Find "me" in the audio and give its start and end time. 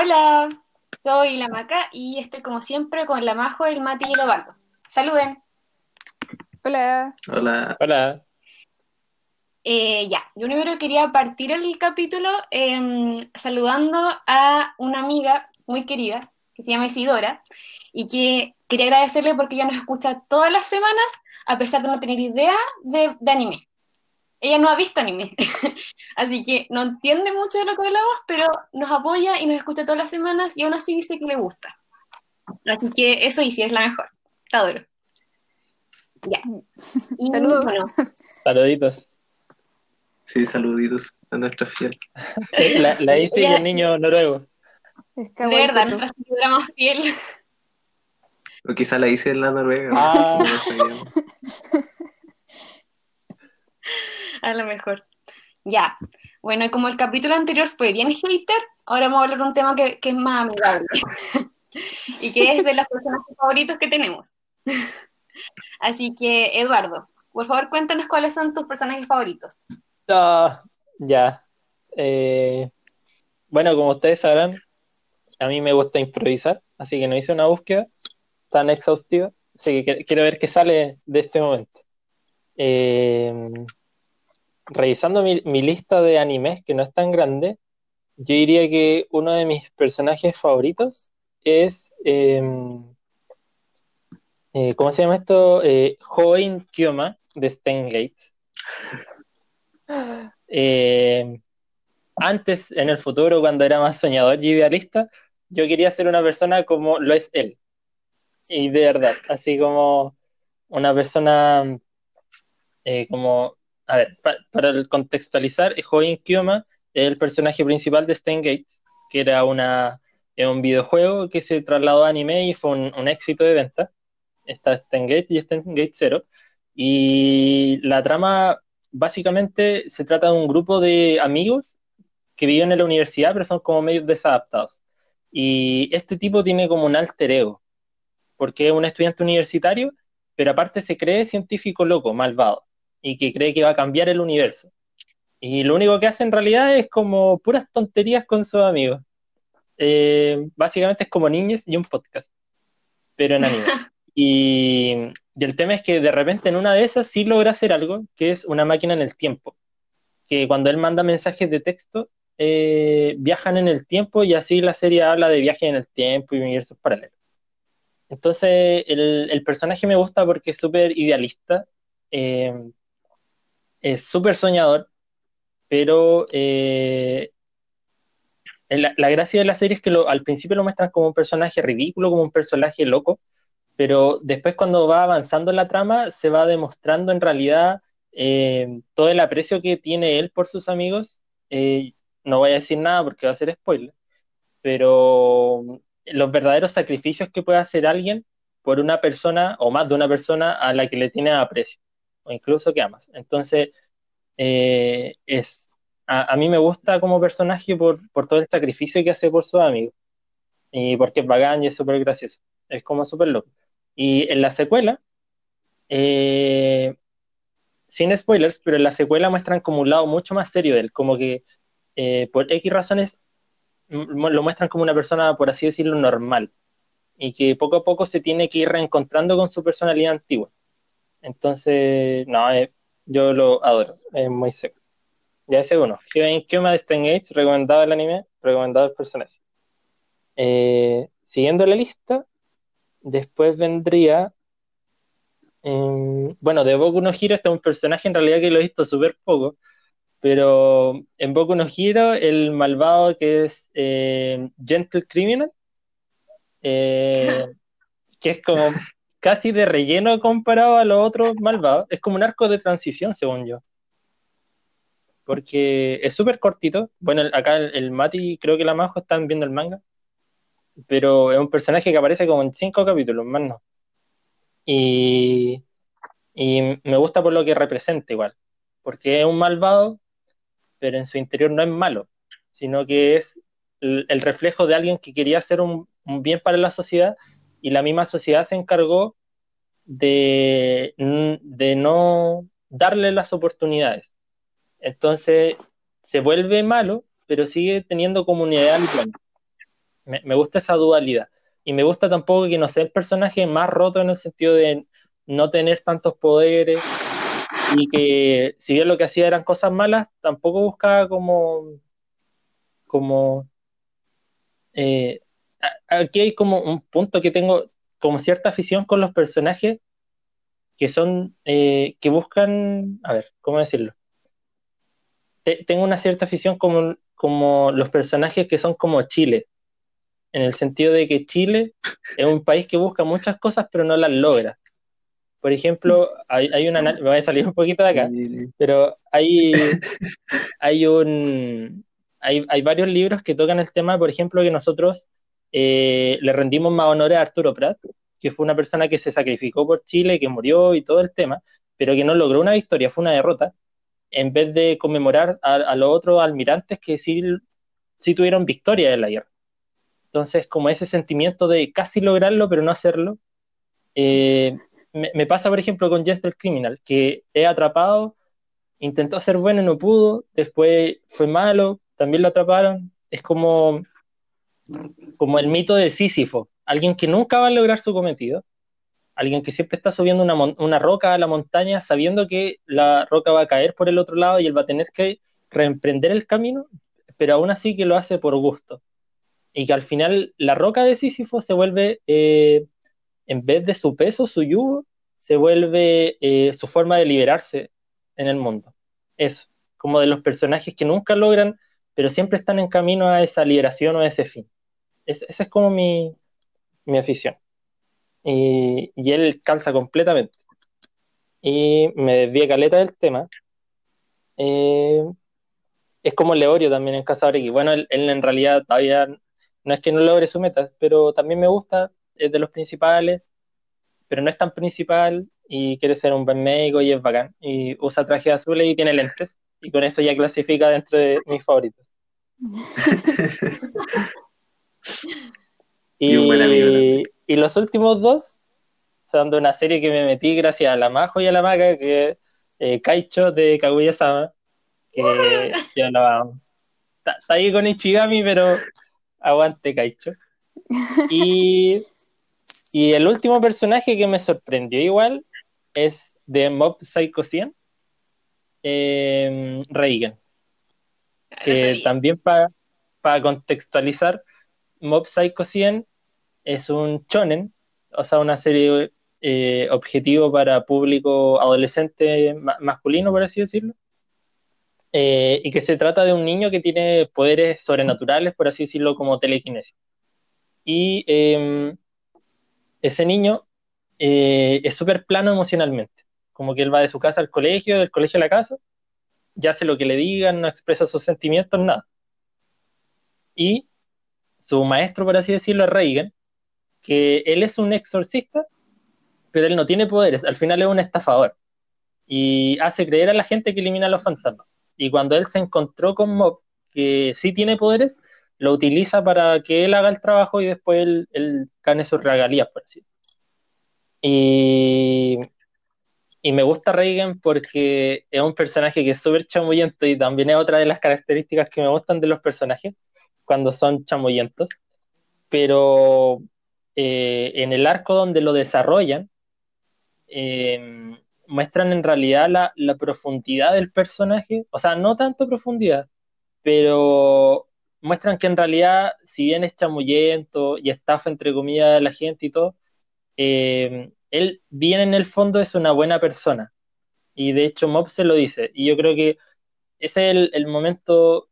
75.60-75.72, 169.86-169.94, 206.48-206.58, 276.84-276.96, 300.04-300.20, 300.24-300.34, 301.72-301.82, 336.82-337.00, 364.92-365.10, 365.14-365.26, 411.96-412.14, 421.40-421.48, 439.90-440.04, 454.06-454.20, 516.32-516.42, 521.60-521.68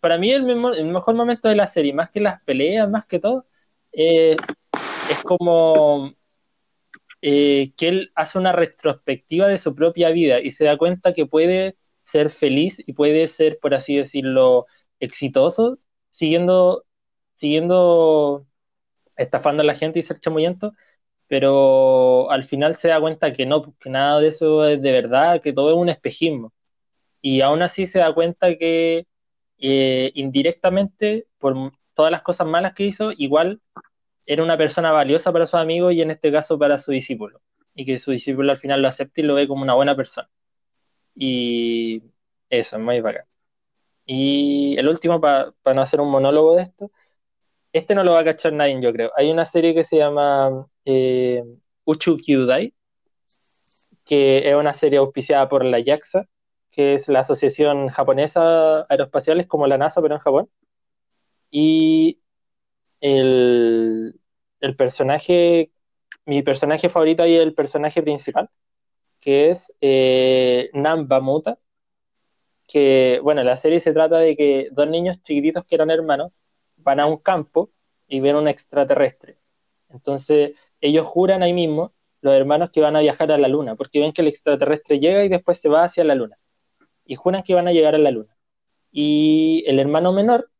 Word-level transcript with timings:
para 0.00 0.18
mí 0.18 0.30
el, 0.32 0.44
memo- 0.44 0.72
el 0.74 0.86
mejor 0.86 1.14
momento 1.14 1.48
de 1.48 1.56
la 1.56 1.68
serie, 1.68 1.92
más 1.94 2.10
que 2.10 2.20
las 2.20 2.42
peleas, 2.44 2.88
más 2.90 3.06
que 3.06 3.18
todo, 3.20 3.46
eh, 3.92 4.36
es 5.10 5.22
como 5.24 6.12
eh, 7.22 7.72
que 7.76 7.88
él 7.88 8.12
hace 8.14 8.38
una 8.38 8.52
retrospectiva 8.52 9.48
de 9.48 9.58
su 9.58 9.74
propia 9.74 10.10
vida 10.10 10.40
y 10.40 10.50
se 10.52 10.64
da 10.64 10.76
cuenta 10.78 11.12
que 11.12 11.26
puede 11.26 11.76
ser 12.02 12.30
feliz 12.30 12.82
y 12.86 12.92
puede 12.94 13.28
ser, 13.28 13.58
por 13.60 13.74
así 13.74 13.96
decirlo, 13.96 14.66
exitoso, 15.00 15.78
siguiendo, 16.10 16.84
siguiendo 17.34 18.46
estafando 19.16 19.62
a 19.62 19.66
la 19.66 19.76
gente 19.76 19.98
y 20.00 20.02
ser 20.02 20.20
chamullento, 20.20 20.74
pero 21.28 22.30
al 22.30 22.44
final 22.44 22.76
se 22.76 22.88
da 22.88 23.00
cuenta 23.00 23.32
que 23.32 23.46
no, 23.46 23.74
que 23.80 23.90
nada 23.90 24.20
de 24.20 24.28
eso 24.28 24.66
es 24.66 24.82
de 24.82 24.92
verdad, 24.92 25.42
que 25.42 25.52
todo 25.52 25.70
es 25.72 25.76
un 25.78 25.88
espejismo. 25.90 26.52
Y 27.22 27.40
aún 27.40 27.62
así 27.62 27.86
se 27.86 27.98
da 28.00 28.14
cuenta 28.14 28.56
que 28.56 29.06
eh, 29.58 30.12
indirectamente, 30.14 31.26
por 31.38 31.72
todas 31.94 32.12
las 32.12 32.22
cosas 32.22 32.46
malas 32.46 32.74
que 32.74 32.84
hizo, 32.84 33.12
igual 33.12 33.60
era 34.26 34.42
una 34.42 34.56
persona 34.58 34.92
valiosa 34.92 35.32
para 35.32 35.46
sus 35.46 35.54
amigos 35.60 35.94
y 35.94 36.02
en 36.02 36.10
este 36.10 36.30
caso 36.32 36.58
para 36.58 36.78
su 36.78 36.92
discípulo. 36.92 37.40
Y 37.74 37.84
que 37.86 37.98
su 37.98 38.10
discípulo 38.10 38.52
al 38.52 38.58
final 38.58 38.82
lo 38.82 38.88
acepta 38.88 39.20
y 39.20 39.24
lo 39.24 39.34
ve 39.34 39.48
como 39.48 39.62
una 39.62 39.74
buena 39.74 39.96
persona. 39.96 40.28
Y 41.14 42.02
eso, 42.50 42.76
es 42.76 42.82
muy 42.82 43.00
bacán. 43.00 43.24
Y 44.06 44.76
el 44.78 44.88
último, 44.88 45.20
para 45.20 45.52
no 45.74 45.82
hacer 45.82 46.00
un 46.00 46.10
monólogo 46.10 46.56
de 46.56 46.62
esto, 46.62 46.90
este 47.72 47.94
no 47.94 48.04
lo 48.04 48.12
va 48.12 48.20
a 48.20 48.24
cachar 48.24 48.52
nadie, 48.52 48.80
yo 48.80 48.92
creo. 48.92 49.10
Hay 49.16 49.30
una 49.30 49.44
serie 49.44 49.74
que 49.74 49.84
se 49.84 49.98
llama 49.98 50.66
eh, 50.84 51.42
Uchu 51.84 52.16
Kyudai, 52.16 52.74
que 54.04 54.48
es 54.48 54.54
una 54.54 54.74
serie 54.74 54.98
auspiciada 54.98 55.48
por 55.48 55.64
la 55.64 55.82
JAXA, 55.84 56.26
que 56.70 56.94
es 56.94 57.08
la 57.08 57.20
Asociación 57.20 57.88
Japonesa 57.88 58.86
Aeroespacial, 58.88 59.40
es 59.40 59.46
como 59.46 59.66
la 59.66 59.78
NASA, 59.78 60.02
pero 60.02 60.14
en 60.14 60.20
Japón. 60.20 60.50
Y 61.50 62.20
el, 63.00 64.20
el 64.60 64.76
personaje, 64.76 65.72
mi 66.26 66.42
personaje 66.42 66.88
favorito 66.88 67.24
es 67.24 67.42
el 67.42 67.54
personaje 67.54 68.02
principal, 68.02 68.50
que 69.20 69.50
es 69.50 69.72
eh, 69.80 70.70
Namba 70.74 71.20
Muta, 71.20 71.58
que, 72.66 73.20
bueno, 73.22 73.42
la 73.42 73.56
serie 73.56 73.80
se 73.80 73.92
trata 73.92 74.18
de 74.18 74.36
que 74.36 74.68
dos 74.72 74.88
niños 74.88 75.22
chiquititos 75.22 75.64
que 75.64 75.74
eran 75.74 75.90
hermanos 75.90 76.32
van 76.76 77.00
a 77.00 77.06
un 77.06 77.18
campo 77.18 77.70
y 78.06 78.20
ven 78.20 78.36
un 78.36 78.48
extraterrestre. 78.48 79.38
Entonces, 79.88 80.52
ellos 80.80 81.06
juran 81.06 81.42
ahí 81.42 81.52
mismo, 81.52 81.94
los 82.20 82.34
hermanos, 82.34 82.70
que 82.70 82.80
van 82.80 82.96
a 82.96 83.00
viajar 83.00 83.32
a 83.32 83.38
la 83.38 83.48
luna, 83.48 83.74
porque 83.76 84.00
ven 84.00 84.12
que 84.12 84.22
el 84.22 84.28
extraterrestre 84.28 84.98
llega 84.98 85.24
y 85.24 85.28
después 85.28 85.60
se 85.60 85.68
va 85.68 85.84
hacia 85.84 86.04
la 86.04 86.14
luna. 86.14 86.38
Y 87.08 87.16
juran 87.16 87.42
que 87.42 87.54
van 87.54 87.66
a 87.66 87.72
llegar 87.72 87.96
a 87.96 87.98
la 87.98 88.12
luna. 88.12 88.36
Y 88.92 89.64
el 89.66 89.80
hermano 89.80 90.12
menor 90.12 90.50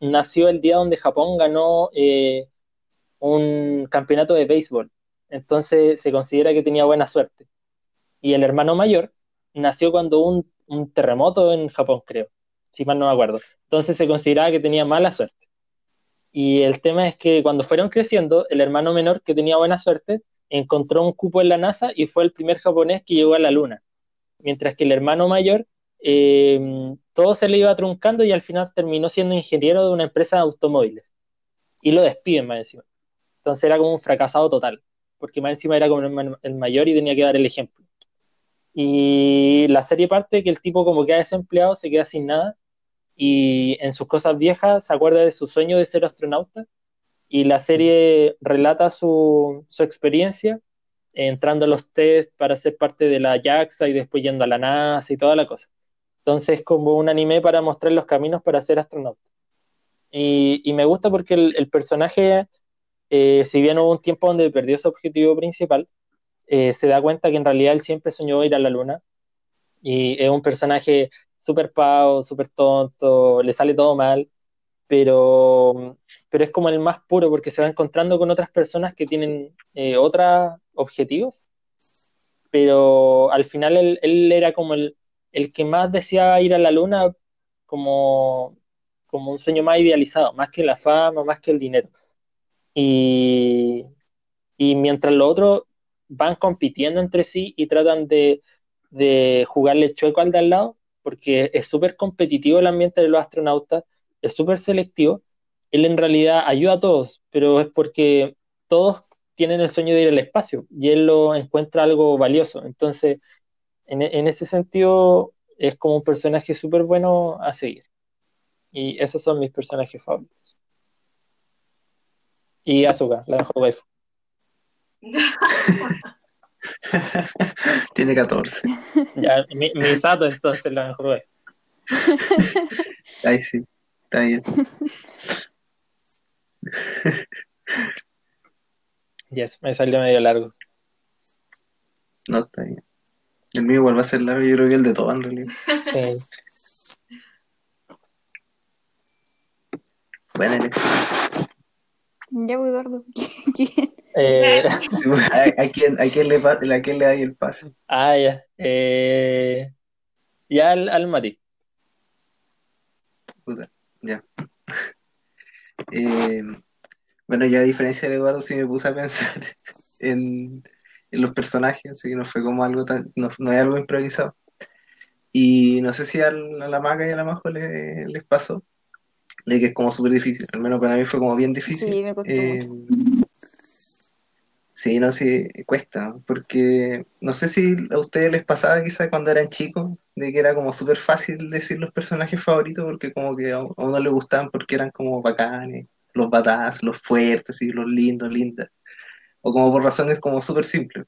nació 0.00 0.48
el 0.48 0.60
día 0.62 0.76
donde 0.76 0.96
Japón 0.96 1.36
ganó 1.38 1.90
eh, 1.94 2.48
un 3.18 3.86
campeonato 3.90 4.34
de 4.34 4.46
béisbol. 4.46 4.90
Entonces 5.28 6.00
se 6.00 6.12
considera 6.12 6.52
que 6.54 6.62
tenía 6.62 6.84
buena 6.86 7.06
suerte. 7.06 7.46
Y 8.20 8.34
el 8.34 8.44
hermano 8.44 8.74
mayor 8.74 9.12
nació 9.54 9.90
cuando 9.92 10.20
un, 10.20 10.50
un 10.66 10.92
terremoto 10.92 11.52
en 11.52 11.68
Japón, 11.68 12.02
creo, 12.06 12.28
si 12.72 12.84
mal 12.84 12.98
no 12.98 13.06
me 13.06 13.12
acuerdo. 13.12 13.40
Entonces 13.64 13.96
se 13.96 14.08
consideraba 14.08 14.50
que 14.50 14.60
tenía 14.60 14.84
mala 14.84 15.10
suerte. 15.10 15.48
Y 16.32 16.62
el 16.62 16.80
tema 16.80 17.08
es 17.08 17.16
que 17.16 17.42
cuando 17.42 17.64
fueron 17.64 17.88
creciendo, 17.88 18.46
el 18.50 18.60
hermano 18.60 18.92
menor, 18.92 19.22
que 19.22 19.34
tenía 19.34 19.56
buena 19.56 19.78
suerte, 19.78 20.22
encontró 20.50 21.04
un 21.04 21.12
cupo 21.12 21.40
en 21.40 21.48
la 21.48 21.58
NASA 21.58 21.90
y 21.94 22.06
fue 22.06 22.24
el 22.24 22.32
primer 22.32 22.58
japonés 22.58 23.02
que 23.04 23.14
llegó 23.14 23.34
a 23.34 23.38
la 23.38 23.50
Luna. 23.50 23.82
Mientras 24.38 24.76
que 24.76 24.84
el 24.84 24.92
hermano 24.92 25.28
mayor, 25.28 25.66
eh, 26.00 26.96
todo 27.12 27.34
se 27.34 27.48
le 27.48 27.58
iba 27.58 27.74
truncando 27.76 28.24
y 28.24 28.32
al 28.32 28.42
final 28.42 28.72
terminó 28.74 29.08
siendo 29.08 29.34
ingeniero 29.34 29.84
de 29.86 29.92
una 29.92 30.04
empresa 30.04 30.36
de 30.36 30.42
automóviles. 30.42 31.12
Y 31.82 31.92
lo 31.92 32.02
despiden 32.02 32.46
más 32.46 32.58
encima. 32.58 32.84
Entonces 33.38 33.64
era 33.64 33.78
como 33.78 33.92
un 33.94 34.00
fracasado 34.00 34.48
total, 34.50 34.82
porque 35.18 35.40
más 35.40 35.52
encima 35.52 35.76
era 35.76 35.88
como 35.88 36.02
el 36.42 36.54
mayor 36.54 36.88
y 36.88 36.94
tenía 36.94 37.14
que 37.14 37.22
dar 37.22 37.36
el 37.36 37.46
ejemplo. 37.46 37.84
Y 38.74 39.66
la 39.68 39.82
serie 39.82 40.08
parte 40.08 40.44
que 40.44 40.50
el 40.50 40.60
tipo 40.60 40.84
como 40.84 41.04
queda 41.06 41.18
desempleado, 41.18 41.74
se 41.76 41.90
queda 41.90 42.04
sin 42.04 42.26
nada 42.26 42.56
y 43.16 43.76
en 43.80 43.92
sus 43.92 44.06
cosas 44.06 44.38
viejas 44.38 44.86
se 44.86 44.94
acuerda 44.94 45.20
de 45.20 45.32
su 45.32 45.48
sueño 45.48 45.78
de 45.78 45.86
ser 45.86 46.04
astronauta 46.04 46.66
y 47.28 47.44
la 47.44 47.60
serie 47.60 48.36
relata 48.40 48.90
su, 48.90 49.64
su 49.68 49.82
experiencia 49.82 50.60
entrando 51.26 51.64
a 51.64 51.68
los 51.68 51.90
test 51.92 52.32
para 52.36 52.56
ser 52.56 52.76
parte 52.76 53.06
de 53.08 53.20
la 53.20 53.40
JAXA 53.42 53.88
y 53.88 53.92
después 53.92 54.22
yendo 54.22 54.44
a 54.44 54.46
la 54.46 54.58
NASA 54.58 55.12
y 55.12 55.16
toda 55.16 55.36
la 55.36 55.46
cosa. 55.46 55.68
Entonces, 56.18 56.62
como 56.64 56.96
un 56.96 57.08
anime 57.08 57.40
para 57.40 57.60
mostrar 57.62 57.92
los 57.92 58.06
caminos 58.06 58.42
para 58.42 58.60
ser 58.62 58.78
astronauta. 58.78 59.20
Y, 60.10 60.62
y 60.64 60.72
me 60.74 60.84
gusta 60.84 61.10
porque 61.10 61.34
el, 61.34 61.68
personaje, 61.70 62.46
eh, 63.10 63.44
si 63.44 63.60
bien 63.62 63.78
hubo 63.78 63.92
un 63.92 64.02
tiempo 64.02 64.28
donde 64.28 64.50
perdió 64.50 64.78
su 64.78 64.88
objetivo 64.88 65.36
principal, 65.36 65.88
eh, 66.46 66.72
se 66.72 66.88
da 66.88 67.02
cuenta 67.02 67.30
que 67.30 67.36
en 67.36 67.44
realidad 67.44 67.74
él 67.74 67.82
siempre 67.82 68.12
soñó 68.12 68.44
ir 68.44 68.54
a 68.54 68.58
la 68.60 68.70
luna. 68.70 69.02
Y 69.82 70.22
es 70.22 70.30
un 70.30 70.42
personaje 70.42 71.10
súper 71.38 71.72
pavo, 71.72 72.22
súper 72.22 72.48
tonto, 72.48 73.42
le 73.42 73.52
sale 73.52 73.74
todo 73.74 73.96
mal, 73.96 74.28
pero, 74.88 75.98
pero 76.30 76.44
es 76.44 76.50
como 76.50 76.68
el 76.70 76.80
más 76.80 77.00
puro 77.08 77.30
porque 77.30 77.50
se 77.52 77.62
va 77.62 77.68
encontrando 77.68 78.18
con 78.18 78.30
otras 78.30 78.50
personas 78.50 78.94
que 78.94 79.06
tienen 79.06 79.54
eh, 79.74 79.96
otros 79.98 80.54
objetivos, 80.74 81.44
pero 82.50 83.30
al 83.32 83.44
final 83.44 83.76
él, 83.76 83.98
él 84.02 84.32
era 84.32 84.52
como 84.52 84.74
el, 84.74 84.96
el, 85.32 85.52
que 85.52 85.64
más 85.64 85.92
deseaba 85.92 86.40
ir 86.40 86.54
a 86.54 86.58
la 86.58 86.70
luna 86.70 87.12
como, 87.66 88.56
como 89.06 89.32
un 89.32 89.38
sueño 89.38 89.62
más 89.62 89.78
idealizado, 89.80 90.32
más 90.34 90.50
que 90.50 90.62
la 90.64 90.76
fama, 90.76 91.24
más 91.24 91.40
que 91.40 91.50
el 91.50 91.58
dinero. 91.58 91.90
Y, 92.74 93.86
y 94.56 94.76
mientras 94.76 95.14
los 95.14 95.30
otros 95.30 95.62
van 96.08 96.36
compitiendo 96.36 97.00
entre 97.00 97.24
sí 97.24 97.54
y 97.56 97.66
tratan 97.68 98.08
de, 98.08 98.42
de 98.90 99.46
jugarle 99.48 99.94
chueco 99.94 100.20
al 100.20 100.32
de 100.32 100.38
al 100.38 100.50
lado, 100.50 100.78
porque 101.02 101.50
es 101.54 101.66
súper 101.68 101.96
competitivo 101.96 102.58
el 102.60 102.66
ambiente 102.68 103.02
de 103.02 103.08
los 103.08 103.20
astronautas, 103.20 103.84
es 104.22 104.34
súper 104.34 104.58
selectivo. 104.58 105.22
Él 105.70 105.84
en 105.84 105.96
realidad 105.96 106.42
ayuda 106.46 106.74
a 106.74 106.80
todos, 106.80 107.22
pero 107.30 107.60
es 107.60 107.68
porque 107.68 108.36
todos 108.68 109.02
tienen 109.34 109.60
el 109.60 109.70
sueño 109.70 109.94
de 109.94 110.02
ir 110.02 110.08
al 110.08 110.18
espacio 110.18 110.66
y 110.70 110.90
él 110.90 111.06
lo 111.06 111.34
encuentra 111.34 111.84
algo 111.84 112.18
valioso. 112.18 112.64
Entonces, 112.64 113.20
en, 113.86 114.02
en 114.02 114.26
ese 114.26 114.46
sentido, 114.46 115.32
es 115.58 115.76
como 115.76 115.96
un 115.96 116.02
personaje 116.02 116.54
súper 116.54 116.84
bueno 116.84 117.38
a 117.42 117.52
seguir. 117.52 117.84
Y 118.70 119.02
esos 119.02 119.22
son 119.22 119.38
mis 119.38 119.50
personajes 119.50 120.02
favoritos. 120.02 120.56
Y 122.64 122.84
Asuka, 122.84 123.22
la 123.26 123.38
mejor 123.38 123.56
waifu. 123.56 123.82
Tiene 127.94 128.14
14. 128.14 128.60
Ya, 129.16 129.46
mi, 129.54 129.72
mi 129.74 129.96
Sato 129.96 130.26
entonces 130.26 130.70
la 130.72 130.88
mejor 130.88 131.06
waifu. 131.06 131.28
Ahí 133.24 133.40
sí, 133.40 133.64
está 134.08 134.20
bien. 134.20 134.42
Yes, 139.30 139.58
me 139.60 139.74
salió 139.74 140.00
medio 140.00 140.20
largo. 140.20 140.52
No, 142.28 142.38
está 142.38 142.62
bien. 142.62 142.82
El 143.52 143.64
mío 143.64 143.76
igual 143.76 143.96
va 143.96 144.00
a 144.00 144.04
ser 144.04 144.22
largo, 144.22 144.42
yo 144.42 144.56
creo 144.56 144.68
que 144.70 144.74
el 144.74 144.82
de 144.82 144.94
todo 144.94 145.12
en 145.12 145.22
realidad. 145.22 145.52
Sí. 145.92 146.16
Buena 150.34 150.56
elección. 150.56 150.86
Ya 152.30 152.56
voy, 152.58 152.68
Eduardo. 152.70 153.04
¿Quién? 153.54 153.94
Eh, 154.14 154.64
Sí, 154.90 155.08
bueno, 155.08 155.24
¿a, 155.30 155.62
a 155.62 155.68
quién, 155.68 156.00
a, 156.00 156.04
quién 156.10 156.28
le, 156.28 156.36
a 156.36 156.82
quién 156.82 156.98
le 156.98 157.04
da 157.04 157.12
el 157.14 157.36
pase? 157.36 157.70
ah, 157.86 158.16
ya. 158.16 158.42
Eh, 158.56 159.72
ya 160.48 160.72
al, 160.72 160.88
al 160.88 161.06
Mati. 161.06 161.38
Puta, 163.44 163.70
ya. 164.02 164.24
Eh, 165.92 166.42
bueno, 167.26 167.46
ya 167.46 167.60
a 167.60 167.64
diferencia 167.64 168.08
de 168.08 168.16
Eduardo, 168.16 168.40
sí 168.40 168.54
me 168.54 168.66
puse 168.66 168.88
a 168.88 168.94
pensar 168.94 169.42
en, 170.00 170.62
en 171.10 171.20
los 171.20 171.32
personajes, 171.32 171.92
así 171.92 172.08
que 172.10 172.16
no 172.16 172.24
fue 172.24 172.42
como 172.42 172.64
algo 172.64 172.84
tan, 172.84 173.10
no, 173.16 173.30
no 173.38 173.52
es 173.52 173.60
algo 173.60 173.78
improvisado. 173.78 174.36
Y 175.32 175.80
no 175.82 175.92
sé 175.92 176.04
si 176.04 176.20
a 176.20 176.30
la 176.30 176.80
Maca 176.80 177.06
y 177.06 177.10
a 177.10 177.16
la 177.16 177.24
Majo 177.24 177.50
le- 177.50 178.06
les 178.06 178.24
pasó, 178.24 178.64
de 179.46 179.60
que 179.60 179.66
es 179.66 179.74
como 179.74 179.90
súper 179.90 180.12
difícil, 180.12 180.46
al 180.52 180.60
menos 180.60 180.80
para 180.80 180.96
mí 180.96 181.04
fue 181.04 181.20
como 181.20 181.36
bien 181.36 181.52
difícil. 181.52 181.92
Sí, 181.92 182.02
me 182.02 182.14
costó 182.14 182.32
Eh, 182.32 182.66
mucho. 182.66 183.27
Sí, 184.78 185.00
no 185.00 185.10
sé, 185.10 185.50
cuesta, 185.66 186.14
porque 186.24 187.04
no 187.20 187.34
sé 187.34 187.48
si 187.48 187.74
a 187.90 187.98
ustedes 187.98 188.30
les 188.30 188.44
pasaba 188.44 188.84
quizás 188.84 189.08
cuando 189.08 189.32
eran 189.32 189.48
chicos, 189.48 189.98
de 190.14 190.32
que 190.32 190.38
era 190.38 190.54
como 190.54 190.72
súper 190.72 190.96
fácil 190.96 191.50
decir 191.50 191.80
los 191.80 191.90
personajes 191.90 192.40
favoritos, 192.40 192.84
porque 192.84 193.12
como 193.12 193.34
que 193.36 193.50
a 193.50 193.60
uno 193.60 193.98
le 193.98 194.08
gustaban 194.08 194.50
porque 194.50 194.76
eran 194.76 194.92
como 194.92 195.20
bacanes, 195.20 195.88
los 196.14 196.30
badass, 196.30 196.84
los 196.84 196.96
fuertes, 197.02 197.60
y 197.60 197.72
los 197.72 197.86
lindos, 197.86 198.30
lindas, 198.30 198.68
o 199.40 199.52
como 199.52 199.72
por 199.72 199.82
razones 199.82 200.20
como 200.20 200.40
súper 200.40 200.64
simples. 200.64 201.06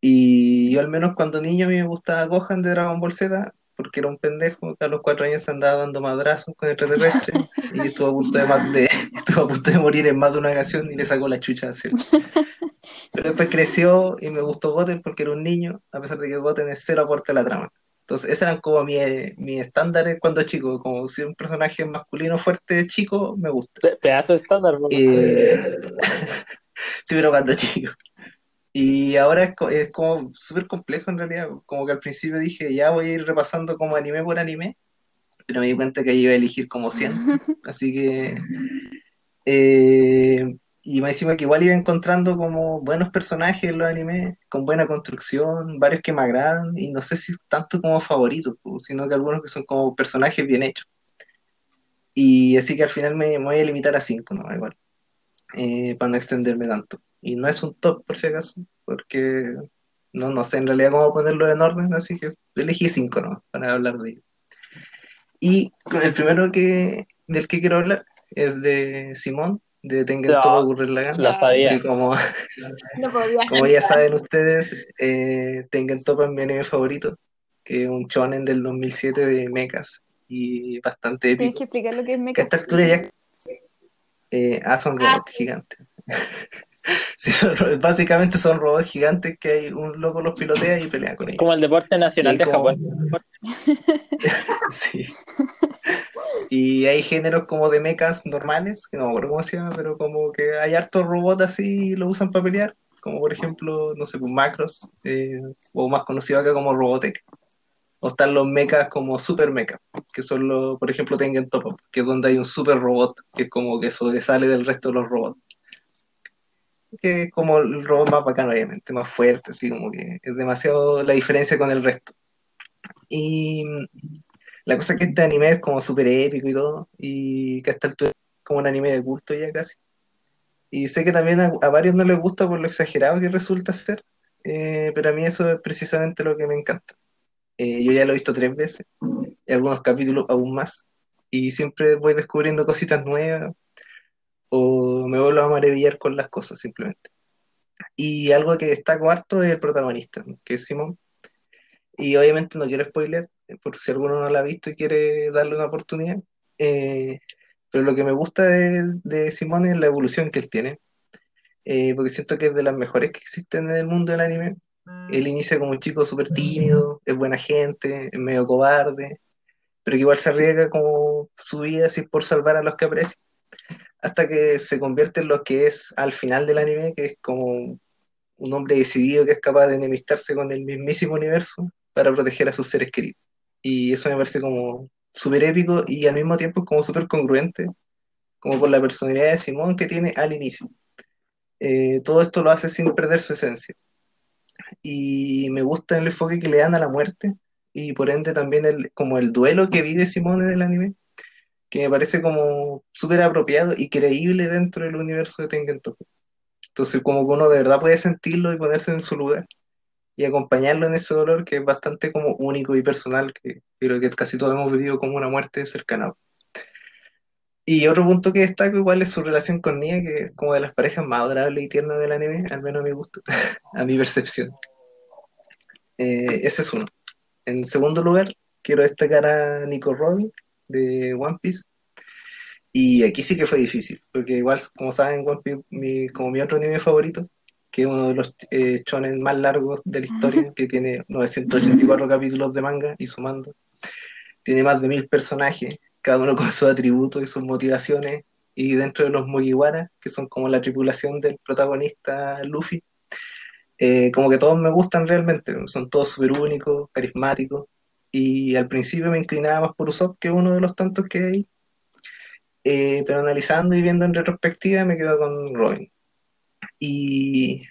Y 0.00 0.72
yo 0.72 0.80
al 0.80 0.88
menos 0.88 1.14
cuando 1.14 1.40
niño 1.40 1.66
a 1.66 1.68
mí 1.68 1.76
me 1.76 1.86
gustaba 1.86 2.26
Gohan 2.26 2.62
de 2.62 2.70
Dragon 2.70 2.98
Ball 2.98 3.12
Z, 3.12 3.54
porque 3.76 4.00
era 4.00 4.08
un 4.08 4.18
pendejo 4.18 4.74
que 4.76 4.84
a 4.84 4.88
los 4.88 5.00
cuatro 5.02 5.26
años 5.26 5.42
se 5.42 5.50
andaba 5.50 5.78
dando 5.78 6.00
madrazos 6.00 6.54
con 6.56 6.68
extraterrestres 6.68 7.36
y 7.70 7.86
estuvo 7.86 8.08
a 8.08 8.12
punto 8.12 8.38
de, 8.38 8.44
ma- 8.46 8.58
de- 8.58 8.88
estuvo 9.14 9.44
a 9.44 9.48
punto 9.48 9.70
de 9.70 9.78
morir 9.78 10.06
en 10.06 10.18
más 10.18 10.32
de 10.32 10.38
una 10.38 10.50
ocasión 10.50 10.90
y 10.90 10.96
le 10.96 11.04
sacó 11.04 11.28
la 11.28 11.38
chucha 11.40 11.68
a 11.68 11.72
Cell. 11.72 11.92
Pero 13.12 13.28
después 13.28 13.48
creció 13.50 14.16
y 14.20 14.30
me 14.30 14.40
gustó 14.42 14.72
Goten 14.72 15.02
porque 15.02 15.22
era 15.22 15.32
un 15.32 15.42
niño, 15.42 15.80
a 15.92 16.00
pesar 16.00 16.18
de 16.18 16.28
que 16.28 16.36
Goten 16.36 16.68
es 16.68 16.82
cero 16.84 17.02
aporte 17.02 17.32
a 17.32 17.34
la 17.34 17.44
trama. 17.44 17.72
Entonces, 18.02 18.30
esos 18.30 18.42
eran 18.42 18.60
como 18.60 18.84
mis 18.84 19.36
mis 19.36 19.60
estándares 19.60 20.18
cuando 20.20 20.42
chico, 20.44 20.78
como 20.80 21.08
si 21.08 21.22
un 21.22 21.34
personaje 21.34 21.84
masculino 21.84 22.38
fuerte 22.38 22.86
chico, 22.86 23.36
me 23.36 23.50
gusta. 23.50 23.80
Pe- 23.80 23.96
Pedazo 23.96 24.34
estándar, 24.34 24.78
¿no? 24.80 24.88
Eh, 24.90 25.78
sí, 27.04 27.14
pero 27.14 27.30
cuando 27.30 27.54
chico. 27.54 27.90
Y 28.78 29.16
ahora 29.16 29.44
es, 29.44 29.54
co- 29.56 29.70
es 29.70 29.90
como 29.92 30.30
súper 30.34 30.66
complejo 30.66 31.10
en 31.10 31.18
realidad, 31.18 31.48
como 31.66 31.86
que 31.86 31.92
al 31.92 31.98
principio 32.00 32.38
dije, 32.38 32.74
ya 32.74 32.90
voy 32.90 33.06
a 33.06 33.12
ir 33.14 33.24
repasando 33.26 33.76
como 33.78 33.96
anime 33.96 34.22
por 34.22 34.38
anime, 34.38 34.76
pero 35.46 35.60
me 35.60 35.66
di 35.68 35.76
cuenta 35.76 36.04
que 36.04 36.14
iba 36.14 36.32
a 36.32 36.36
elegir 36.36 36.68
como 36.68 36.90
100, 36.90 37.12
así 37.64 37.92
que... 37.92 38.38
eh, 39.44 40.56
y 40.82 41.00
más 41.00 41.12
encima 41.12 41.36
que 41.36 41.44
igual 41.44 41.62
iba 41.64 41.74
encontrando 41.74 42.36
como 42.36 42.80
buenos 42.80 43.08
personajes 43.10 43.70
en 43.70 43.78
los 43.78 43.88
animes, 43.88 44.36
con 44.48 44.64
buena 44.64 44.86
construcción, 44.86 45.78
varios 45.80 46.02
que 46.02 46.12
me 46.12 46.22
agradan, 46.22 46.76
y 46.78 46.92
no 46.92 47.02
sé 47.02 47.16
si 47.16 47.34
tanto 47.48 47.80
como 47.80 48.00
favoritos, 48.00 48.54
sino 48.78 49.08
que 49.08 49.14
algunos 49.14 49.42
que 49.42 49.48
son 49.48 49.64
como 49.64 49.96
personajes 49.96 50.46
bien 50.46 50.62
hechos. 50.62 50.86
Y 52.14 52.56
así 52.56 52.76
que 52.76 52.84
al 52.84 52.88
final 52.88 53.14
me, 53.16 53.38
me 53.38 53.44
voy 53.44 53.60
a 53.60 53.64
limitar 53.64 53.94
a 53.96 54.00
5, 54.00 54.34
¿no? 54.34 54.52
Igual, 54.54 54.76
eh, 55.56 55.96
para 55.98 56.10
no 56.10 56.16
extenderme 56.16 56.68
tanto. 56.68 57.00
Y 57.26 57.34
no 57.34 57.48
es 57.48 57.60
un 57.64 57.74
top, 57.74 58.04
por 58.06 58.16
si 58.16 58.28
acaso, 58.28 58.60
porque 58.84 59.56
no, 60.12 60.30
no 60.30 60.44
sé 60.44 60.58
en 60.58 60.66
realidad 60.68 60.92
cómo 60.92 61.12
ponerlo 61.12 61.50
en 61.50 61.60
orden, 61.60 61.92
así 61.92 62.18
que 62.18 62.28
elegí 62.54 62.88
5, 62.88 63.20
¿no? 63.20 63.44
Para 63.50 63.72
hablar 63.74 63.98
de 63.98 64.10
ello. 64.10 64.20
Y 65.40 65.72
el 66.04 66.14
primero 66.14 66.52
que, 66.52 67.06
del 67.26 67.48
que 67.48 67.60
quiero 67.60 67.78
hablar 67.78 68.04
es 68.30 68.62
de 68.62 69.12
Simón, 69.14 69.60
de 69.82 70.04
Tengen 70.04 70.32
No, 70.32 70.40
Toppa 70.40 70.60
Gurren 70.60 70.94
Lagann. 70.94 71.20
Lo 71.20 71.34
sabía. 71.34 71.80
como, 71.82 72.14
No 72.98 73.10
podía. 73.12 73.40
como 73.48 73.66
ya 73.66 73.80
saben 73.80 74.14
ustedes, 74.14 74.74
eh, 75.00 75.66
Tengen 75.70 76.04
Toppa 76.04 76.26
es 76.26 76.30
mi 76.30 76.42
anime 76.42 76.62
favorito, 76.64 77.18
que 77.64 77.82
es 77.84 77.88
un 77.88 78.06
shonen 78.06 78.44
del 78.44 78.62
2007 78.62 79.26
de 79.26 79.48
mechas 79.48 80.00
y 80.28 80.78
bastante 80.80 81.34
Tienes 81.36 81.48
épico. 81.54 81.58
que 81.58 81.64
explicar 81.64 81.94
lo 81.96 82.04
que 82.04 82.14
es 82.14 82.34
Que 82.34 82.40
a 82.40 82.44
esta 82.44 82.56
altura 82.56 82.86
ya... 82.86 83.10
Eh, 84.30 84.60
ah, 84.64 84.76
son 84.78 84.96
Ah, 85.00 85.14
robots 85.14 85.32
gigantes. 85.32 85.78
Sí, 87.18 87.30
son 87.32 87.56
ro- 87.56 87.78
básicamente 87.80 88.38
son 88.38 88.58
robots 88.60 88.86
gigantes 88.86 89.36
que 89.40 89.50
hay 89.50 89.72
un 89.72 90.00
loco 90.00 90.20
los 90.22 90.34
pilotea 90.38 90.78
y 90.78 90.86
pelea 90.86 91.16
con 91.16 91.28
ellos. 91.28 91.38
Como 91.38 91.52
el 91.54 91.60
deporte 91.60 91.98
nacional 91.98 92.38
de 92.38 92.44
como- 92.44 92.68
Japón. 92.68 92.80
Sí. 94.70 95.06
Y 96.50 96.86
hay 96.86 97.02
géneros 97.02 97.44
como 97.46 97.68
de 97.70 97.80
mechas 97.80 98.24
normales, 98.26 98.86
que 98.86 98.96
no 98.98 99.04
me 99.04 99.10
acuerdo 99.10 99.30
cómo 99.30 99.42
se 99.42 99.56
llama, 99.56 99.70
pero 99.74 99.96
como 99.96 100.32
que 100.32 100.58
hay 100.58 100.74
hartos 100.74 101.04
robots 101.06 101.42
así 101.42 101.90
y 101.92 101.96
lo 101.96 102.08
usan 102.08 102.30
para 102.30 102.44
pelear, 102.44 102.76
como 103.00 103.20
por 103.20 103.32
ejemplo, 103.32 103.94
no 103.94 104.06
sé, 104.06 104.18
pues 104.18 104.32
Macros, 104.32 104.88
eh, 105.04 105.40
o 105.72 105.88
más 105.88 106.04
conocido 106.04 106.40
acá 106.40 106.52
como 106.52 106.74
Robotech. 106.74 107.22
O 108.00 108.08
están 108.08 108.34
los 108.34 108.46
mechas 108.46 108.88
como 108.90 109.18
super 109.18 109.50
mechas, 109.50 109.78
que 110.12 110.22
son 110.22 110.46
los, 110.46 110.78
por 110.78 110.90
ejemplo, 110.90 111.16
Tengen 111.16 111.48
Toppa, 111.48 111.74
que 111.90 112.00
es 112.00 112.06
donde 112.06 112.28
hay 112.28 112.36
un 112.36 112.44
super 112.44 112.78
robot, 112.78 113.18
que 113.34 113.44
es 113.44 113.50
como 113.50 113.80
que 113.80 113.90
sobresale 113.90 114.46
del 114.46 114.66
resto 114.66 114.88
de 114.90 114.94
los 114.96 115.08
robots. 115.08 115.40
Que 117.00 117.22
es 117.22 117.30
como 117.30 117.58
el 117.58 117.84
robot 117.84 118.10
más 118.10 118.24
bacano, 118.24 118.52
obviamente, 118.52 118.92
más 118.92 119.08
fuerte, 119.08 119.50
así 119.50 119.68
como 119.68 119.90
que 119.90 120.20
es 120.22 120.36
demasiado 120.36 121.02
la 121.02 121.12
diferencia 121.12 121.58
con 121.58 121.70
el 121.70 121.82
resto. 121.82 122.12
Y 123.08 123.64
la 124.64 124.76
cosa 124.76 124.94
es 124.94 124.98
que 124.98 125.04
este 125.06 125.22
anime 125.22 125.50
es 125.50 125.60
como 125.60 125.80
súper 125.80 126.06
épico 126.06 126.48
y 126.48 126.52
todo, 126.52 126.88
y 126.98 127.62
que 127.62 127.70
hasta 127.70 127.88
altura 127.88 128.10
es 128.10 128.44
como 128.44 128.60
un 128.60 128.66
anime 128.66 128.92
de 128.92 129.02
culto 129.02 129.34
ya 129.34 129.52
casi. 129.52 129.74
Y 130.70 130.88
sé 130.88 131.04
que 131.04 131.12
también 131.12 131.40
a, 131.40 131.52
a 131.62 131.68
varios 131.68 131.94
no 131.94 132.04
les 132.04 132.18
gusta 132.18 132.48
por 132.48 132.60
lo 132.60 132.66
exagerado 132.66 133.20
que 133.20 133.28
resulta 133.28 133.72
ser, 133.72 134.02
eh, 134.44 134.92
pero 134.94 135.10
a 135.10 135.12
mí 135.12 135.24
eso 135.24 135.50
es 135.50 135.60
precisamente 135.60 136.24
lo 136.24 136.36
que 136.36 136.46
me 136.46 136.54
encanta. 136.54 136.94
Eh, 137.58 137.82
yo 137.84 137.92
ya 137.92 138.04
lo 138.04 138.12
he 138.12 138.14
visto 138.14 138.32
tres 138.32 138.54
veces, 138.54 138.86
y 139.46 139.52
algunos 139.52 139.82
capítulos 139.82 140.26
aún 140.28 140.54
más, 140.54 140.84
y 141.30 141.50
siempre 141.50 141.94
voy 141.94 142.14
descubriendo 142.14 142.66
cositas 142.66 143.04
nuevas, 143.04 143.54
me 145.08 145.20
vuelvo 145.20 145.40
a 145.40 145.48
maravillar 145.48 145.98
con 145.98 146.16
las 146.16 146.28
cosas 146.28 146.58
simplemente. 146.58 147.10
Y 147.94 148.32
algo 148.32 148.56
que 148.58 148.66
destaco 148.66 149.10
harto 149.10 149.42
es 149.42 149.52
el 149.52 149.60
protagonista, 149.60 150.24
que 150.44 150.54
es 150.54 150.64
Simón. 150.64 150.98
Y 151.96 152.16
obviamente 152.16 152.58
no 152.58 152.66
quiero 152.66 152.84
spoiler, 152.84 153.28
por 153.62 153.76
si 153.76 153.90
alguno 153.90 154.20
no 154.20 154.28
la 154.28 154.40
ha 154.40 154.42
visto 154.42 154.70
y 154.70 154.74
quiere 154.74 155.30
darle 155.30 155.56
una 155.56 155.66
oportunidad. 155.66 156.16
Eh, 156.58 157.20
pero 157.70 157.84
lo 157.84 157.94
que 157.94 158.04
me 158.04 158.12
gusta 158.12 158.44
de, 158.44 158.84
de 159.04 159.30
Simón 159.30 159.66
es 159.66 159.78
la 159.78 159.86
evolución 159.86 160.30
que 160.30 160.38
él 160.38 160.50
tiene, 160.50 160.78
eh, 161.64 161.94
porque 161.94 162.10
siento 162.10 162.38
que 162.38 162.46
es 162.46 162.54
de 162.54 162.62
las 162.62 162.76
mejores 162.76 163.10
que 163.10 163.18
existen 163.18 163.68
en 163.68 163.76
el 163.76 163.86
mundo 163.86 164.12
del 164.12 164.20
anime. 164.20 164.56
Él 165.10 165.26
inicia 165.26 165.58
como 165.58 165.72
un 165.72 165.80
chico 165.80 166.04
súper 166.04 166.28
tímido, 166.28 167.02
es 167.04 167.16
buena 167.16 167.36
gente, 167.36 168.08
es 168.12 168.18
medio 168.20 168.46
cobarde, 168.46 169.20
pero 169.82 169.96
que 169.96 170.00
igual 170.00 170.16
se 170.16 170.28
arriesga 170.28 170.70
como 170.70 171.28
su 171.34 171.60
vida 171.60 171.86
así 171.86 172.02
por 172.02 172.22
salvar 172.22 172.56
a 172.56 172.62
los 172.62 172.76
que 172.76 172.84
aprecia, 172.84 173.16
hasta 174.06 174.28
que 174.28 174.58
se 174.58 174.78
convierte 174.78 175.20
en 175.20 175.28
lo 175.28 175.42
que 175.42 175.66
es 175.66 175.92
al 175.96 176.12
final 176.12 176.46
del 176.46 176.58
anime, 176.58 176.94
que 176.94 177.04
es 177.06 177.16
como 177.20 177.78
un 178.36 178.52
hombre 178.52 178.76
decidido 178.76 179.24
que 179.26 179.32
es 179.32 179.40
capaz 179.40 179.66
de 179.68 179.76
enemistarse 179.76 180.34
con 180.34 180.52
el 180.52 180.64
mismísimo 180.64 181.14
universo 181.14 181.68
para 181.92 182.12
proteger 182.14 182.48
a 182.48 182.52
sus 182.52 182.68
seres 182.68 182.90
queridos. 182.92 183.20
Y 183.62 183.92
eso 183.92 184.08
me 184.08 184.16
parece 184.16 184.40
como 184.40 184.88
súper 185.12 185.44
épico 185.44 185.84
y 185.88 186.06
al 186.06 186.14
mismo 186.14 186.36
tiempo 186.36 186.64
como 186.64 186.82
súper 186.82 187.08
congruente, 187.08 187.66
como 188.38 188.60
por 188.60 188.70
la 188.70 188.80
personalidad 188.80 189.32
de 189.32 189.38
Simón 189.38 189.76
que 189.76 189.86
tiene 189.86 190.14
al 190.16 190.32
inicio. 190.32 190.68
Eh, 191.58 192.00
todo 192.04 192.22
esto 192.22 192.42
lo 192.42 192.50
hace 192.50 192.68
sin 192.68 192.94
perder 192.94 193.18
su 193.20 193.32
esencia. 193.32 193.74
Y 194.82 195.50
me 195.50 195.62
gusta 195.62 195.98
el 195.98 196.06
enfoque 196.06 196.38
que 196.38 196.48
le 196.48 196.58
dan 196.58 196.74
a 196.74 196.78
la 196.78 196.88
muerte 196.88 197.34
y 197.72 197.92
por 197.92 198.10
ende 198.10 198.32
también 198.32 198.64
el, 198.66 198.92
como 198.92 199.18
el 199.18 199.32
duelo 199.32 199.68
que 199.68 199.82
vive 199.82 200.06
Simón 200.06 200.42
en 200.42 200.50
el 200.50 200.62
anime, 200.62 200.94
que 201.70 201.80
me 201.80 201.90
parece 201.90 202.22
como 202.22 202.84
súper 202.92 203.22
apropiado 203.22 203.74
y 203.76 203.88
creíble 203.88 204.48
dentro 204.48 204.84
del 204.84 204.96
universo 204.96 205.42
de 205.42 205.48
Tengen. 205.48 205.80
Entonces 206.68 207.02
como 207.02 207.26
que 207.26 207.34
uno 207.34 207.48
de 207.48 207.58
verdad 207.58 207.80
puede 207.80 207.96
sentirlo 207.96 208.52
y 208.52 208.58
ponerse 208.58 208.92
en 208.92 209.00
su 209.00 209.16
lugar 209.16 209.46
y 210.16 210.24
acompañarlo 210.24 210.86
en 210.86 210.94
ese 210.94 211.14
dolor 211.14 211.44
que 211.44 211.56
es 211.56 211.64
bastante 211.64 212.12
como 212.12 212.34
único 212.36 212.74
y 212.74 212.82
personal, 212.82 213.32
que 213.34 213.60
creo 213.78 214.00
que 214.00 214.10
casi 214.10 214.38
todos 214.38 214.54
hemos 214.54 214.72
vivido 214.72 214.98
como 214.98 215.16
una 215.16 215.28
muerte 215.28 215.64
cercana. 215.66 216.12
Y 217.66 217.88
otro 217.88 218.04
punto 218.06 218.32
que 218.32 218.40
destaco 218.40 218.76
igual 218.76 219.02
es 219.02 219.10
su 219.10 219.22
relación 219.22 219.60
con 219.60 219.80
Nia, 219.80 220.00
que 220.00 220.14
es 220.26 220.32
como 220.36 220.54
de 220.54 220.60
las 220.60 220.72
parejas 220.72 221.04
más 221.04 221.20
adorables 221.20 221.64
y 221.64 221.68
tiernas 221.68 221.98
del 221.98 222.12
anime, 222.12 222.44
al 222.50 222.62
menos 222.62 222.80
a 222.80 222.84
mi 222.84 222.92
gusto, 222.92 223.20
a 223.74 223.84
mi 223.84 223.96
percepción. 223.98 224.52
Eh, 225.98 226.40
ese 226.44 226.62
es 226.62 226.72
uno. 226.72 226.86
En 227.44 227.64
segundo 227.64 228.02
lugar, 228.02 228.28
quiero 228.62 228.82
destacar 228.82 229.26
a 229.26 229.66
Nico 229.66 229.94
Robin 229.94 230.32
de 230.68 231.14
One 231.14 231.38
Piece. 231.40 231.64
Y 232.72 233.04
aquí 233.04 233.22
sí 233.22 233.36
que 233.36 233.46
fue 233.46 233.58
difícil, 233.58 234.02
porque 234.12 234.34
igual, 234.34 234.60
como 234.76 234.92
saben, 234.92 235.26
One 235.26 235.40
Piece, 235.42 235.62
mi, 235.70 236.08
como 236.08 236.30
mi 236.30 236.40
otro 236.40 236.58
anime 236.58 236.78
favorito, 236.78 237.22
que 237.70 237.82
es 237.82 237.88
uno 237.88 238.08
de 238.08 238.14
los 238.14 238.34
eh, 238.50 238.82
shonen 238.86 239.22
más 239.22 239.36
largos 239.36 239.80
de 239.84 240.00
la 240.00 240.06
historia, 240.06 240.52
que 240.54 240.66
tiene 240.66 241.04
984 241.08 242.08
capítulos 242.08 242.52
de 242.54 242.62
manga 242.62 242.94
y 242.98 243.06
sumando. 243.06 243.54
Tiene 244.42 244.62
más 244.62 244.80
de 244.80 244.88
mil 244.88 245.08
personajes, 245.08 245.78
cada 246.02 246.18
uno 246.18 246.36
con 246.36 246.50
sus 246.52 246.68
atributos 246.68 247.22
y 247.22 247.26
sus 247.26 247.42
motivaciones. 247.42 248.24
Y 248.54 248.74
dentro 248.74 249.04
de 249.04 249.10
los 249.10 249.26
Mugiwara, 249.26 249.90
que 250.00 250.08
son 250.08 250.28
como 250.28 250.48
la 250.48 250.62
tripulación 250.62 251.20
del 251.20 251.38
protagonista 251.44 252.42
Luffy, 252.44 252.82
eh, 253.78 254.10
como 254.10 254.30
que 254.30 254.38
todos 254.38 254.58
me 254.58 254.70
gustan 254.70 255.06
realmente, 255.06 255.54
son 255.66 255.90
todos 255.90 256.08
súper 256.08 256.32
únicos, 256.32 256.88
carismáticos. 256.92 257.66
Y 258.18 258.56
al 258.56 258.66
principio 258.66 259.10
me 259.10 259.18
inclinaba 259.18 259.66
más 259.66 259.76
por 259.76 259.90
Usopp, 259.90 260.18
que 260.18 260.30
uno 260.30 260.54
de 260.54 260.60
los 260.60 260.74
tantos 260.74 261.04
que 261.06 261.18
hay. 261.18 261.48
Eh, 262.64 263.04
pero 263.06 263.20
analizando 263.20 263.76
y 263.76 263.82
viendo 263.82 264.06
en 264.06 264.14
retrospectiva, 264.14 264.86
me 264.86 264.96
quedo 264.96 265.18
con 265.18 265.54
Robin. 265.54 265.92
Y 266.78 267.62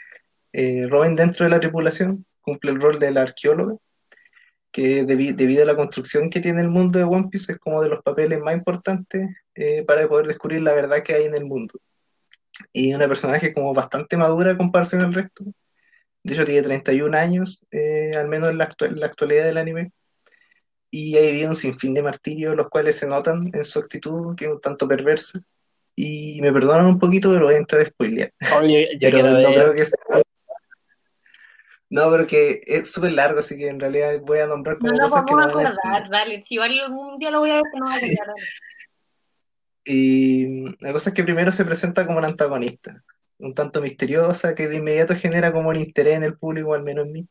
eh, 0.53 0.88
Robin 0.88 1.15
dentro 1.15 1.45
de 1.45 1.49
la 1.49 1.60
tripulación 1.60 2.25
cumple 2.41 2.71
el 2.71 2.79
rol 2.79 2.99
del 2.99 3.17
arqueólogo, 3.17 3.81
que 4.71 5.03
debi 5.03 5.31
debido 5.34 5.63
a 5.63 5.65
la 5.65 5.75
construcción 5.75 6.29
que 6.29 6.41
tiene 6.41 6.62
el 6.62 6.69
mundo 6.69 6.99
de 6.99 7.05
One 7.05 7.29
Piece 7.31 7.53
es 7.53 7.60
como 7.60 7.81
de 7.81 7.89
los 7.89 8.03
papeles 8.03 8.39
más 8.39 8.55
importantes 8.55 9.27
eh, 9.55 9.84
para 9.84 10.08
poder 10.08 10.27
descubrir 10.27 10.62
la 10.62 10.73
verdad 10.73 11.01
que 11.03 11.15
hay 11.15 11.25
en 11.25 11.36
el 11.36 11.45
mundo. 11.45 11.79
Y 12.71 12.93
una 12.93 13.08
personaje 13.08 13.51
como 13.53 13.73
bastante 13.73 14.15
madura 14.15 14.51
en 14.51 14.58
comparación 14.58 15.01
al 15.01 15.13
resto. 15.13 15.43
De 16.23 16.34
hecho 16.34 16.45
tiene 16.45 16.62
31 16.62 17.17
años, 17.17 17.65
eh, 17.71 18.13
al 18.15 18.27
menos 18.27 18.49
en 18.49 18.60
la, 18.60 18.65
actualidad 18.65 19.45
del 19.45 19.58
anime. 19.58 19.91
Y 20.97 21.17
ha 21.17 21.21
vivido 21.21 21.49
un 21.49 21.58
sinfín 21.58 21.93
de 21.93 22.01
martirios, 22.01 22.55
los 22.55 22.69
cuales 22.69 22.95
se 22.95 23.05
notan 23.05 23.51
en 23.53 23.65
su 23.65 23.79
actitud, 23.79 24.34
que 24.34 24.45
es 24.45 24.51
un 24.51 24.62
tanto 24.62 24.88
perversa. 24.88 25.41
Y 25.93 26.39
me 26.41 26.53
perdonan 26.53 26.86
un 26.86 26.99
poquito, 26.99 27.34
pero 27.34 27.47
voy 27.47 27.55
a 27.55 27.58
entrar 27.58 27.81
a 27.81 27.86
spoilear. 27.86 28.31
Oye, 28.62 28.91
yo 28.93 29.10
pero 29.10 29.19
quiero 29.19 29.29
no 29.31 29.49
ver. 29.49 29.53
creo 29.55 29.73
que 29.73 29.86
sea... 29.86 30.21
No, 31.89 32.15
es 32.15 32.91
súper 32.91 33.12
largo, 33.12 33.39
así 33.39 33.58
que 33.58 33.67
en 33.67 33.81
realidad 33.81 34.21
voy 34.21 34.39
a 34.39 34.47
nombrar 34.47 34.77
como 34.77 34.93
no 34.93 34.97
nos 34.99 35.12
cosas 35.12 35.25
que 35.25 35.36
vamos 35.36 35.53
no 35.53 35.60
a 35.60 35.63
van 35.63 35.65
a 35.65 35.69
acordar, 35.75 36.10
dale. 36.10 36.41
Si 36.43 36.58
algún 36.58 37.19
día 37.19 37.29
lo 37.29 37.39
voy 37.41 37.51
a 37.51 37.55
ver, 37.55 37.63
que 37.73 37.79
no 37.79 37.86
va 37.88 37.91
a 37.91 37.95
acordar. 37.97 38.36
Y 39.84 40.63
la 40.79 40.93
cosa 40.93 41.10
es 41.10 41.13
que 41.13 41.23
primero 41.23 41.51
se 41.51 41.65
presenta 41.65 42.05
como 42.05 42.19
una 42.19 42.27
antagonista, 42.27 43.03
un 43.39 43.53
tanto 43.53 43.81
misteriosa, 43.81 44.55
que 44.55 44.69
de 44.69 44.77
inmediato 44.77 45.13
genera 45.13 45.51
como 45.51 45.73
el 45.73 45.79
interés 45.79 46.15
en 46.15 46.23
el 46.23 46.38
público, 46.38 46.73
al 46.73 46.84
menos 46.84 47.05
en 47.08 47.12
mí. 47.12 47.27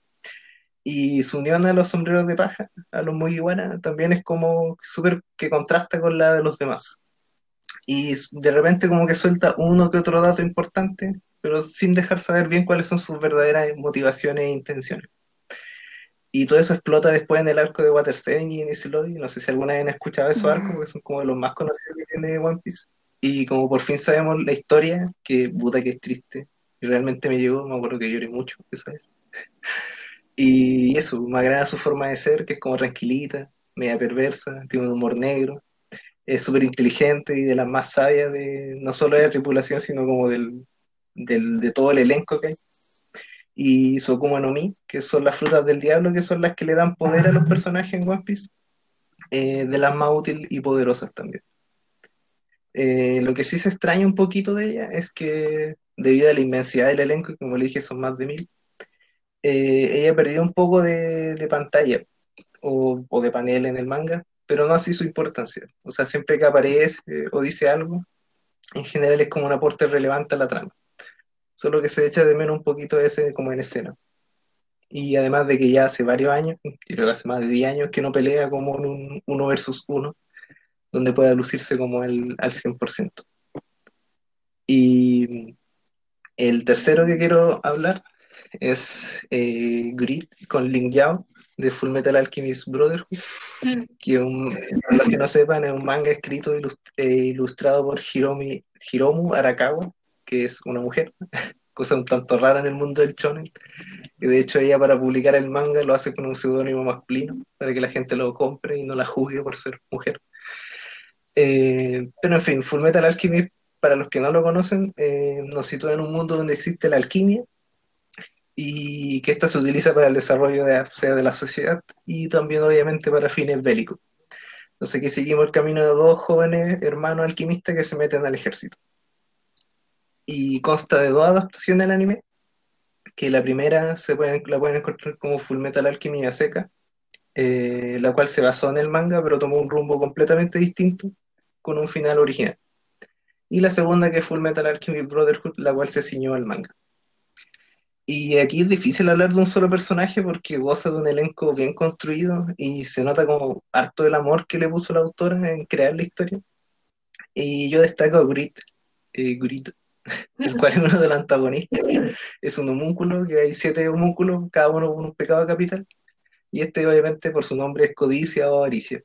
Y 0.85 1.23
su 1.23 1.39
unión 1.39 1.65
a 1.65 1.73
los 1.73 1.89
sombreros 1.89 2.27
de 2.27 2.37
paja, 2.37 2.71
a 2.93 3.03
los 3.03 3.15
Mugiwara, 3.15 3.81
también 3.81 4.13
es 4.13 4.23
como 4.23 4.77
súper 4.83 5.23
que 5.37 5.51
contrasta 5.51 6.01
con 6.01 6.19
la 6.19 6.35
de 6.35 6.43
los 6.43 6.59
demás. 6.59 7.01
Y 7.87 8.15
de 8.31 8.51
repente 8.51 8.89
como 8.89 9.07
que 9.07 9.15
suelta 9.15 9.55
uno 9.59 9.91
que 9.91 9.99
otro 9.99 10.21
dato 10.21 10.43
importante, 10.43 11.15
pero 11.41 11.63
sin 11.63 11.95
dejar 11.95 12.21
saber 12.21 12.49
bien 12.49 12.65
cuáles 12.67 12.87
son 12.87 12.99
sus 12.99 13.19
verdaderas 13.19 13.69
motivaciones 13.77 14.45
e 14.45 14.51
intenciones. 14.51 15.09
Y 16.37 16.47
todo 16.47 16.59
eso 16.59 16.75
explota 16.75 17.13
después 17.13 17.41
en 17.41 17.49
el 17.49 17.61
arco 17.61 17.83
de 17.83 17.91
Water 17.91 18.13
7 18.13 18.43
y 18.51 18.61
en 18.61 18.69
Easy 18.69 18.89
Lobby. 18.89 19.15
No 19.15 19.29
sé 19.29 19.39
si 19.41 19.51
alguna 19.53 19.75
vez 19.75 19.83
han 19.83 19.89
escuchado 19.91 20.31
esos 20.31 20.45
arcos, 20.47 20.73
porque 20.73 20.91
son 20.91 21.01
como 21.03 21.23
los 21.23 21.37
más 21.37 21.55
conocidos 21.55 21.97
que 21.97 22.05
tiene 22.07 22.39
One 22.39 22.61
Piece. 22.63 22.87
Y 23.21 23.47
como 23.47 23.69
por 23.69 23.81
fin 23.81 23.99
sabemos 23.99 24.43
la 24.45 24.53
historia, 24.53 25.13
que 25.23 25.49
puta 25.49 25.81
que 25.81 25.91
es 25.91 26.01
triste, 26.01 26.49
y 26.81 26.87
realmente 26.87 27.29
me 27.29 27.39
llegó, 27.39 27.67
me 27.69 27.77
acuerdo 27.77 28.01
que 28.01 28.11
lloré 28.11 28.29
mucho 28.29 28.57
esa 28.71 28.91
vez. 28.91 29.13
Y 30.37 30.97
eso, 30.99 31.21
me 31.23 31.39
agrada 31.39 31.67
su 31.67 31.77
forma 31.77 32.09
de 32.09 32.17
ser, 32.17 32.45
que 32.45 32.55
es 32.55 32.61
como 32.61 32.77
tranquilita, 32.77 33.51
media 33.77 33.99
perversa, 33.99 34.63
tiene 34.69 34.87
un 34.87 34.93
humor 34.95 35.17
negro. 35.17 35.63
es 36.27 36.43
súper 36.45 36.65
inteligente 36.65 37.39
y 37.39 37.43
de 37.45 37.55
las 37.57 37.67
más 37.69 37.93
sabias 37.93 38.33
de 38.33 38.77
no 38.81 38.93
solo 38.95 39.17
de 39.17 39.25
la 39.25 39.31
tripulación, 39.31 39.81
sino 39.81 40.07
como 40.07 40.29
del, 40.31 40.67
del- 41.15 41.61
de 41.61 41.73
todo 41.73 41.91
el 41.93 41.99
elenco 41.99 42.41
que 42.41 42.49
hay. 42.49 42.55
Y 43.55 44.01
su 44.01 44.13
Akuma 44.15 44.41
no 44.41 44.51
Mi, 44.51 44.77
que 44.87 45.01
son 45.01 45.25
las 45.25 45.37
frutas 45.37 45.65
del 45.67 45.81
diablo, 45.81 46.13
que 46.13 46.23
son 46.23 46.41
las 46.41 46.55
que 46.57 46.65
le 46.65 46.75
dan 46.75 46.97
poder 46.97 47.27
a 47.29 47.33
los 47.33 47.45
personajes 47.49 47.95
en 47.95 48.09
One 48.09 48.23
Piece, 48.25 48.49
eh, 49.31 49.67
de 49.67 49.79
las 49.79 49.95
más 49.97 50.11
útiles 50.13 50.49
y 50.51 50.61
poderosas 50.61 51.13
también. 51.15 51.43
Eh, 52.73 53.21
lo 53.23 53.35
que 53.35 53.45
sí 53.45 53.59
se 53.59 53.69
extraña 53.69 54.07
un 54.07 54.15
poquito 54.15 54.55
de 54.55 54.71
ella 54.71 54.85
es 54.93 55.13
que, 55.13 55.77
debido 55.97 56.29
a 56.31 56.35
la 56.35 56.41
inmensidad 56.41 56.89
del 56.89 57.01
elenco, 57.01 57.33
y 57.33 57.37
como 57.37 57.57
le 57.57 57.67
dije, 57.67 57.81
son 57.81 58.01
más 58.01 58.19
de 58.19 58.27
mil, 58.27 58.51
eh, 59.45 60.01
ella 60.01 60.17
perdió 60.17 60.41
un 60.41 60.55
poco 60.55 60.81
de, 60.81 61.35
de 61.35 61.49
pantalla 61.49 62.03
o, 62.63 63.05
o 63.07 63.21
de 63.21 63.31
panel 63.31 63.67
en 63.67 63.77
el 63.77 63.87
manga, 63.87 64.25
pero 64.47 64.67
no 64.67 64.73
así 64.73 64.95
su 64.95 65.05
importancia. 65.05 65.67
O 65.83 65.91
sea, 65.91 66.07
siempre 66.07 66.39
que 66.39 66.47
aparece 66.47 67.01
eh, 67.07 67.27
o 67.31 67.43
dice 67.43 67.69
algo, 67.69 68.03
en 68.75 68.85
general 68.87 69.21
es 69.21 69.29
como 69.29 69.45
un 69.45 69.53
aporte 69.53 69.87
relevante 69.87 70.35
a 70.35 70.39
la 70.39 70.49
trama. 70.49 70.75
Solo 71.55 71.83
que 71.83 71.91
se 71.91 72.07
echa 72.07 72.25
de 72.25 72.35
menos 72.35 72.57
un 72.57 72.65
poquito 72.65 72.99
ese 72.99 73.35
como 73.35 73.53
en 73.53 73.61
escena. 73.61 73.95
Y 74.89 75.17
además 75.17 75.47
de 75.47 75.59
que 75.59 75.69
ya 75.69 75.85
hace 75.85 76.05
varios 76.05 76.31
años, 76.31 76.59
creo 76.87 77.05
que 77.05 77.13
hace 77.13 77.29
más 77.29 77.41
de 77.41 77.49
10 77.49 77.69
años, 77.71 77.91
que 77.93 78.01
no 78.01 78.13
pelea 78.13 78.49
como 78.49 78.79
en 78.79 78.87
un 78.87 79.23
uno 79.27 79.47
versus 79.47 79.85
uno, 79.89 80.17
donde 80.91 81.13
pueda 81.13 81.33
lucirse 81.33 81.77
como 81.77 82.03
el, 82.03 82.35
al 82.39 82.53
100%. 82.53 83.11
Y 84.67 85.55
el 86.39 86.65
tercero 86.65 87.05
que 87.05 87.19
quiero 87.19 87.61
hablar 87.63 88.03
es 88.61 89.27
eh, 89.31 89.93
Grid 89.95 90.25
con 90.49 90.71
Lin 90.71 90.91
Yao 90.91 91.27
de 91.57 91.71
Full 91.71 91.91
Metal 91.91 92.17
Alchemist 92.17 92.69
Brotherhood, 92.69 93.19
que 93.99 94.19
para 94.19 94.97
los 94.97 95.09
que 95.09 95.17
no 95.17 95.29
sepan 95.29 95.65
es 95.65 95.73
un 95.73 95.85
manga 95.85 96.11
escrito 96.11 96.55
e 96.97 97.07
ilustrado 97.07 97.85
por 97.85 98.01
Hiromi, 98.01 98.65
Hiromu 98.93 99.35
Arakawa, 99.35 99.93
que 100.25 100.45
es 100.45 100.61
una 100.65 100.81
mujer, 100.81 101.13
cosa 101.73 101.95
un 101.95 102.05
tanto 102.05 102.39
rara 102.39 102.61
en 102.61 102.67
el 102.67 102.75
mundo 102.75 103.03
del 103.03 103.15
shonen. 103.15 103.45
Y 104.21 104.27
de 104.27 104.39
hecho 104.39 104.59
ella 104.59 104.79
para 104.79 104.99
publicar 104.99 105.35
el 105.35 105.49
manga 105.49 105.83
lo 105.83 105.95
hace 105.95 106.15
con 106.15 106.27
un 106.27 106.35
seudónimo 106.35 106.83
masculino, 106.83 107.43
para 107.57 107.73
que 107.73 107.81
la 107.81 107.91
gente 107.91 108.17
lo 108.17 108.35
compre 108.35 108.79
y 108.79 108.83
no 108.83 108.95
la 108.95 109.07
juzgue 109.07 109.43
por 109.43 109.55
ser 109.55 109.81
mujer. 109.91 110.21
Eh, 111.37 112.09
pero 112.21 112.35
en 112.37 112.41
fin, 112.41 112.63
Full 112.63 112.81
Metal 112.81 113.05
Alchemist, 113.05 113.51
para 113.81 113.97
los 113.97 114.09
que 114.09 114.21
no 114.21 114.33
lo 114.33 114.43
conocen, 114.43 114.93
eh, 114.97 115.43
nos 115.45 115.67
sitúa 115.67 115.93
en 115.93 116.01
un 116.01 116.13
mundo 116.13 116.37
donde 116.37 116.55
existe 116.55 116.89
la 116.89 116.97
alquimia 116.97 117.45
y 118.57 119.21
que 119.23 119.33
ésta 119.33 119.49
se 119.49 119.59
utiliza 119.59 119.95
para 119.95 120.07
el 120.07 120.15
desarrollo 120.15 120.65
de, 120.65 120.85
de 121.01 121.23
la 121.23 121.33
sociedad 121.33 121.81
y 122.05 122.29
también 122.29 122.63
obviamente 122.63 123.11
para 123.11 123.29
fines 123.29 123.63
bélicos. 123.63 123.99
Entonces 124.75 125.01
aquí 125.01 125.09
seguimos 125.09 125.47
el 125.47 125.53
camino 125.53 125.83
de 125.83 125.89
dos 125.89 126.21
jóvenes 126.21 126.83
hermanos 126.83 127.25
alquimistas 127.25 127.75
que 127.75 127.85
se 127.85 127.97
meten 127.97 128.27
al 128.27 128.35
ejército. 128.35 128.77
Y 130.27 130.61
consta 130.61 131.03
de 131.03 131.11
dos 131.11 131.27
adaptaciones 131.27 131.87
del 131.87 131.95
anime, 131.95 132.23
que 133.15 133.31
la 133.31 133.43
primera 133.43 133.97
se 133.97 134.17
pueden, 134.17 134.43
la 134.47 134.59
pueden 134.59 134.77
encontrar 134.77 135.19
como 135.19 135.39
Full 135.39 135.59
Metal 135.59 135.87
Alchemy 135.87 136.25
a 136.25 136.33
seca, 136.33 136.71
eh, 137.35 137.99
la 138.01 138.13
cual 138.15 138.29
se 138.29 138.41
basó 138.41 138.71
en 138.71 138.79
el 138.79 138.89
manga, 138.89 139.23
pero 139.23 139.39
tomó 139.39 139.59
un 139.59 139.69
rumbo 139.69 139.99
completamente 139.99 140.59
distinto, 140.59 141.11
con 141.61 141.79
un 141.79 141.89
final 141.89 142.19
original. 142.19 142.59
Y 143.49 143.61
la 143.61 143.71
segunda 143.71 144.11
que 144.11 144.19
es 144.19 144.25
Full 144.25 144.41
Metal 144.41 144.67
Alchemy 144.67 145.03
Brotherhood, 145.03 145.55
la 145.59 145.75
cual 145.75 145.89
se 145.89 146.03
ciñó 146.03 146.35
al 146.35 146.47
manga. 146.47 146.71
Y 148.07 148.37
aquí 148.37 148.61
es 148.61 148.69
difícil 148.69 149.09
hablar 149.09 149.33
de 149.33 149.39
un 149.39 149.47
solo 149.47 149.71
personaje 149.71 150.23
porque 150.23 150.59
goza 150.59 150.91
de 150.91 150.97
un 150.97 151.09
elenco 151.09 151.55
bien 151.55 151.73
construido 151.73 152.47
y 152.59 152.85
se 152.85 153.03
nota 153.03 153.27
como 153.27 153.65
harto 153.73 154.07
el 154.07 154.15
amor 154.15 154.47
que 154.47 154.59
le 154.59 154.69
puso 154.69 154.93
la 154.93 155.01
autora 155.01 155.51
en 155.51 155.65
crear 155.65 155.97
la 155.97 156.03
historia. 156.03 156.39
Y 157.33 157.71
yo 157.71 157.81
destaco 157.81 158.19
a 158.19 158.25
Grit, 158.27 158.59
eh, 159.15 159.39
el 160.39 160.57
cual 160.59 160.73
es 160.73 160.79
uno 160.79 161.01
de 161.01 161.09
los 161.09 161.17
antagonistas. 161.17 161.81
Es 162.43 162.59
un 162.59 162.69
homúnculo, 162.69 163.27
que 163.27 163.41
hay 163.41 163.55
siete 163.55 163.89
homúnculos, 163.89 164.51
cada 164.53 164.69
uno 164.69 164.95
con 164.95 165.07
un 165.07 165.15
pecado 165.15 165.47
capital. 165.47 165.87
Y 166.51 166.61
este 166.61 166.87
obviamente 166.87 167.31
por 167.31 167.43
su 167.43 167.57
nombre 167.57 167.87
es 167.87 167.95
codicia 167.95 168.53
o 168.53 168.59
avaricia. 168.59 169.03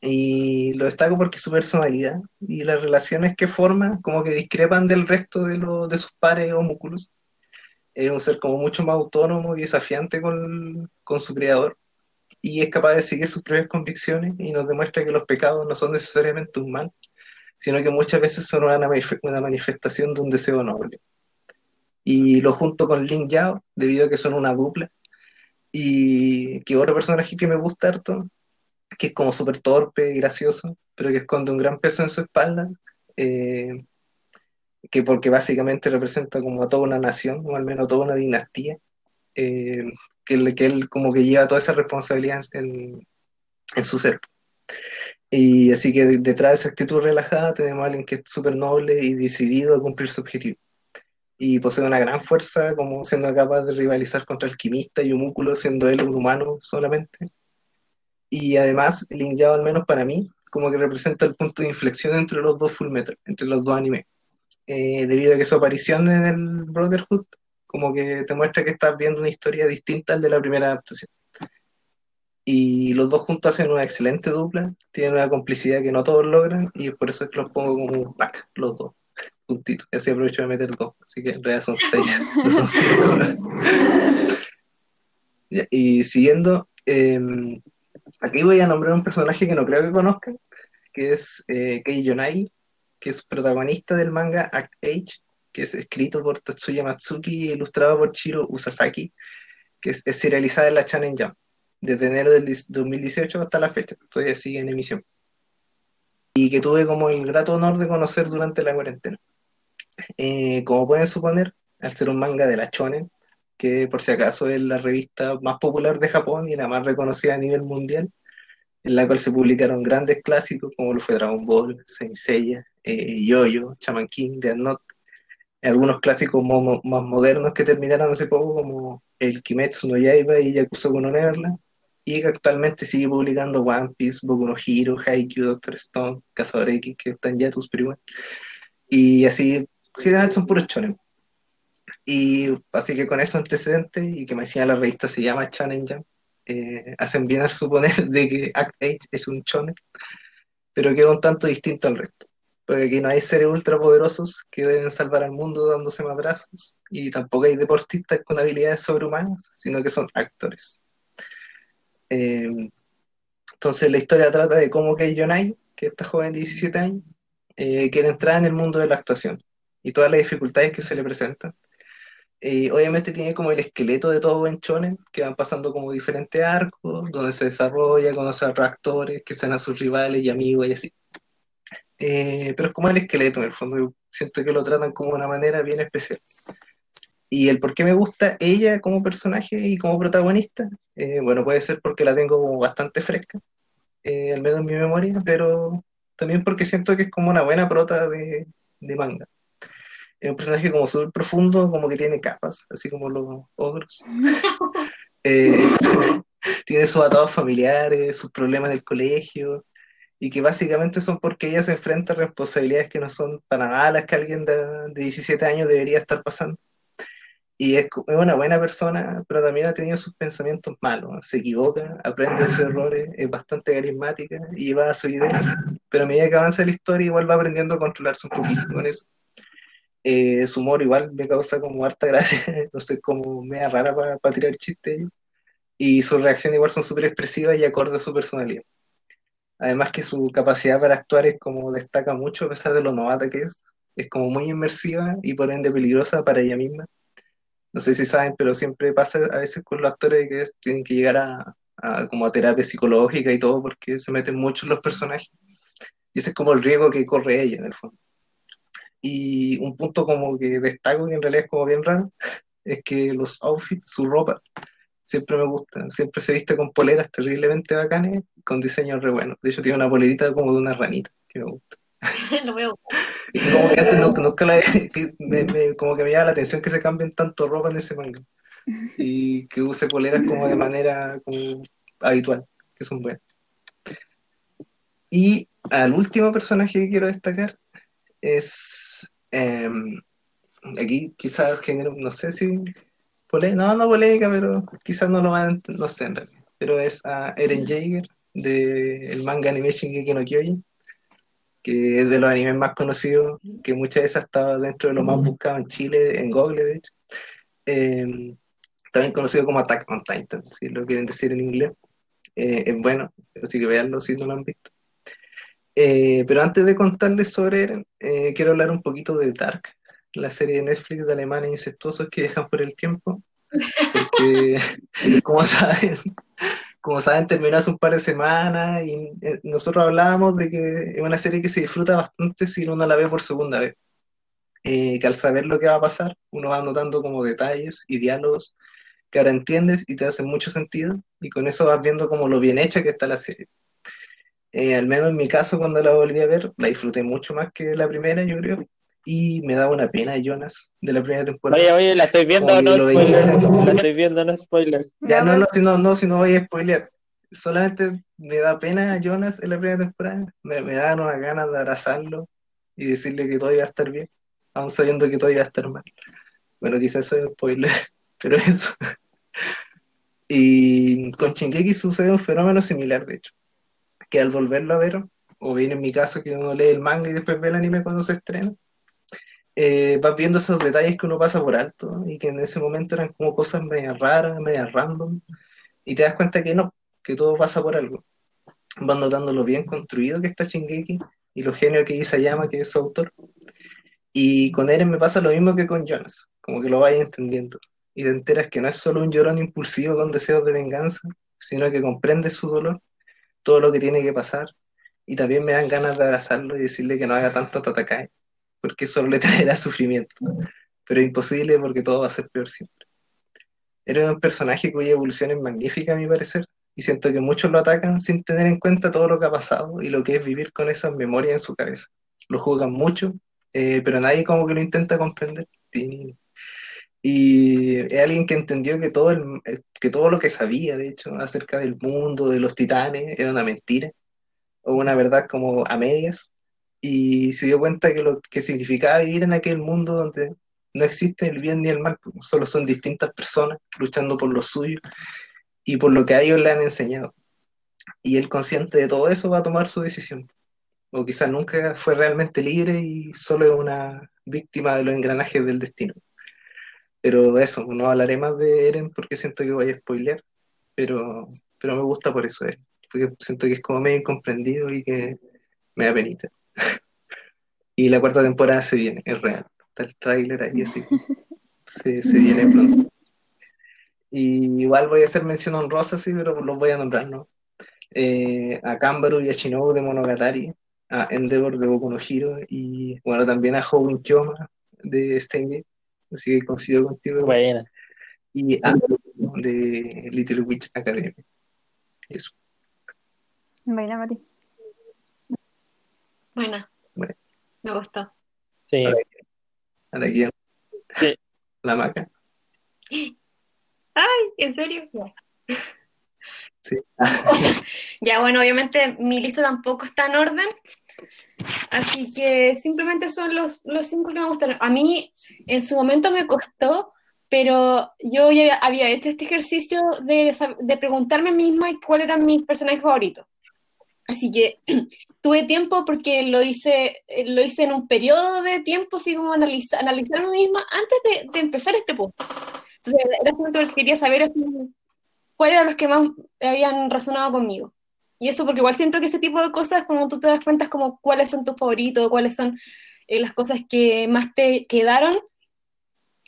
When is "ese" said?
256.18-256.30, 277.76-277.94, 382.40-382.58, 539.06-539.18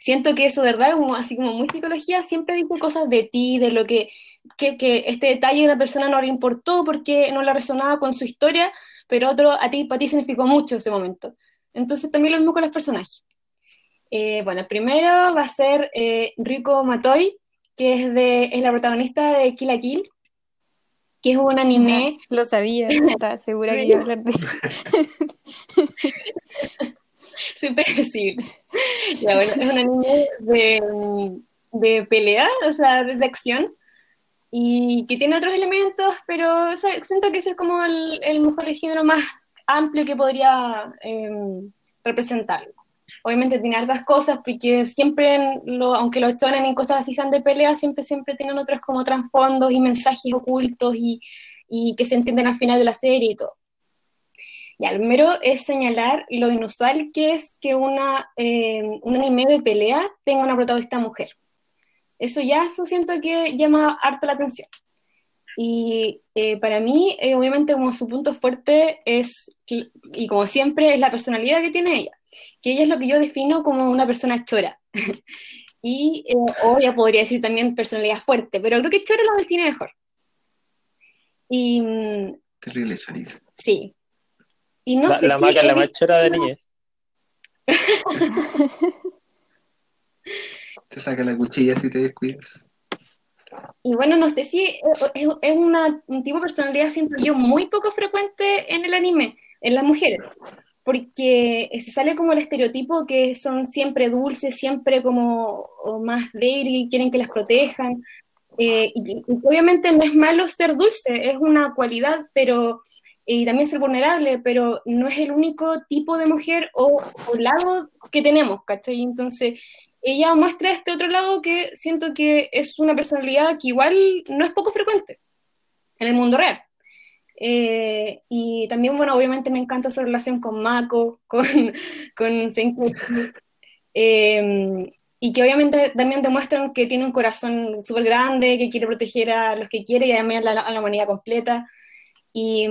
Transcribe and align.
Siento 0.03 0.35
que 0.35 0.47
eso, 0.47 0.62
de 0.62 0.73
verdad, 0.73 0.95
como, 0.95 1.15
así 1.15 1.37
como 1.37 1.53
muy 1.53 1.69
psicología, 1.69 2.25
siempre 2.25 2.57
dice 2.57 2.77
cosas 2.81 3.09
de 3.09 3.23
ti, 3.23 3.61
de 3.61 3.71
lo 3.71 3.87
que, 3.87 4.09
que, 4.57 4.77
que 4.77 5.05
este 5.07 5.29
detalle 5.29 5.65
a 5.65 5.69
la 5.69 5.79
persona 5.79 6.09
no 6.09 6.21
le 6.21 6.27
importó 6.27 6.83
porque 6.83 7.31
no 7.31 7.41
le 7.41 7.55
resonaba 7.55 8.01
con 8.01 8.12
su 8.12 8.25
historia, 8.25 8.73
pero 9.07 9.31
otro 9.31 9.53
a 9.53 9.71
ti, 9.71 9.85
para 9.85 10.01
ti 10.01 10.09
significó 10.09 10.45
mucho 10.45 10.75
ese 10.75 10.91
momento. 10.91 11.37
Entonces 11.73 12.11
también 12.11 12.33
lo 12.33 12.38
mismo 12.38 12.53
con 12.53 12.62
los 12.62 12.73
personajes. 12.73 13.23
Eh, 14.11 14.43
bueno, 14.43 14.62
el 14.62 14.67
primero 14.67 15.37
va 15.37 15.43
a 15.43 15.49
ser 15.49 15.88
eh, 15.95 16.35
Riko 16.37 16.83
Matoi, 16.83 17.38
que 17.77 17.93
es, 17.93 18.12
de, 18.12 18.47
es 18.47 18.61
la 18.61 18.73
protagonista 18.73 19.38
de 19.38 19.55
Kill 19.55 19.69
la 19.69 19.79
Kill, 19.79 20.03
que 21.23 21.31
es 21.31 21.37
un 21.37 21.61
anime 21.61 22.19
Lo 22.29 22.45
sabía, 22.45 22.88
estaba 22.88 23.38
segura 23.38 23.71
que 23.71 23.85
iba 23.85 23.99
a 23.99 24.01
hablar 24.01 24.25
de 24.25 24.33
Soy 27.59 27.74
predecible. 27.74 28.44
Ya, 29.20 29.35
bueno, 29.35 29.52
es 29.52 29.57
un 29.57 29.78
anime 29.78 30.28
de, 30.40 31.40
de 31.72 32.07
pelea, 32.07 32.48
o 32.66 32.72
sea, 32.72 33.05
de, 33.05 33.24
acción, 33.24 33.74
y 34.50 35.07
que 35.09 35.16
tiene 35.16 35.37
otros 35.37 35.55
elementos, 35.55 36.14
pero 36.26 36.76
siento 36.76 37.33
que 37.33 37.38
ese 37.38 37.50
es 37.50 37.57
como 37.57 37.83
el, 37.83 38.40
mejor 38.40 38.66
género 38.66 39.05
más 39.05 39.24
amplio 39.66 40.05
que 40.05 40.16
podría 40.16 40.92
eh, 41.02 41.31
representarlo. 42.05 42.72
Obviamente 43.24 43.61
tiene 43.61 43.76
hartas 43.76 44.05
cosas, 44.05 44.40
porque 44.44 44.85
siempre, 44.87 45.61
lo, 45.64 45.94
aunque 45.94 46.20
lo 46.20 46.37
tonen 46.37 46.64
en 46.64 46.74
cosas 46.74 47.00
así 47.00 47.14
sean 47.14 47.31
de 47.31 47.40
pelea, 47.40 47.76
siempre, 47.76 48.02
siempre 48.02 48.35
tienen 48.35 48.59
otros 48.59 48.81
como 48.81 49.05
trasfondos 49.05 49.70
y 49.70 49.81
mensajes 49.81 50.33
ocultos 50.35 50.94
y, 50.96 51.20
y 51.68 51.94
que 51.96 52.05
se 52.05 52.16
entienden 52.16 52.48
al 52.48 52.57
final 52.57 52.78
de 52.78 52.85
la 52.85 52.94
serie 52.94 53.33
y 53.33 53.37
todo. 53.37 53.55
Ya, 54.83 54.90
el 54.90 54.99
primero 54.99 55.40
es 55.42 55.64
señalar 55.64 56.27
lo 56.29 56.51
inusual 56.51 57.12
que 57.14 57.35
es 57.35 57.57
que 57.61 57.77
una, 57.77 58.29
eh, 58.37 58.83
un 59.03 59.14
anime 59.14 59.47
de 59.47 59.62
pelea 59.62 60.11
tenga 60.25 60.42
una 60.42 60.57
protagonista 60.57 60.99
mujer. 60.99 61.31
Eso 62.18 62.40
ya 62.40 62.64
eso 62.64 62.85
siento 62.85 63.21
que 63.21 63.57
llama 63.57 63.97
harto 64.03 64.27
la 64.27 64.33
atención. 64.33 64.66
Y 65.57 66.23
eh, 66.35 66.57
para 66.57 66.81
mí, 66.81 67.16
eh, 67.21 67.37
obviamente, 67.37 67.75
como 67.75 67.92
su 67.92 68.09
punto 68.09 68.35
fuerte 68.35 69.03
es, 69.05 69.55
y 69.66 70.27
como 70.27 70.49
siempre, 70.49 70.95
es 70.95 70.99
la 70.99 71.12
personalidad 71.12 71.62
que 71.62 71.71
tiene 71.71 72.01
ella. 72.01 72.18
Que 72.61 72.73
ella 72.73 72.83
es 72.83 72.88
lo 72.88 72.99
que 72.99 73.07
yo 73.07 73.21
defino 73.21 73.62
como 73.62 73.88
una 73.88 74.05
persona 74.05 74.45
chora. 74.45 74.81
y, 75.81 76.25
eh, 76.27 76.35
o 76.64 76.81
ya 76.81 76.92
podría 76.92 77.21
decir 77.21 77.40
también 77.40 77.77
personalidad 77.77 78.21
fuerte, 78.21 78.59
pero 78.59 78.79
creo 78.81 78.90
que 78.90 79.05
chora 79.05 79.23
lo 79.23 79.37
define 79.37 79.62
mejor. 79.62 79.92
Y 81.49 81.81
mm, 81.83 82.37
Terrible 82.59 82.99
chorizo. 82.99 83.38
sí. 83.59 83.95
Y 84.85 84.97
no 84.97 85.09
la 85.09 85.18
sé 85.18 85.29
la 85.29 85.37
si 85.38 85.45
maca 85.45 85.62
la 85.62 85.75
más 85.75 85.85
visto- 85.88 85.99
chora 86.01 86.18
de 86.18 86.31
niñez. 86.31 86.66
Te 90.88 91.01
saca 91.01 91.25
la 91.25 91.37
cuchilla 91.37 91.75
si 91.79 91.88
te 91.90 91.99
descuidas. 91.99 92.64
Y 93.83 93.95
bueno, 93.95 94.16
no 94.16 94.31
sé 94.31 94.45
si 94.45 94.81
es, 95.14 95.57
una- 95.57 96.03
un 96.07 96.23
tipo 96.23 96.37
de 96.38 96.42
personalidad, 96.42 96.90
siento 96.90 97.16
yo, 97.18 97.35
muy 97.35 97.66
poco 97.66 97.92
frecuente 97.92 98.73
en 98.75 98.85
el 98.85 98.95
anime, 98.95 99.37
en 99.61 99.75
las 99.75 99.85
mujeres, 99.85 100.21
porque 100.83 101.68
se 101.85 101.90
sale 101.90 102.14
como 102.16 102.33
el 102.33 102.38
estereotipo 102.38 103.07
que 103.07 103.35
son 103.35 103.66
siempre 103.66 104.09
dulces, 104.11 104.57
siempre 104.57 105.03
como 105.03 105.68
más 106.03 106.33
débiles 106.33 106.87
y 106.87 106.88
quieren 106.88 107.11
que 107.11 107.18
las 107.18 107.29
protejan. 107.29 108.03
Eh, 108.59 108.92
y, 108.95 109.12
y 109.18 109.25
obviamente 109.45 109.92
no 109.92 110.03
es 110.05 110.14
malo 110.14 110.47
ser 110.49 110.77
dulce, 110.77 111.31
es 111.31 111.37
una 111.38 111.75
cualidad, 111.75 112.27
pero 112.35 112.81
y 113.33 113.47
también 113.47 113.66
ser 113.66 113.79
vulnerable, 113.79 114.38
pero 114.38 114.83
no 114.85 115.09
es 115.09 115.18
el 115.18 115.31
único 115.31 115.83
tipo 115.88 116.18
de 116.18 116.27
mujer 116.27 116.71
o, 116.75 117.03
lado 117.38 117.88
que 118.11 118.21
tenemos, 118.21 118.62
¿cachai? 118.64 119.01
Entonces, 119.01 119.59
ella 120.03 120.35
muestra 120.35 120.73
este 120.73 120.92
otro 120.92 121.09
lado 121.09 121.40
que 121.40 121.71
siento 121.75 122.12
que 122.14 122.51
es 122.53 122.79
una 122.79 122.95
personalidad 122.95 123.59
que 123.59 123.68
igual 123.68 123.97
no 124.29 124.45
es 124.45 124.53
poco 124.53 124.73
frecuente 124.73 125.21
en 125.99 126.09
el 126.09 126.14
mundo 126.14 126.37
real. 126.37 126.62
Eh, 127.37 128.21
y 128.29 128.68
también, 128.68 128.99
bueno, 128.99 129.16
obviamente 129.16 129.51
me 129.51 129.61
encanta 129.61 129.90
su 129.90 130.03
relación 130.03 130.38
con 130.38 130.62
Mako, 130.62 131.21
con, 131.27 131.47
con 132.14 132.51
Senki, 132.51 132.92
eh, 133.95 134.92
y 135.21 135.33
que 135.33 135.42
obviamente 135.42 135.92
también 135.97 136.21
demuestran 136.21 136.75
que 136.75 136.85
tiene 136.85 137.07
un 137.07 137.12
corazón 137.12 137.83
súper 137.85 138.05
grande, 138.05 138.59
que 138.59 138.68
quiere 138.68 138.87
proteger 138.87 139.31
a 139.31 139.57
los 139.57 139.71
que 139.71 139.85
quiere 139.85 140.07
y 140.09 140.12
además 140.12 140.45
a 140.45 140.71
la 140.71 140.81
humanidad 140.81 141.07
completa. 141.07 141.66
Y, 142.33 142.66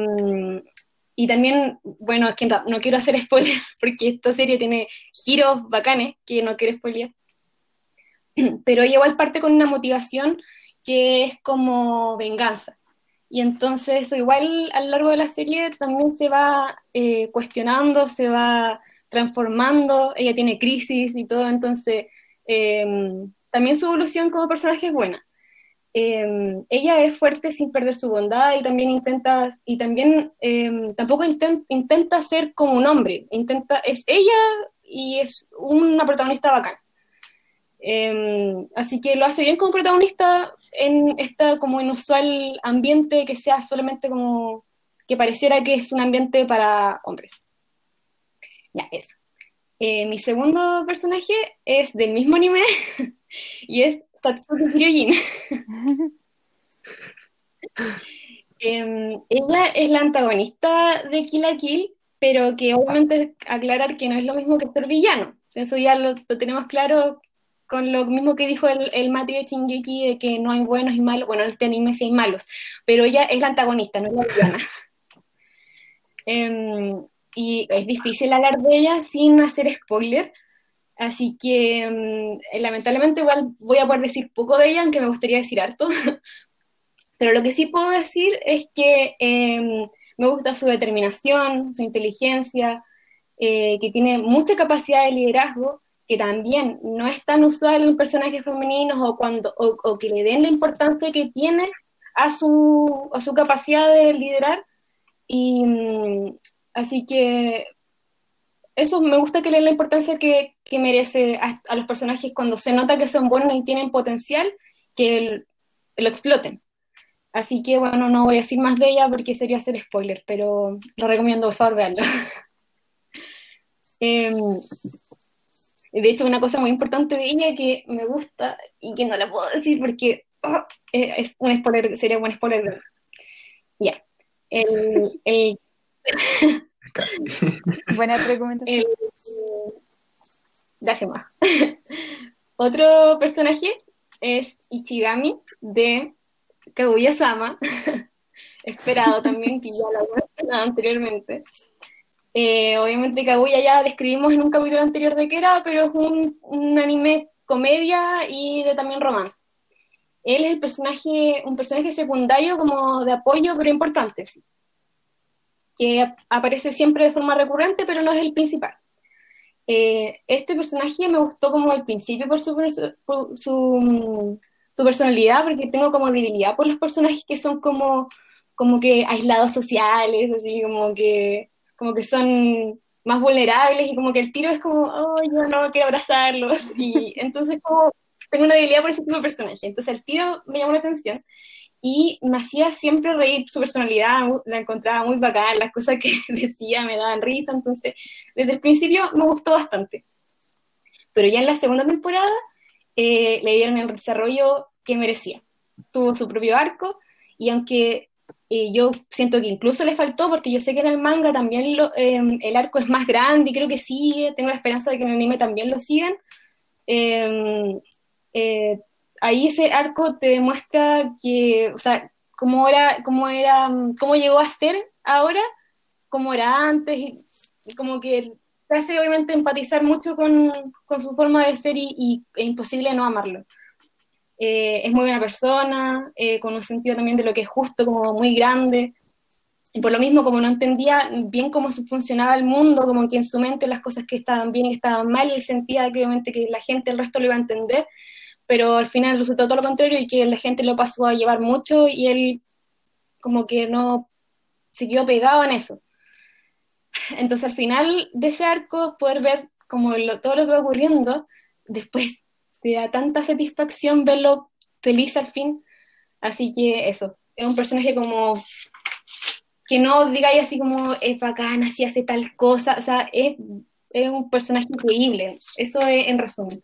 y 1.16 1.28
también, 1.28 1.80
bueno, 1.84 2.30
es 2.30 2.36
que 2.36 2.48
no, 2.48 2.82
quiero 2.82 2.98
hacer 2.98 3.20
spoiler 3.22 3.54
porque 3.80 4.10
esta 4.10 4.32
serie 4.32 4.58
tiene 4.58 4.88
giros 5.14 5.70
bacanes 5.70 6.16
que 6.26 6.42
no 6.42 6.58
quiero 6.58 6.78
spoilear. 6.78 7.12
Pero 8.66 8.84
ella 8.84 8.96
igual 8.96 9.18
parte 9.18 9.40
con 9.40 9.54
una 9.54 9.66
motivación 9.66 10.42
que 10.84 11.24
es 11.26 11.34
como 11.44 12.18
venganza. 12.18 12.78
Y 13.30 13.40
entonces 13.42 14.12
igual 14.12 14.70
a 14.74 14.82
lo 14.82 14.90
largo 14.90 15.10
de 15.10 15.18
la 15.18 15.30
serie 15.30 15.70
también 15.78 16.18
se 16.18 16.28
va 16.28 16.82
eh, 16.94 17.30
cuestionando, 17.32 18.08
se 18.08 18.28
va 18.28 18.82
transformando, 19.08 20.14
ella 20.16 20.34
tiene 20.36 20.58
crisis 20.58 21.16
y 21.16 21.26
todo, 21.26 21.48
entonces 21.48 22.08
eh, 22.46 22.86
también 23.50 23.78
su 23.78 23.86
evolución 23.86 24.30
como 24.30 24.48
personaje 24.48 24.88
es 24.88 24.94
buena. 24.94 25.24
Eh, 25.94 26.64
ella 26.70 27.04
es 27.04 27.18
fuerte 27.18 27.52
sin 27.52 27.72
perder 27.72 27.96
su 27.96 28.10
bondad 28.10 28.58
y 28.58 28.64
también 28.64 28.90
intenta, 28.90 29.58
y 29.66 29.78
también 29.78 30.32
eh, 30.40 30.94
tampoco 30.96 31.24
inten- 31.26 31.66
intenta 31.68 32.22
ser 32.22 32.54
como 32.54 32.74
un 32.74 32.86
hombre, 32.86 33.26
intenta, 33.30 33.78
es 33.80 34.04
ella 34.08 34.40
y 34.84 35.20
es 35.20 35.46
una 35.58 36.06
protagonista 36.06 36.52
bacana. 36.52 36.78
Eh, 37.80 38.68
así 38.76 39.02
que 39.02 39.16
lo 39.16 39.26
hace 39.26 39.42
bien 39.42 39.58
como 39.58 39.72
protagonista 39.72 40.54
en 40.72 41.16
esta 41.18 41.58
como 41.58 41.82
inusual 41.82 42.60
ambiente 42.62 43.26
que 43.26 43.36
sea 43.36 43.64
solamente 43.64 44.08
como 44.08 44.66
que 45.08 45.18
pareciera 45.18 45.64
que 45.64 45.74
es 45.74 45.92
un 45.92 46.00
ambiente 46.00 46.46
para 46.46 47.02
hombres. 47.04 47.32
Ya, 48.72 48.88
eso. 48.92 49.18
Eh, 49.80 50.06
mi 50.06 50.20
segundo 50.20 50.84
personaje 50.86 51.34
es 51.66 51.92
del 51.94 52.12
mismo 52.12 52.36
anime 52.36 52.62
y 53.62 53.82
es 53.82 54.00
Tatsuki 54.22 54.64
Hiryojin. 54.74 55.14
Eh, 58.64 59.18
ella 59.30 59.66
es 59.74 59.90
la 59.90 60.02
antagonista 60.02 61.02
de 61.10 61.26
Kill 61.26 61.42
la 61.42 61.58
Kill, 61.58 61.96
pero 62.20 62.56
que 62.56 62.76
obviamente 62.76 63.36
aclarar 63.48 63.98
que 63.98 64.08
no 64.08 64.16
es 64.16 64.24
lo 64.24 64.36
mismo 64.36 64.60
que 64.60 64.68
ser 64.68 64.86
villano. 64.86 65.36
Eso 65.56 65.78
ya 65.78 65.96
lo, 65.96 66.14
tenemos 66.38 66.68
claro 66.68 67.22
con 67.66 67.92
lo 67.92 68.06
mismo 68.06 68.36
que 68.36 68.48
dijo 68.48 68.68
el, 68.68 68.92
el 68.94 69.10
Mati 69.10 69.34
de 69.34 69.46
Shingeki, 69.46 70.10
de 70.10 70.18
que 70.20 70.38
no 70.38 70.52
hay 70.52 70.60
buenos 70.60 70.94
y 70.94 71.02
malos. 71.02 71.26
Bueno, 71.26 71.44
en 71.44 71.52
este 71.52 71.66
anime 71.66 71.94
sí 71.96 72.04
hay 72.04 72.12
malos, 72.12 72.46
pero 72.86 73.06
ella 73.06 73.24
es 73.24 73.40
la 73.40 73.48
antagonista, 73.48 74.00
no 74.00 74.08
es 74.10 74.14
la 74.14 74.22
villana. 74.24 74.58
Em, 76.28 77.04
y 77.36 77.68
es 77.68 77.88
difícil 77.88 78.32
hablar 78.32 78.60
de 78.60 78.78
ella 78.78 79.02
sin 79.04 79.42
hacer 79.42 79.74
spoiler, 79.74 80.32
así 81.02 81.36
que 81.40 81.82
em, 81.82 82.40
lamentablemente 82.62 83.22
igual 83.22 83.56
voy 83.58 83.80
a 83.80 83.88
poder 83.88 84.02
decir 84.02 84.32
poco 84.36 84.58
de 84.58 84.70
ella, 84.70 84.84
aunque 84.84 85.02
me 85.02 85.08
gustaría 85.08 85.38
decir 85.38 85.60
harto. 85.60 85.90
Pero 87.18 87.34
lo 87.34 87.42
que 87.42 87.54
sí 87.54 87.66
puedo 87.66 87.90
decir 87.90 88.38
es 88.46 88.68
que 88.76 89.16
em, 89.18 89.88
me 90.18 90.28
gusta 90.28 90.54
su 90.54 90.68
determinación, 90.68 91.74
su 91.74 91.82
inteligencia, 91.82 92.84
eh, 93.38 93.80
que 93.82 93.90
tiene 93.90 94.20
mucha 94.20 94.56
capacidad 94.56 95.06
de 95.06 95.12
liderazgo, 95.12 95.82
que 96.08 96.18
también 96.18 96.80
no 96.84 97.08
es 97.08 97.26
tan 97.26 97.44
usual 97.46 97.82
en 97.82 97.98
personajes 97.98 98.44
femeninos 98.44 99.00
o, 99.02 99.18
cuando, 99.18 99.52
o, 99.58 99.98
que 99.98 100.10
le 100.10 100.24
den 100.24 100.44
la 100.44 100.50
importancia 100.50 101.12
que 101.12 101.32
tiene 101.34 101.68
a 102.14 102.30
su, 102.30 103.10
a 103.14 103.22
su 103.22 103.34
capacidad 103.34 103.92
de 103.92 104.14
liderar. 104.14 104.64
Y 105.26 105.64
mm, 105.66 106.38
así 106.76 107.06
que 107.08 107.66
eso 108.82 109.02
me 109.02 109.18
gusta 109.18 109.42
que 109.42 109.52
le 109.52 109.58
den 109.58 109.66
la 109.66 109.72
importancia 109.72 110.18
que, 110.18 110.56
que 110.64 110.80
merece 110.80 111.38
a, 111.38 111.62
los 111.76 111.86
personajes 111.86 112.32
cuando 112.34 112.58
se 112.58 112.74
nota 112.74 112.98
que 112.98 113.08
son 113.08 113.30
buenos 113.30 113.54
y 113.54 113.64
tienen 113.64 113.92
potencial, 113.92 114.52
que 114.96 115.44
lo 115.98 116.10
exploten. 116.10 116.62
Así 117.34 117.62
que 117.64 117.78
bueno, 117.78 118.10
no 118.10 118.26
voy 118.26 118.38
a 118.38 118.42
decir 118.42 118.60
más 118.60 118.78
de 118.78 118.90
ella 118.90 119.08
porque 119.10 119.36
sería 119.36 119.58
hacer 119.58 119.80
spoiler, 119.80 120.24
pero 120.28 120.80
lo 120.98 121.08
recomiendo, 121.08 121.48
por 121.48 121.56
favor, 121.56 121.76
veanlo. 121.76 122.04
Em, 124.04 124.34
de 125.92 126.10
hecho, 126.10 126.26
una 126.26 126.40
cosa 126.40 126.60
muy 126.60 126.72
importante 126.72 127.16
de 127.16 127.30
ella 127.30 127.56
que 127.56 127.84
me 127.88 128.06
gusta 128.06 128.58
y 128.80 128.96
que 128.96 129.06
no 129.06 129.16
la 129.16 129.30
puedo 129.30 129.48
decir 129.52 129.80
porque 129.80 130.26
oh, 130.42 130.66
eh, 130.92 131.14
es 131.18 131.36
un 131.38 131.56
spoiler, 131.60 131.96
sería 131.98 132.18
un 132.18 132.34
spoiler. 132.34 132.82
Ya. 133.78 134.04
El, 134.50 135.60
Buena 137.96 138.18
recomendación. 138.18 138.86
Gracias, 140.80 141.10
más. 141.10 141.26
Otro 142.56 143.18
personaje 143.20 143.78
es 144.20 144.58
Ichigami 144.70 145.40
de 145.60 146.14
Kaguya-sama, 146.74 147.58
esperado 148.64 149.22
también, 149.22 149.62
que 149.62 149.70
ya 149.70 149.84
lo 149.94 150.16
mencionado 150.16 150.64
anteriormente. 150.64 151.44
Eh, 152.34 152.78
obviamente 152.78 153.26
Kaguya 153.26 153.60
ya 153.60 153.84
describimos 153.84 154.34
en 154.34 154.42
un 154.42 154.52
capítulo 154.52 154.82
anterior 154.82 155.16
de 155.16 155.28
qué 155.28 155.38
era, 155.38 155.62
pero 155.64 155.86
es 155.86 155.92
un, 155.94 156.38
un 156.42 156.80
anime 156.80 157.30
comedia 157.46 158.30
y 158.30 158.64
de 158.64 158.76
también 158.76 159.02
romance. 159.02 159.38
Él 160.24 160.46
es 160.46 160.54
el 160.54 160.60
personaje, 160.60 161.44
un 161.46 161.56
personaje 161.56 161.92
secundario 161.92 162.58
como 162.58 163.04
de 163.04 163.14
apoyo, 163.14 163.56
pero 163.58 163.70
importante, 163.70 164.26
sí. 164.26 164.44
Que 165.78 166.14
aparece 166.30 166.74
siempre 166.74 167.06
de 167.06 167.12
forma 167.14 167.36
recurrente, 167.36 167.86
pero 167.86 168.02
no 168.02 168.12
es 168.14 168.20
el 168.22 168.34
principal. 168.34 168.76
Eh, 169.68 170.22
este 170.28 170.56
personaje 170.56 171.08
me 171.08 171.20
gustó 171.20 171.52
como 171.52 171.72
al 171.72 171.86
principio 171.86 172.28
por 172.28 172.40
su, 172.40 172.56
su 173.36 174.40
su 174.74 174.84
personalidad, 174.84 175.44
porque 175.44 175.68
tengo 175.68 175.92
como 175.92 176.12
debilidad 176.12 176.56
por 176.56 176.68
los 176.68 176.78
personajes 176.78 177.24
que 177.28 177.38
son 177.38 177.60
como, 177.60 178.10
como 178.56 178.80
que 178.80 179.06
aislados 179.08 179.54
sociales, 179.54 180.32
así 180.36 180.62
como 180.62 180.94
que, 180.94 181.50
como 181.76 181.94
que 181.94 182.04
son 182.04 182.80
más 183.04 183.20
vulnerables 183.20 183.88
y 183.88 183.96
como 183.96 184.14
que 184.14 184.20
el 184.20 184.32
tiro 184.32 184.52
es 184.52 184.60
como, 184.60 184.84
oh, 184.86 185.16
yo 185.24 185.48
no 185.48 185.72
quiero 185.72 185.88
abrazarlos. 185.88 186.60
Y 186.78 187.14
entonces 187.18 187.60
como 187.62 187.92
tengo 188.30 188.46
una 188.46 188.56
debilidad 188.56 188.82
por 188.82 188.92
ese 188.92 189.04
tipo 189.04 189.18
de 189.18 189.22
personaje. 189.22 189.68
Entonces 189.68 189.94
el 189.94 190.04
tiro 190.04 190.42
me 190.46 190.60
llamó 190.60 190.72
la 190.74 190.80
atención 190.80 191.24
y 191.82 192.20
me 192.22 192.38
hacía 192.38 192.72
siempre 192.72 193.14
reír 193.16 193.50
su 193.50 193.60
personalidad, 193.60 194.22
la 194.46 194.60
encontraba 194.60 195.04
muy 195.04 195.18
bacán, 195.18 195.58
las 195.58 195.72
cosas 195.72 195.98
que 196.00 196.12
decía 196.28 196.84
me 196.84 196.96
daban 196.96 197.22
risa, 197.22 197.52
entonces 197.52 197.96
desde 198.36 198.54
el 198.54 198.60
principio 198.60 199.10
me 199.14 199.26
gustó 199.26 199.52
bastante. 199.52 200.06
Pero 201.14 201.28
ya 201.28 201.40
en 201.40 201.48
la 201.48 201.56
segunda 201.56 201.86
temporada 201.86 202.32
eh, 202.96 203.42
le 203.44 203.56
dieron 203.56 203.78
el 203.78 203.88
desarrollo 203.88 204.68
que 204.84 204.96
merecía. 204.96 205.42
Tuvo 205.92 206.16
su 206.16 206.28
propio 206.28 206.56
arco 206.56 207.00
y 207.38 207.50
aunque 207.50 208.10
eh, 208.50 208.72
yo 208.72 208.92
siento 209.10 209.42
que 209.42 209.48
incluso 209.48 209.84
le 209.84 209.96
faltó, 209.96 210.30
porque 210.30 210.52
yo 210.52 210.62
sé 210.62 210.74
que 210.76 210.82
en 210.82 210.88
el 210.88 211.00
manga 211.00 211.34
también 211.34 211.76
em, 211.96 212.38
el 212.42 212.56
arco 212.56 212.80
es 212.80 212.88
más 212.88 213.08
grande 213.08 213.50
y 213.50 213.54
creo 213.54 213.68
que 213.68 213.78
sigue, 213.80 214.34
tengo 214.36 214.50
la 214.50 214.56
esperanza 214.56 214.92
de 214.92 214.98
que 214.98 215.04
en 215.04 215.10
el 215.10 215.16
anime 215.16 215.38
también 215.38 215.72
lo 215.72 215.80
sigan. 215.80 216.14
Ahí 219.22 219.48
ese 219.48 219.72
arco 219.72 220.18
te 220.18 220.28
demuestra 220.28 221.14
que, 221.22 221.72
o 221.74 221.80
sea, 221.80 222.12
cómo 222.36 222.68
era, 222.68 223.02
cómo 223.04 223.30
era, 223.30 223.70
cómo 224.00 224.16
llegó 224.16 224.40
a 224.40 224.46
ser 224.46 224.76
ahora, 225.04 225.42
cómo 226.10 226.34
era 226.34 226.58
antes, 226.58 226.98
y 227.66 227.76
como 227.76 228.02
que 228.02 228.34
te 228.68 228.78
hace 228.78 229.00
obviamente 229.00 229.34
empatizar 229.34 229.84
mucho 229.84 230.16
con, 230.16 230.52
con 230.86 231.02
su 231.02 231.16
forma 231.16 231.46
de 231.46 231.56
ser 231.56 231.78
y, 231.78 231.94
y 231.98 232.24
es 232.36 232.46
imposible 232.46 232.94
no 232.94 233.06
amarlo. 233.06 233.46
Eh, 234.44 234.82
es 234.86 234.92
muy 234.92 235.02
buena 235.02 235.20
persona, 235.20 236.12
eh, 236.16 236.40
con 236.40 236.56
un 236.56 236.64
sentido 236.64 236.96
también 236.96 237.16
de 237.16 237.24
lo 237.24 237.32
que 237.32 237.42
es 237.42 237.48
justo, 237.48 237.86
como 237.86 238.12
muy 238.14 238.34
grande. 238.34 238.96
Y 239.72 239.82
por 239.82 239.92
lo 239.92 240.00
mismo, 240.00 240.24
como 240.24 240.42
no 240.42 240.48
entendía 240.48 241.12
bien 241.26 241.52
cómo 241.52 241.70
funcionaba 241.72 242.36
el 242.36 242.44
mundo, 242.44 242.88
como 242.88 243.08
que 243.08 243.18
en 243.18 243.24
su 243.24 243.40
mente 243.40 243.68
las 243.68 243.82
cosas 243.82 244.06
que 244.08 244.16
estaban 244.16 244.52
bien 244.52 244.66
y 244.66 244.74
estaban 244.74 245.10
mal, 245.10 245.30
él 245.30 245.44
sentía 245.44 245.92
que 245.92 246.00
obviamente 246.00 246.32
que 246.32 246.48
la 246.50 246.60
gente, 246.60 246.90
el 246.90 246.98
resto 246.98 247.20
lo 247.20 247.26
iba 247.26 247.36
a 247.36 247.38
entender, 247.38 247.86
pero 248.52 248.76
al 248.76 248.88
final 248.88 249.18
resultó 249.18 249.48
todo 249.48 249.56
lo 249.56 249.62
contrario 249.62 249.98
y 249.98 250.08
que 250.08 250.26
la 250.26 250.36
gente 250.36 250.62
lo 250.64 250.76
pasó 250.76 251.06
a 251.06 251.14
llevar 251.14 251.40
mucho 251.40 251.88
y 251.88 252.08
él 252.08 252.42
como 253.22 253.48
que 253.48 253.66
no 253.66 254.10
se 254.74 254.90
quedó 254.90 255.06
pegado 255.06 255.46
en 255.46 255.52
eso. 255.52 255.82
Entonces 257.12 257.46
al 257.46 257.56
final 257.56 258.10
de 258.12 258.28
ese 258.28 258.44
arco, 258.44 258.98
poder 259.00 259.22
ver 259.22 259.50
como 259.70 259.94
todo 260.22 260.36
lo 260.36 260.46
que 260.46 260.52
va 260.52 260.60
ocurriendo, 260.60 261.30
después 261.64 262.08
te 262.62 262.74
da 262.74 262.92
tanta 262.92 263.26
satisfacción 263.26 264.04
verlo 264.04 264.52
feliz 264.82 265.16
al 265.16 265.28
fin. 265.28 265.64
Así 266.20 266.54
que 266.54 266.90
eso, 266.90 267.18
es 267.38 267.48
un 267.48 267.56
personaje 267.56 267.96
como 267.96 268.34
que 269.66 269.80
no 269.80 270.12
digáis 270.12 270.42
así 270.42 270.60
como 270.60 270.94
es 271.00 271.18
bacán, 271.20 271.64
así 271.64 271.86
hace 271.86 272.04
tal 272.04 272.36
cosa, 272.36 272.76
o 272.78 272.82
sea, 272.82 273.08
es, 273.14 273.38
un 273.40 274.30
personaje 274.30 274.68
increíble, 274.70 275.40
eso 275.56 275.80
es 275.88 276.10
en 276.10 276.18
resumen. 276.18 276.62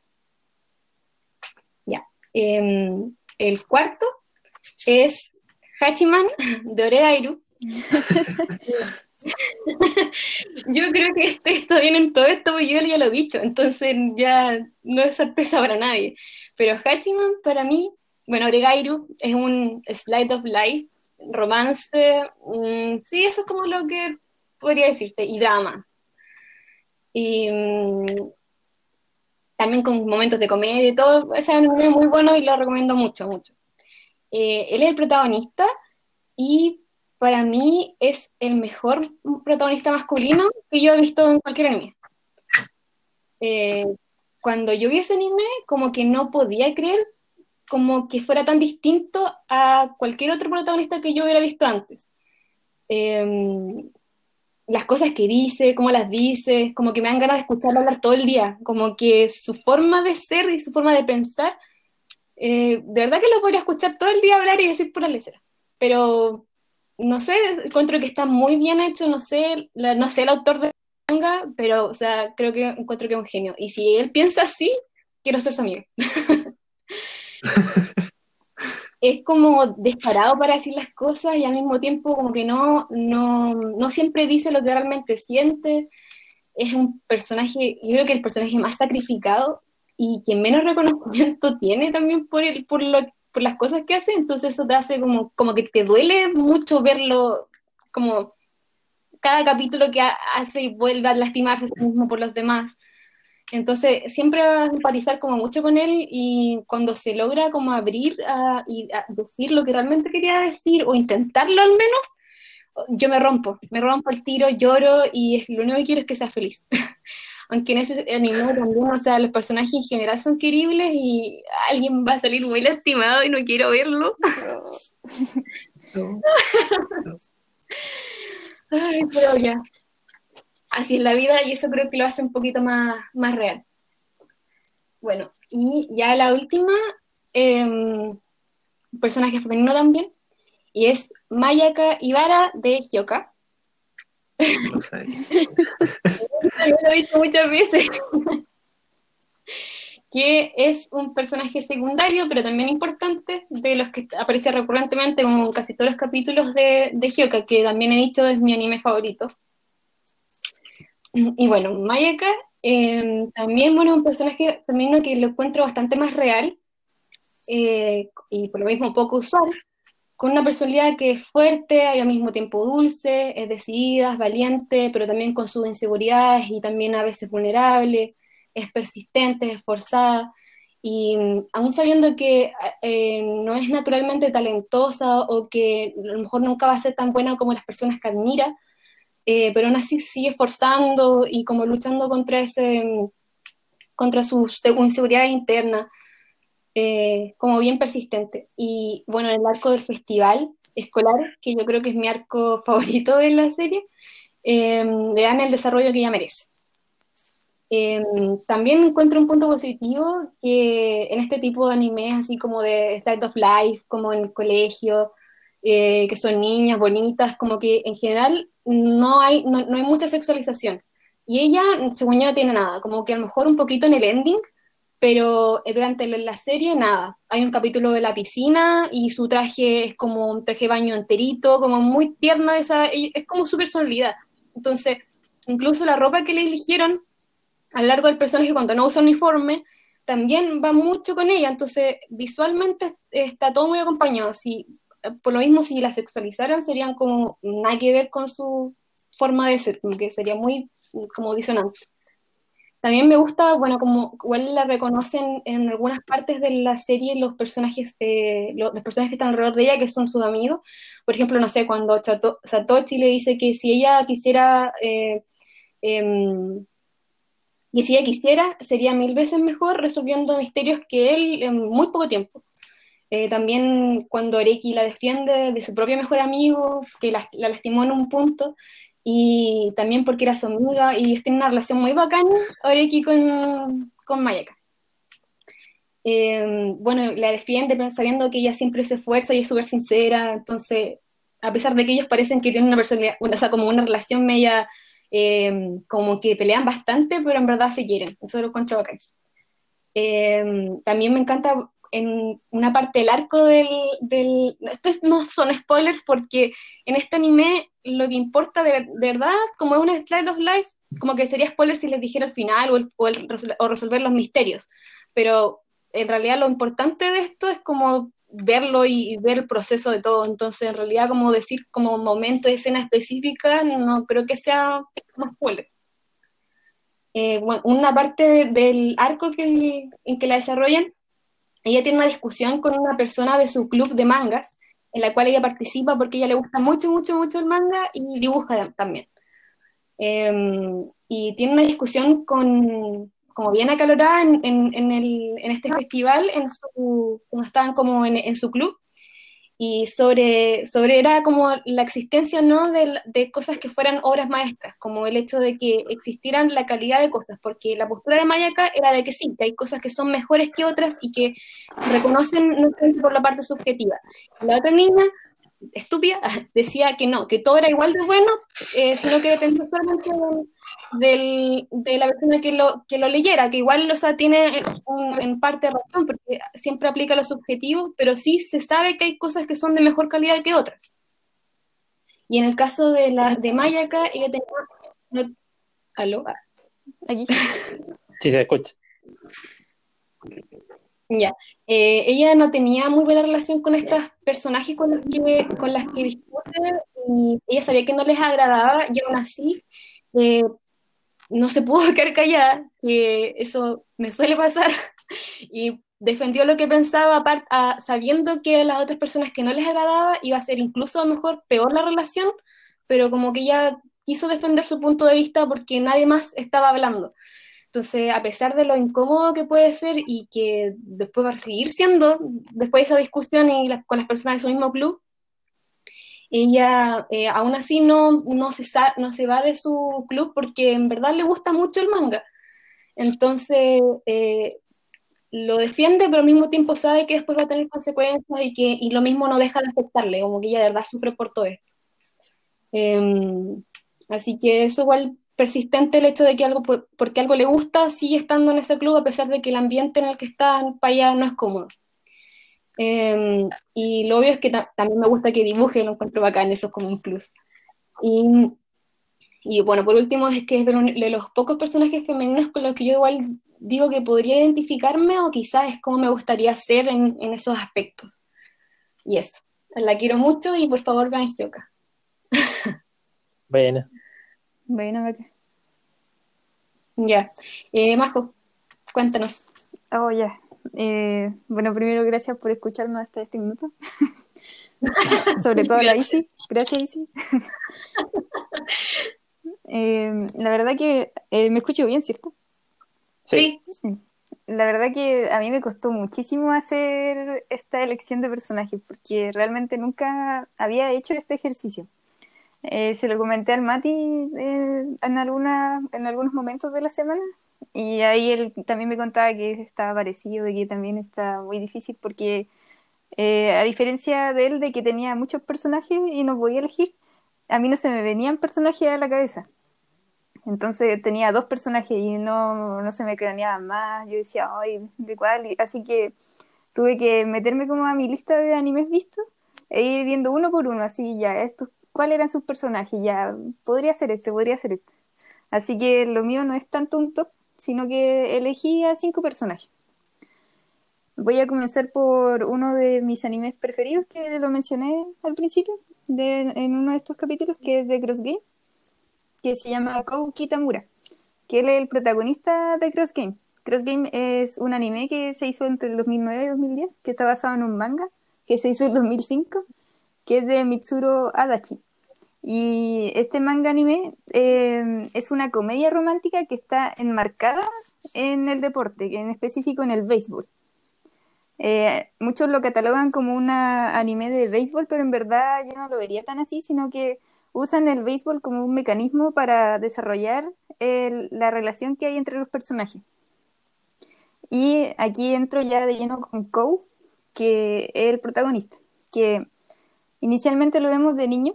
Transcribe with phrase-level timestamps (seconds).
[2.39, 4.05] Em, el cuarto
[4.85, 5.33] es
[5.79, 6.27] Hachiman
[6.65, 7.41] de Oregairu.
[10.67, 13.39] yo creo que este está bien en todo esto, porque yo ya lo he dicho,
[13.39, 16.15] entonces ya no es sorpresa para nadie.
[16.55, 17.89] Pero Hachiman, para mí,
[18.27, 20.87] bueno, Oregairu es un slide of life,
[21.31, 21.89] romance,
[23.09, 24.15] sí, eso es como lo que
[24.59, 25.87] podría decirte, y drama.
[27.13, 28.05] Y mm,
[29.57, 33.53] también con momentos de comedia y todo, es muy bueno y lo recomiendo mucho, mucho.
[34.31, 35.65] Eh, él es el protagonista
[36.35, 36.81] y
[37.17, 39.09] para mí es el mejor
[39.43, 41.97] protagonista masculino que yo he visto en cualquier anime.
[43.39, 43.85] Eh,
[44.41, 47.05] cuando yo vi ese anime, como que no podía creer
[47.69, 52.07] como que fuera tan distinto a cualquier otro protagonista que yo hubiera visto antes.
[52.87, 53.89] Em,
[54.67, 58.01] las cosas que dice, cómo las dice, como que me dan ganas de escucharlo hablar
[58.01, 61.57] todo el día, como que su forma de ser y su forma de pensar,
[62.35, 65.41] eh, de verdad que lo podría escuchar todo el día hablar y decir pura lecera.
[65.79, 66.45] Pero
[66.97, 70.71] no sé, encuentro que está muy bien hecho, no sé, no sé el autor de
[71.09, 73.55] manga, pero, o sea, creo que encuentro que es un genio.
[73.57, 74.71] Y si él piensa así,
[75.23, 75.83] quiero ser su amigo.
[79.01, 83.53] es como desparado para decir las cosas y al mismo tiempo como que no, no,
[83.53, 85.87] no siempre dice lo que realmente siente.
[86.55, 89.61] Es un personaje, yo creo que el personaje más sacrificado
[89.95, 92.99] y que menos reconocimiento tiene también por, el, por lo
[93.37, 96.81] por las cosas que hace, entonces eso te hace como, como que te duele mucho
[96.81, 97.49] verlo,
[97.91, 98.33] como
[99.19, 100.01] cada capítulo que
[100.35, 102.75] hace y vuelve a lastimarse a sí mismo por los demás.
[103.51, 108.17] Entonces, siempre va a empatizar como mucho con él y cuando se logra como abrir
[108.67, 112.11] y decir lo que realmente quería decir o intentarlo al menos,
[112.89, 116.15] yo me rompo, me rompo el tiro, lloro y lo único que quiero es que
[116.15, 116.61] sea feliz.
[117.49, 122.05] Aunque en ese anime también, o sea, los personajes en general son queribles y alguien
[122.05, 124.17] va a salir muy lastimado y no quiero verlo.
[128.69, 129.61] Ay, pero ya,
[130.69, 133.63] así es la vida y eso creo que lo hace un poquito más, más real.
[135.01, 136.73] Bueno, y ya la última,
[137.33, 138.13] eh,
[138.99, 140.11] personaje femenino también,
[140.73, 143.33] y es Mayaka Ibara de Hyoka.
[144.39, 144.79] No
[146.81, 147.89] lo he visto muchas veces.
[150.11, 155.73] que es un personaje secundario, pero también importante, de los que aparece recurrentemente en casi
[155.73, 159.27] todos los capítulos de, de Hyoka, que también he dicho es mi anime favorito.
[161.13, 162.27] Y bueno, Mayaka
[162.61, 166.57] eh, también, bueno, un personaje femenino que lo encuentro bastante más real
[167.47, 169.49] eh, y por lo mismo poco usual,
[170.15, 174.89] con una personalidad que es fuerte y al mismo tiempo dulce, es decidida, es valiente,
[174.91, 178.15] pero también con sus inseguridades y también a veces vulnerable,
[178.53, 180.33] es persistente, es esforzada.
[180.81, 182.51] Y mm, aún sabiendo que
[182.81, 187.13] eh, no es naturalmente talentosa o que a lo mejor nunca va a ser tan
[187.13, 188.55] buena como las personas que admira,
[189.29, 192.81] eh, pero aún así sigue esforzando y como luchando contra ese
[193.93, 195.91] contra su inseguridad interna,
[196.73, 198.47] eh, como bien persistente.
[198.55, 202.63] Y bueno, en el arco del festival escolar, que yo creo que es mi arco
[202.65, 203.83] favorito de la serie,
[204.43, 206.45] eh, le dan el desarrollo que ella merece.
[208.47, 213.25] también encuentro un punto positivo que en este tipo de animes, así como de Slide
[213.25, 215.11] of Life, como en el colegio,
[215.61, 220.83] que son niñas bonitas, como que en general no hay, no, hay mucha sexualización.
[221.25, 221.61] Y ella,
[221.95, 224.39] según yo, no tiene nada, como que a lo mejor un poquito en el ending,
[224.99, 227.17] pero durante la serie nada.
[227.29, 230.95] Hay un capítulo de la piscina y su traje es como un traje de baño
[230.95, 234.15] enterito, como muy tierna, esa, es como su personalidad.
[234.55, 234.97] Entonces,
[235.45, 237.01] incluso la ropa que le eligieron
[237.73, 239.63] a lo largo del personaje cuando no usa uniforme,
[240.05, 244.33] también va mucho con ella, entonces visualmente está todo muy acompañado.
[244.33, 244.65] Si
[245.21, 248.75] por lo mismo, si la sexualizaran, serían como nada que ver con su
[249.17, 250.69] forma de ser, que sería muy
[251.15, 251.79] como disonante.
[252.79, 257.33] También me gusta, bueno, como igual la reconocen en algunas partes de la serie los
[257.33, 260.61] personajes, eh, los, personajes que están alrededor de ella, que son sus amigos.
[261.05, 261.99] Por ejemplo, no sé, cuando
[262.43, 265.23] Satoshi le dice que si ella quisiera, eh,
[265.81, 266.65] em,
[267.71, 272.07] y si ella quisiera, sería mil veces mejor resolviendo misterios que él en muy poco
[272.07, 272.43] tiempo.
[273.09, 277.91] Eh, también cuando Oreki la defiende de su propio mejor amigo, que la, lastimó en
[277.91, 278.55] un punto,
[279.03, 284.23] y también porque era su amiga, y tiene una relación muy bacana, Oreki con, con
[284.23, 284.57] Mayaka.
[286.03, 290.99] Eh, bueno, la defiende sabiendo que ella siempre se esfuerza y es súper sincera, entonces,
[291.41, 294.25] a pesar de que ellos parecen que tienen una personalidad, o sea, como una relación
[294.25, 294.67] media,
[295.11, 298.99] eh, como que pelean bastante, pero en verdad se quieren, eso lo encuentro bacán.
[300.83, 303.67] también me encanta en una parte del arco del,
[304.01, 304.57] del...
[304.61, 306.53] Estos no son spoilers porque
[306.85, 310.69] en este anime lo que importa de, verdad, como es una slide of life,
[310.99, 313.27] como que sería spoiler si les dijera el final o, el,
[313.59, 314.69] o, resolver los misterios.
[315.13, 315.61] Pero
[315.93, 320.25] en realidad lo importante de esto es como verlo y, ver el proceso de todo.
[320.25, 324.81] Entonces, en realidad, como decir como momento, escena específica, no creo que sea
[325.15, 325.69] un spoiler.
[327.19, 330.93] Eh, una parte del arco que, en que la desarrollan
[331.63, 334.49] ella tiene una discusión con una persona de su club de mangas,
[334.93, 338.19] en la cual ella participa porque ella le gusta mucho, mucho, mucho el manga y
[338.19, 339.07] dibuja también.
[339.97, 346.29] Em, y tiene una discusión con, como bien acalorada en, en, el, en este festival,
[346.33, 348.77] en su, cuando estaban como en, su club,
[349.57, 354.75] y sobre, sobre era como la existencia no de, de, cosas que fueran obras maestras,
[354.77, 358.67] como el hecho de que existieran la calidad de cosas, porque la postura de Mayaka
[358.67, 361.33] era de que sí, que hay cosas que son mejores que otras y que
[361.91, 363.95] reconocen no por la parte subjetiva.
[364.41, 365.03] La otra niña
[365.73, 366.19] estúpida,
[366.53, 368.31] decía que no, que todo era igual de bueno,
[368.75, 370.09] eh, sino que dependía solamente
[370.93, 374.61] de, de la persona que lo, que lo leyera, que igual o sea, tiene
[375.19, 379.47] en parte razón, porque siempre aplica lo subjetivo, pero sí se sabe que hay cosas
[379.47, 380.91] que son de mejor calidad que otras.
[382.29, 385.33] Y en el caso de la de Mayaka, ella tenía...
[385.95, 386.25] ¿Aló?
[387.07, 387.25] Aquí.
[388.19, 388.73] Sí, se escucha.
[391.09, 391.33] Ya.
[391.67, 395.85] Eh, ella no tenía muy buena relación con estas personajes con las que, con las
[395.93, 396.59] que discute,
[397.07, 399.63] y ella sabía que no les agradaba y aún así
[400.13, 400.43] eh,
[401.29, 404.71] no se pudo quedar callada, que eso me suele pasar,
[405.39, 407.23] y defendió lo que pensaba
[407.81, 411.05] sabiendo que a las otras personas que no les agradaba iba a ser incluso a
[411.05, 412.29] lo mejor peor la relación,
[412.85, 417.13] pero como que ella quiso defender su punto de vista porque nadie más estaba hablando.
[417.77, 421.71] Entonces, a pesar de lo incómodo que puede ser y que después va a seguir
[421.71, 422.17] siendo,
[422.51, 424.99] después de esa discusión y con las personas de su mismo club,
[426.31, 428.65] ella eh, aún así no, no, se
[428.97, 432.23] no se va de su club porque en verdad le gusta mucho el manga.
[432.95, 434.57] Entonces, eh,
[435.29, 438.75] lo defiende, pero al mismo tiempo sabe que después va a tener consecuencias y que
[438.81, 441.45] y lo mismo no deja de afectarle, como que ella de verdad sufre por todo
[441.45, 441.73] esto.
[442.71, 443.63] Em,
[444.09, 446.63] así que eso igual persistente el hecho de que algo,
[446.97, 449.99] porque algo le gusta, sigue estando en ese club a pesar de que el ambiente
[449.99, 451.67] en el que está para allá no es cómodo.
[452.77, 456.67] Em, y lo obvio es que también me gusta que dibuje, lo encuentro bacán, eso
[456.67, 457.31] es como un plus.
[458.01, 462.85] Y, bueno, por último, es que es de, los pocos personajes femeninos con los que
[462.85, 467.57] yo igual digo que podría identificarme o quizás es como me gustaría ser en, esos
[467.57, 468.11] aspectos.
[469.05, 471.71] Y eso, la quiero mucho y por favor vean acá.
[473.47, 473.87] Bueno.
[474.67, 475.05] Bueno,
[476.97, 477.31] Ya.
[477.71, 478.33] Eh, Majo,
[478.93, 479.47] cuéntanos.
[479.91, 480.39] Oh, ya.
[480.73, 483.71] Eh, bueno, primero, gracias por escucharnos hasta este minuto.
[485.41, 486.29] Sobre todo la Isi.
[486.49, 487.09] Gracias, Isi.
[489.69, 492.33] Eh, la verdad que me escucho bien, ¿cierto?
[493.25, 493.61] Sí.
[494.45, 499.77] La verdad que a mí me costó muchísimo hacer esta elección de personajes porque realmente
[499.77, 501.87] nunca había hecho este ejercicio.
[502.69, 503.89] Eh, se lo comenté al Mati
[504.37, 507.21] eh, en, alguna, en algunos momentos de la semana
[507.73, 511.97] y ahí él también me contaba que estaba parecido, y que también está muy difícil
[512.01, 512.47] porque
[513.17, 516.95] eh, a diferencia de él de que tenía muchos personajes y no podía elegir,
[517.49, 519.49] a mí no se me venían personajes a la cabeza.
[520.45, 524.07] Entonces tenía dos personajes y no, no se me craneaban más.
[524.09, 525.47] Yo decía, ay, ¿de cuál?
[525.59, 526.13] Así que
[526.73, 529.25] tuve que meterme como a mi lista de animes vistos
[529.69, 533.35] e ir viendo uno por uno, así ya, estos cuáles eran sus personajes, ya
[533.65, 534.93] podría ser este, podría ser este.
[535.51, 539.69] Así que lo mío no es tanto un top, sino que elegí a cinco personajes.
[541.15, 545.73] Voy a comenzar por uno de mis animes preferidos, que lo mencioné al principio,
[546.07, 548.39] de, en uno de estos capítulos, que es de Cross Game,
[549.41, 550.85] que se llama Kou Kitamura,
[551.47, 553.35] que él es el protagonista de Cross Game.
[553.63, 557.25] Cross Game es un anime que se hizo entre el 2009 y 2010, que está
[557.25, 558.07] basado en un manga
[558.45, 559.65] que se hizo en 2005,
[560.25, 561.79] que es de Mitsuro Adachi.
[562.49, 567.67] Y este manga anime eh, es una comedia romántica que está enmarcada
[568.13, 570.47] en el deporte, en específico en el béisbol.
[571.57, 575.97] Eh, muchos lo catalogan como un anime de béisbol, pero en verdad yo no lo
[575.97, 577.19] vería tan así, sino que
[577.51, 583.01] usan el béisbol como un mecanismo para desarrollar la relación que hay entre los personajes.
[584.49, 586.85] Y aquí entro ya de lleno con Kou,
[587.33, 588.77] que es el protagonista,
[589.11, 589.45] que
[590.21, 591.53] inicialmente lo vemos de niño,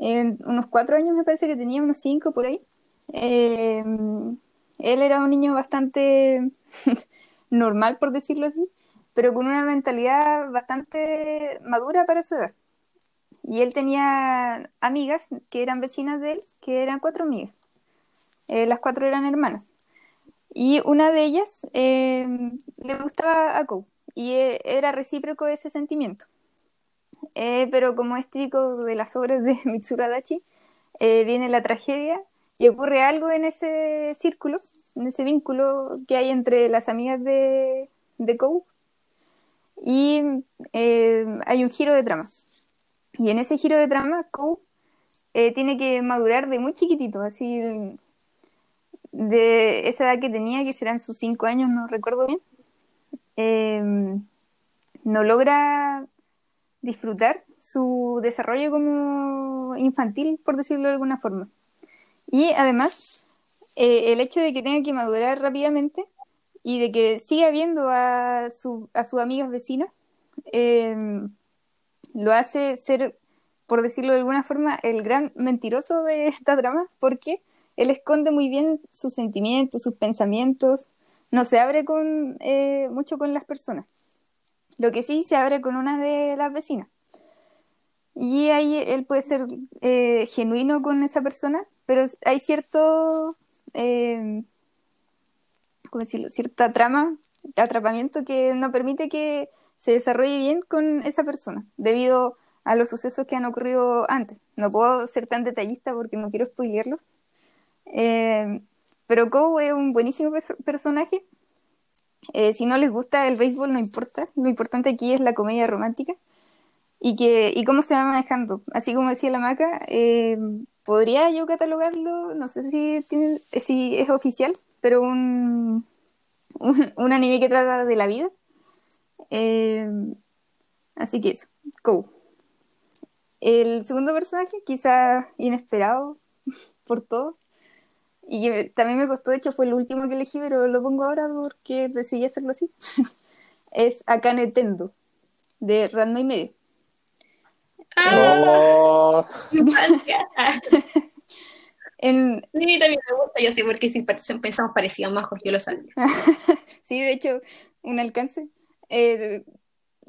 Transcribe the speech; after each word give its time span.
unos 0.00 0.66
cuatro 0.66 0.96
años 0.96 1.14
me 1.14 1.24
parece 1.24 1.46
que 1.46 1.56
tenía, 1.56 1.82
unos 1.82 1.98
cinco 1.98 2.32
por 2.32 2.46
ahí. 2.46 2.62
Eh, 3.12 3.84
él 4.78 5.02
era 5.02 5.22
un 5.22 5.30
niño 5.30 5.54
bastante 5.54 6.50
normal, 7.50 7.98
por 7.98 8.12
decirlo 8.12 8.46
así, 8.46 8.66
pero 9.14 9.34
con 9.34 9.46
una 9.46 9.64
mentalidad 9.64 10.50
bastante 10.50 11.60
madura 11.62 12.06
para 12.06 12.22
su 12.22 12.34
edad. 12.34 12.52
Y 13.42 13.62
él 13.62 13.72
tenía 13.74 14.70
amigas 14.80 15.26
que 15.50 15.62
eran 15.62 15.80
vecinas 15.80 16.20
de 16.20 16.32
él, 16.32 16.40
que 16.60 16.82
eran 16.82 17.00
cuatro 17.00 17.24
amigas. 17.24 17.60
Eh, 18.48 18.66
las 18.66 18.80
cuatro 18.80 19.06
eran 19.06 19.26
hermanas. 19.26 19.72
Y 20.54 20.82
una 20.84 21.12
de 21.12 21.24
ellas 21.24 21.66
eh, 21.72 22.26
le 22.78 22.98
gustaba 22.98 23.58
a 23.58 23.66
Kou, 23.66 23.86
y 24.14 24.32
era 24.64 24.92
recíproco 24.92 25.46
ese 25.46 25.70
sentimiento. 25.70 26.26
Eh, 27.34 27.68
pero 27.70 27.96
como 27.96 28.16
es 28.16 28.28
típico 28.28 28.84
de 28.84 28.94
las 28.94 29.14
obras 29.16 29.42
de 29.42 29.58
Mitsuru 29.64 30.02
Adachi, 30.02 30.42
eh, 30.98 31.24
viene 31.24 31.48
la 31.48 31.62
tragedia 31.62 32.20
y 32.58 32.68
ocurre 32.68 33.02
algo 33.02 33.30
en 33.30 33.44
ese 33.44 34.14
círculo, 34.14 34.58
en 34.94 35.06
ese 35.06 35.24
vínculo 35.24 36.00
que 36.06 36.16
hay 36.16 36.30
entre 36.30 36.68
las 36.68 36.88
amigas 36.88 37.22
de, 37.22 37.88
de 38.18 38.36
Kou 38.36 38.64
y 39.82 40.44
eh, 40.72 41.24
hay 41.46 41.64
un 41.64 41.70
giro 41.70 41.94
de 41.94 42.02
trama. 42.02 42.28
Y 43.14 43.30
en 43.30 43.38
ese 43.38 43.56
giro 43.56 43.76
de 43.76 43.88
trama, 43.88 44.26
Kou 44.30 44.60
tiene 45.32 45.76
que 45.76 46.02
madurar 46.02 46.48
de 46.48 46.58
muy 46.58 46.74
chiquitito, 46.74 47.22
así 47.22 47.60
de, 49.12 49.88
esa 49.88 50.04
edad 50.04 50.20
que 50.20 50.28
tenía, 50.28 50.64
que 50.64 50.72
serán 50.72 50.98
sus 50.98 51.18
cinco 51.18 51.46
años, 51.46 51.70
no 51.70 51.86
recuerdo 51.86 52.26
bien. 52.26 52.40
no 55.04 55.22
logra 55.22 56.04
disfrutar 56.82 57.44
su 57.58 58.20
desarrollo 58.22 58.70
como 58.70 59.76
infantil, 59.76 60.40
por 60.44 60.56
decirlo 60.56 60.88
de 60.88 60.94
alguna 60.94 61.18
forma. 61.18 61.48
Y 62.30 62.50
además, 62.52 63.28
eh, 63.76 64.12
el 64.12 64.20
hecho 64.20 64.40
de 64.40 64.52
que 64.52 64.62
tenga 64.62 64.82
que 64.82 64.92
madurar 64.92 65.40
rápidamente 65.40 66.04
y 66.62 66.80
de 66.80 66.92
que 66.92 67.20
siga 67.20 67.50
viendo 67.50 67.88
a, 67.88 68.50
su, 68.50 68.88
a 68.94 69.04
sus 69.04 69.20
amigas 69.20 69.50
vecinas, 69.50 69.90
em, 70.52 71.30
lo 72.14 72.32
hace 72.32 72.76
ser, 72.76 73.16
por 73.66 73.82
decirlo 73.82 74.12
de 74.12 74.18
alguna 74.20 74.42
forma, 74.42 74.78
el 74.82 75.02
gran 75.02 75.32
mentiroso 75.36 76.02
de 76.02 76.26
esta 76.26 76.56
drama, 76.56 76.86
porque 76.98 77.42
él 77.76 77.90
esconde 77.90 78.30
muy 78.30 78.48
bien 78.48 78.80
sus 78.92 79.14
sentimientos, 79.14 79.82
sus 79.82 79.94
pensamientos, 79.94 80.86
no 81.30 81.44
se 81.44 81.58
abre 81.60 81.84
con, 81.84 82.36
eh, 82.40 82.88
mucho 82.90 83.18
con 83.18 83.32
las 83.32 83.44
personas. 83.44 83.86
Lo 84.80 84.92
que 84.92 85.02
sí 85.02 85.22
se 85.22 85.36
abre 85.36 85.60
con 85.60 85.76
una 85.76 86.00
de 86.00 86.38
las 86.38 86.50
vecinas. 86.54 86.88
Y 88.14 88.48
ahí 88.48 88.78
él 88.78 89.04
puede 89.04 89.20
ser 89.20 89.46
eh, 89.82 90.24
genuino 90.26 90.80
con 90.80 91.02
esa 91.02 91.20
persona, 91.20 91.66
pero 91.84 92.06
hay 92.24 92.40
cierto, 92.40 93.36
eh, 93.74 94.42
¿cómo 95.90 96.00
decirlo? 96.00 96.30
Cierta 96.30 96.72
trama, 96.72 97.14
atrapamiento 97.56 98.24
que 98.24 98.54
no 98.54 98.72
permite 98.72 99.10
que 99.10 99.50
se 99.76 99.92
desarrolle 99.92 100.38
bien 100.38 100.62
con 100.62 101.02
esa 101.02 101.24
persona, 101.24 101.66
debido 101.76 102.38
a 102.64 102.74
los 102.74 102.88
sucesos 102.88 103.26
que 103.26 103.36
han 103.36 103.44
ocurrido 103.44 104.10
antes. 104.10 104.40
No 104.56 104.72
puedo 104.72 105.06
ser 105.08 105.26
tan 105.26 105.44
detallista 105.44 105.92
porque 105.92 106.16
no 106.16 106.30
quiero 106.30 106.46
spoilearlos. 106.46 107.00
Eh, 107.84 108.62
pero 109.06 109.28
Kou 109.28 109.58
es 109.58 109.74
un 109.74 109.92
buenísimo 109.92 110.32
personaje. 110.64 111.22
Eh, 112.34 112.52
si 112.52 112.66
no 112.66 112.76
les 112.78 112.90
gusta 112.90 113.28
el 113.28 113.36
béisbol, 113.36 113.72
no 113.72 113.78
importa. 113.78 114.26
Lo 114.36 114.48
importante 114.48 114.90
aquí 114.90 115.12
es 115.12 115.20
la 115.20 115.34
comedia 115.34 115.66
romántica 115.66 116.14
y, 117.00 117.16
que, 117.16 117.52
y 117.54 117.64
cómo 117.64 117.82
se 117.82 117.94
va 117.94 118.04
manejando. 118.04 118.62
Así 118.72 118.94
como 118.94 119.10
decía 119.10 119.30
la 119.30 119.38
maca, 119.38 119.80
eh, 119.88 120.38
podría 120.84 121.30
yo 121.30 121.46
catalogarlo, 121.46 122.34
no 122.34 122.48
sé 122.48 122.64
si, 122.70 123.04
tiene, 123.08 123.38
si 123.52 123.96
es 123.96 124.10
oficial, 124.10 124.56
pero 124.80 125.02
un, 125.02 125.86
un, 126.58 127.12
anime 127.12 127.40
que 127.40 127.48
trata 127.48 127.84
de 127.84 127.96
la 127.96 128.06
vida. 128.06 128.30
así 130.94 131.20
que 131.20 131.30
eso, 131.30 131.48
Kou. 131.82 132.06
El 133.40 133.84
segundo 133.86 134.12
personaje, 134.12 134.62
quizá 134.66 135.28
inesperado 135.38 136.18
por 136.84 137.02
todos, 137.02 137.36
y 138.32 138.42
que 138.42 138.70
también 138.70 139.00
me 139.00 139.08
costó, 139.08 139.32
de 139.32 139.38
hecho 139.38 139.50
fue 139.50 139.66
el 139.66 139.74
último 139.74 140.08
que 140.08 140.14
elegí, 140.14 140.38
pero 140.38 140.68
lo 140.68 140.80
pongo 140.80 141.02
ahora 141.02 141.28
porque 141.28 141.88
decidí 141.88 142.24
hacerlo 142.24 142.52
así, 142.52 142.70
es 143.72 144.04
Akane 144.06 144.46
Tendo, 144.46 144.92
de 145.58 145.88
Random 145.88 146.18
y 146.18 146.24
medio. 146.24 146.52
Oh. 147.96 149.26
en... 151.98 152.40
Sí, 152.52 152.78
también 152.78 153.00
me 153.10 153.16
gusta, 153.16 153.40
yo 153.40 153.50
sé 153.52 153.64
porque 153.64 153.90
si 153.90 154.02
pensamos 154.02 154.72
parecido 154.72 155.10
más, 155.10 155.26
Jorge 155.26 155.50
lo 155.50 155.58
sabía. 155.58 155.92
sí, 156.82 157.00
de 157.00 157.10
hecho, 157.10 157.40
un 157.82 157.98
alcance. 157.98 158.46
Eh, 158.90 159.42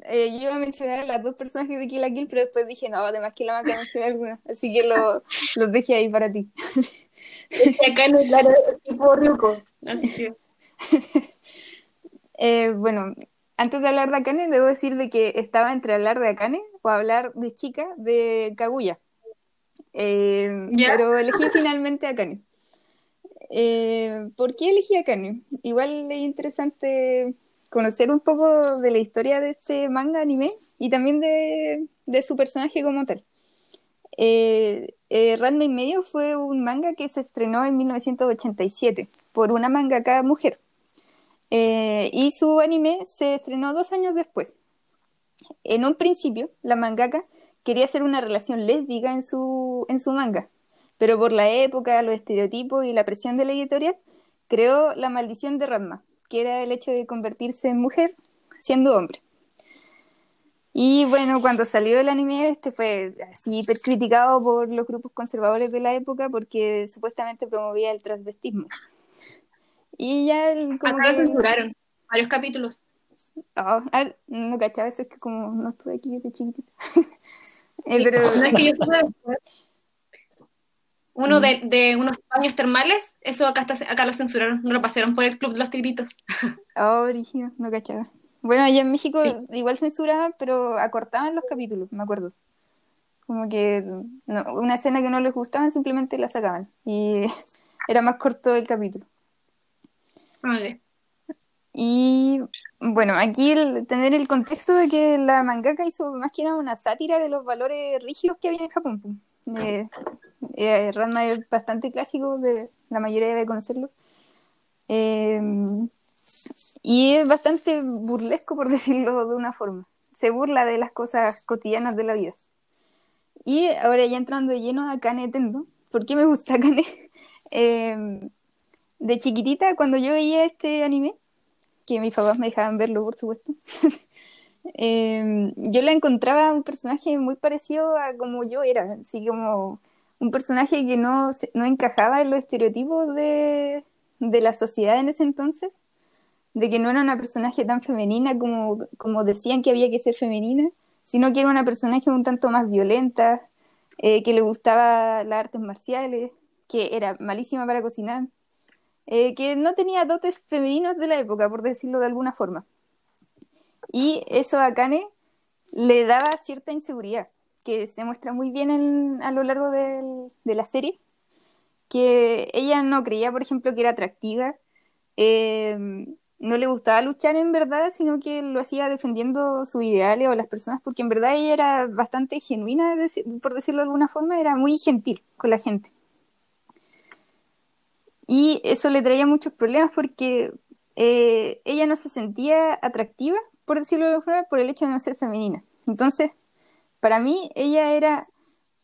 eh, 0.06 0.30
yo 0.32 0.42
iba 0.42 0.56
a 0.56 0.58
mencionar 0.58 1.00
a 1.00 1.06
las 1.06 1.22
dos 1.22 1.34
personajes 1.36 1.78
de 1.78 1.86
Kill 1.86 2.00
la 2.00 2.10
Kill, 2.10 2.28
pero 2.28 2.42
después 2.42 2.66
dije, 2.66 2.88
no, 2.88 2.98
además 2.98 3.34
que 3.34 3.44
la 3.44 3.54
maca 3.54 3.76
mencioné 3.76 4.06
alguna, 4.06 4.40
así 4.48 4.72
que 4.72 4.86
lo, 4.86 5.22
los 5.56 5.72
dejé 5.72 5.94
ahí 5.94 6.08
para 6.08 6.32
ti. 6.32 6.48
Este 7.50 7.90
acá 7.90 8.08
no 8.08 8.18
es 8.18 8.28
claro, 8.28 8.50
tipo 8.82 9.14
Ryuko, 9.14 9.62
así 9.86 10.08
que... 10.08 10.34
eh, 12.38 12.70
bueno, 12.70 13.14
antes 13.56 13.80
de 13.80 13.88
hablar 13.88 14.10
de 14.10 14.16
Akane, 14.16 14.48
debo 14.48 14.66
decir 14.66 14.96
de 14.96 15.10
que 15.10 15.34
estaba 15.36 15.72
entre 15.72 15.94
hablar 15.94 16.18
de 16.18 16.28
Akane 16.28 16.62
o 16.82 16.88
hablar 16.88 17.32
de 17.34 17.50
chica 17.50 17.86
de 17.96 18.54
Kaguya. 18.56 18.98
Eh, 19.92 20.70
pero 20.76 21.16
elegí 21.16 21.44
finalmente 21.52 22.06
Akane. 22.06 22.40
Eh, 23.50 24.30
¿Por 24.36 24.56
qué 24.56 24.70
elegí 24.70 24.96
Akane? 24.96 25.42
Igual 25.62 26.10
es 26.10 26.18
interesante 26.18 27.34
conocer 27.72 28.10
un 28.10 28.20
poco 28.20 28.80
de 28.80 28.90
la 28.90 28.98
historia 28.98 29.40
de 29.40 29.50
este 29.50 29.88
manga 29.88 30.20
anime 30.20 30.52
y 30.78 30.90
también 30.90 31.20
de, 31.20 32.22
su 32.22 32.36
personaje 32.36 32.82
como 32.82 33.06
tal. 33.06 33.24
Eh, 34.18 34.94
eh, 35.08 35.36
Ranma 35.36 35.64
y 35.64 35.68
medio 35.70 36.02
fue 36.02 36.36
un 36.36 36.62
manga 36.62 36.92
que 36.94 37.08
se 37.08 37.22
estrenó 37.22 37.64
en 37.64 37.78
1987 37.78 39.08
por 39.32 39.52
una 39.52 39.70
mangaka 39.70 40.22
mujer. 40.22 40.60
Eh, 41.50 42.10
y 42.12 42.30
su 42.30 42.60
anime 42.60 43.04
se 43.04 43.34
estrenó 43.34 43.72
dos 43.72 43.92
años 43.92 44.14
después. 44.14 44.54
En 45.64 45.84
un 45.86 45.94
principio, 45.94 46.50
la 46.62 46.76
mangaka 46.76 47.24
quería 47.64 47.86
hacer 47.86 48.02
una 48.02 48.20
relación 48.20 48.66
lésbica 48.66 49.12
en 49.12 49.22
su, 49.22 49.86
en 49.88 49.98
su 49.98 50.12
manga, 50.12 50.48
pero 50.98 51.18
por 51.18 51.32
la 51.32 51.50
época, 51.50 52.02
los 52.02 52.14
estereotipos 52.14 52.84
y 52.84 52.92
la 52.92 53.04
presión 53.04 53.38
de 53.38 53.46
la 53.46 53.52
editorial, 53.52 53.96
creó 54.46 54.94
la 54.94 55.08
maldición 55.08 55.58
de 55.58 55.66
Ranma, 55.66 56.04
que 56.32 56.40
era 56.40 56.62
el 56.62 56.72
hecho 56.72 56.90
de 56.90 57.04
convertirse 57.04 57.68
en 57.68 57.78
mujer 57.78 58.14
siendo 58.58 58.96
hombre. 58.96 59.20
Y 60.72 61.04
bueno, 61.04 61.42
cuando 61.42 61.66
salió 61.66 62.00
el 62.00 62.08
anime, 62.08 62.48
este 62.48 62.70
fue 62.70 63.14
así 63.30 63.58
hiper 63.58 63.82
criticado 63.82 64.42
por 64.42 64.74
los 64.74 64.86
grupos 64.86 65.12
conservadores 65.12 65.70
de 65.72 65.80
la 65.80 65.94
época 65.94 66.30
porque 66.30 66.86
supuestamente 66.86 67.46
promovía 67.46 67.92
el 67.92 68.00
transvestismo. 68.00 68.66
Y 69.98 70.24
ya 70.24 70.54
como 70.80 70.96
Acá 70.96 71.08
lo 71.08 71.14
censuraron, 71.14 71.76
varios 72.10 72.30
capítulos. 72.30 72.82
Oh, 73.54 73.82
no 74.28 74.58
cachaba, 74.58 74.88
eso 74.88 75.02
es 75.02 75.08
que 75.08 75.18
como 75.18 75.52
no 75.52 75.68
estuve 75.68 75.96
aquí 75.96 76.12
desde 76.12 76.32
chiquitita. 76.32 76.72
eh, 77.84 78.00
pero... 78.02 78.34
No 78.36 78.44
es 78.44 78.54
que 78.54 78.64
yo 78.64 78.72
uno 81.14 81.40
de, 81.40 81.60
de, 81.64 81.96
unos 81.96 82.18
baños 82.30 82.56
termales, 82.56 83.16
eso 83.20 83.46
acá 83.46 83.62
está, 83.62 83.74
acá 83.90 84.06
lo 84.06 84.14
censuraron, 84.14 84.62
no 84.62 84.72
lo 84.72 84.80
pasaron 84.80 85.14
por 85.14 85.24
el 85.24 85.38
club 85.38 85.52
de 85.52 85.58
los 85.58 85.70
tigritos. 85.70 86.08
Oh, 86.74 87.02
origen, 87.02 87.52
no 87.58 87.70
cachaba. 87.70 88.08
Bueno, 88.40 88.62
allá 88.62 88.80
en 88.80 88.90
México 88.90 89.22
igual 89.50 89.76
censuraban, 89.76 90.34
pero 90.38 90.78
acortaban 90.78 91.34
los 91.34 91.44
capítulos, 91.46 91.92
me 91.92 92.02
acuerdo. 92.02 92.32
Como 93.26 93.48
que 93.48 93.84
una 94.26 94.74
escena 94.74 95.02
que 95.02 95.10
no 95.10 95.20
les 95.20 95.34
gustaba 95.34 95.70
simplemente 95.70 96.16
la 96.16 96.28
sacaban 96.28 96.68
y 96.84 97.26
era 97.88 98.00
más 98.00 98.16
corto 98.16 98.54
el 98.56 98.66
capítulo. 98.66 99.06
Vale. 100.42 100.80
Y 101.74 102.40
bueno, 102.80 103.14
aquí 103.16 103.52
el, 103.52 103.86
tener 103.86 104.12
el 104.12 104.28
contexto 104.28 104.74
de 104.74 104.88
que 104.88 105.18
la 105.18 105.42
mangaka 105.42 105.86
hizo 105.86 106.12
más 106.12 106.32
que 106.32 106.44
nada 106.44 106.56
una 106.56 106.76
sátira 106.76 107.18
de 107.18 107.28
los 107.28 107.44
valores 107.44 108.02
rígidos 108.02 108.38
que 108.40 108.48
había 108.48 108.62
en 108.62 108.68
Japón. 108.68 109.22
Eh, 109.58 109.88
eh, 110.56 110.90
Ranma 110.92 111.26
es 111.26 111.48
bastante 111.48 111.92
clásico, 111.92 112.38
de, 112.38 112.70
la 112.90 113.00
mayoría 113.00 113.28
debe 113.28 113.46
conocerlo. 113.46 113.90
Eh, 114.88 115.40
y 116.82 117.14
es 117.14 117.28
bastante 117.28 117.80
burlesco, 117.82 118.56
por 118.56 118.68
decirlo 118.70 119.26
de 119.28 119.34
una 119.34 119.52
forma. 119.52 119.86
Se 120.14 120.30
burla 120.30 120.64
de 120.64 120.78
las 120.78 120.92
cosas 120.92 121.44
cotidianas 121.46 121.96
de 121.96 122.04
la 122.04 122.14
vida. 122.14 122.34
Y 123.44 123.68
ahora 123.68 124.06
ya 124.06 124.16
entrando 124.16 124.52
de 124.52 124.60
lleno 124.60 124.90
a 124.90 124.98
Kane 125.00 125.28
Tendo, 125.28 125.66
¿por 125.90 126.06
qué 126.06 126.16
me 126.16 126.24
gusta 126.24 126.58
Kane? 126.60 126.84
Eh, 127.50 128.28
de 128.98 129.18
chiquitita, 129.18 129.74
cuando 129.74 129.96
yo 129.96 130.12
veía 130.12 130.44
este 130.44 130.84
anime, 130.84 131.14
que 131.86 132.00
mis 132.00 132.14
papás 132.14 132.38
me 132.38 132.46
dejaban 132.46 132.78
verlo, 132.78 133.04
por 133.04 133.16
supuesto, 133.16 133.52
eh, 134.74 135.52
yo 135.56 135.82
la 135.82 135.92
encontraba 135.92 136.52
un 136.52 136.62
personaje 136.62 137.18
muy 137.18 137.36
parecido 137.36 137.96
a 137.96 138.16
como 138.16 138.44
yo 138.44 138.62
era, 138.62 138.94
así 139.00 139.26
como 139.26 139.80
un 140.18 140.30
personaje 140.30 140.86
que 140.86 140.96
no, 140.96 141.30
no 141.54 141.64
encajaba 141.64 142.22
en 142.22 142.30
los 142.30 142.40
estereotipos 142.40 143.14
de, 143.14 143.84
de 144.20 144.40
la 144.40 144.52
sociedad 144.52 144.98
en 145.00 145.08
ese 145.08 145.24
entonces 145.24 145.72
de 146.54 146.68
que 146.70 146.78
no 146.78 146.90
era 146.90 147.00
una 147.02 147.16
personaje 147.16 147.64
tan 147.64 147.82
femenina 147.82 148.38
como, 148.38 148.78
como 148.98 149.24
decían 149.24 149.62
que 149.62 149.70
había 149.70 149.90
que 149.90 149.98
ser 149.98 150.14
femenina, 150.14 150.68
sino 151.02 151.32
que 151.32 151.40
era 151.40 151.50
una 151.50 151.64
personaje 151.64 152.10
un 152.10 152.24
tanto 152.24 152.50
más 152.50 152.70
violenta, 152.70 153.42
eh, 153.98 154.22
que 154.22 154.32
le 154.34 154.40
gustaba 154.42 155.24
las 155.24 155.40
artes 155.40 155.60
marciales, 155.60 156.32
que 156.68 156.96
era 156.96 157.16
malísima 157.20 157.66
para 157.66 157.82
cocinar, 157.82 158.26
eh, 159.06 159.34
que 159.34 159.56
no 159.56 159.74
tenía 159.74 160.04
dotes 160.06 160.40
femeninos 160.48 160.96
de 160.98 161.06
la 161.08 161.18
época, 161.20 161.48
por 161.50 161.62
decirlo 161.62 162.00
de 162.00 162.06
alguna 162.06 162.32
forma. 162.32 162.66
Y 163.92 164.24
eso 164.26 164.58
a 164.58 164.74
Kane 164.74 165.06
le 165.70 166.04
daba 166.04 166.36
cierta 166.38 166.72
inseguridad, 166.72 167.28
que 167.62 167.86
se 167.86 168.04
muestra 168.04 168.32
muy 168.32 168.50
bien 168.50 169.22
a 169.22 169.30
lo 169.30 169.44
largo 169.44 169.70
de 169.70 170.54
la 170.54 170.64
serie, 170.64 170.98
que 171.88 172.50
ella 172.54 172.82
no 172.82 173.04
creía, 173.04 173.30
por 173.30 173.42
ejemplo, 173.42 173.74
que 173.74 173.82
era 173.82 173.90
atractiva, 173.90 174.56
eh, 175.18 176.06
no 176.38 176.56
le 176.56 176.66
gustaba 176.66 177.02
luchar 177.02 177.36
en 177.36 177.52
verdad, 177.52 177.90
sino 177.92 178.18
que 178.18 178.42
lo 178.42 178.60
hacía 178.60 178.88
defendiendo 178.88 179.64
sus 179.64 179.84
ideales 179.84 180.26
o 180.28 180.34
las 180.34 180.48
personas, 180.48 180.80
porque 180.82 181.02
en 181.02 181.08
verdad 181.08 181.36
ella 181.36 181.52
era 181.52 181.86
bastante 181.86 182.40
genuina, 182.40 182.96
por 183.40 183.54
decirlo 183.54 183.80
de 183.80 183.84
alguna 183.84 184.08
forma, 184.08 184.40
era 184.40 184.56
muy 184.56 184.78
gentil 184.78 185.22
con 185.36 185.50
la 185.50 185.58
gente. 185.58 185.92
Y 188.26 188.60
eso 188.64 188.90
le 188.90 189.02
traía 189.02 189.26
muchos 189.26 189.52
problemas 189.52 189.92
porque 189.94 190.52
eh, 190.96 191.60
ella 191.64 191.86
no 191.86 191.96
se 191.96 192.08
sentía 192.08 192.78
atractiva, 192.82 193.38
por 193.64 193.78
decirlo 193.78 194.06
de 194.06 194.12
alguna 194.12 194.24
forma, 194.24 194.48
por 194.48 194.58
el 194.60 194.70
hecho 194.70 194.86
de 194.86 194.92
no 194.92 194.98
ser 194.98 195.16
femenina. 195.16 195.62
Entonces, 195.86 196.32
para 197.00 197.18
mí, 197.18 197.50
ella 197.54 197.92
era 197.92 198.26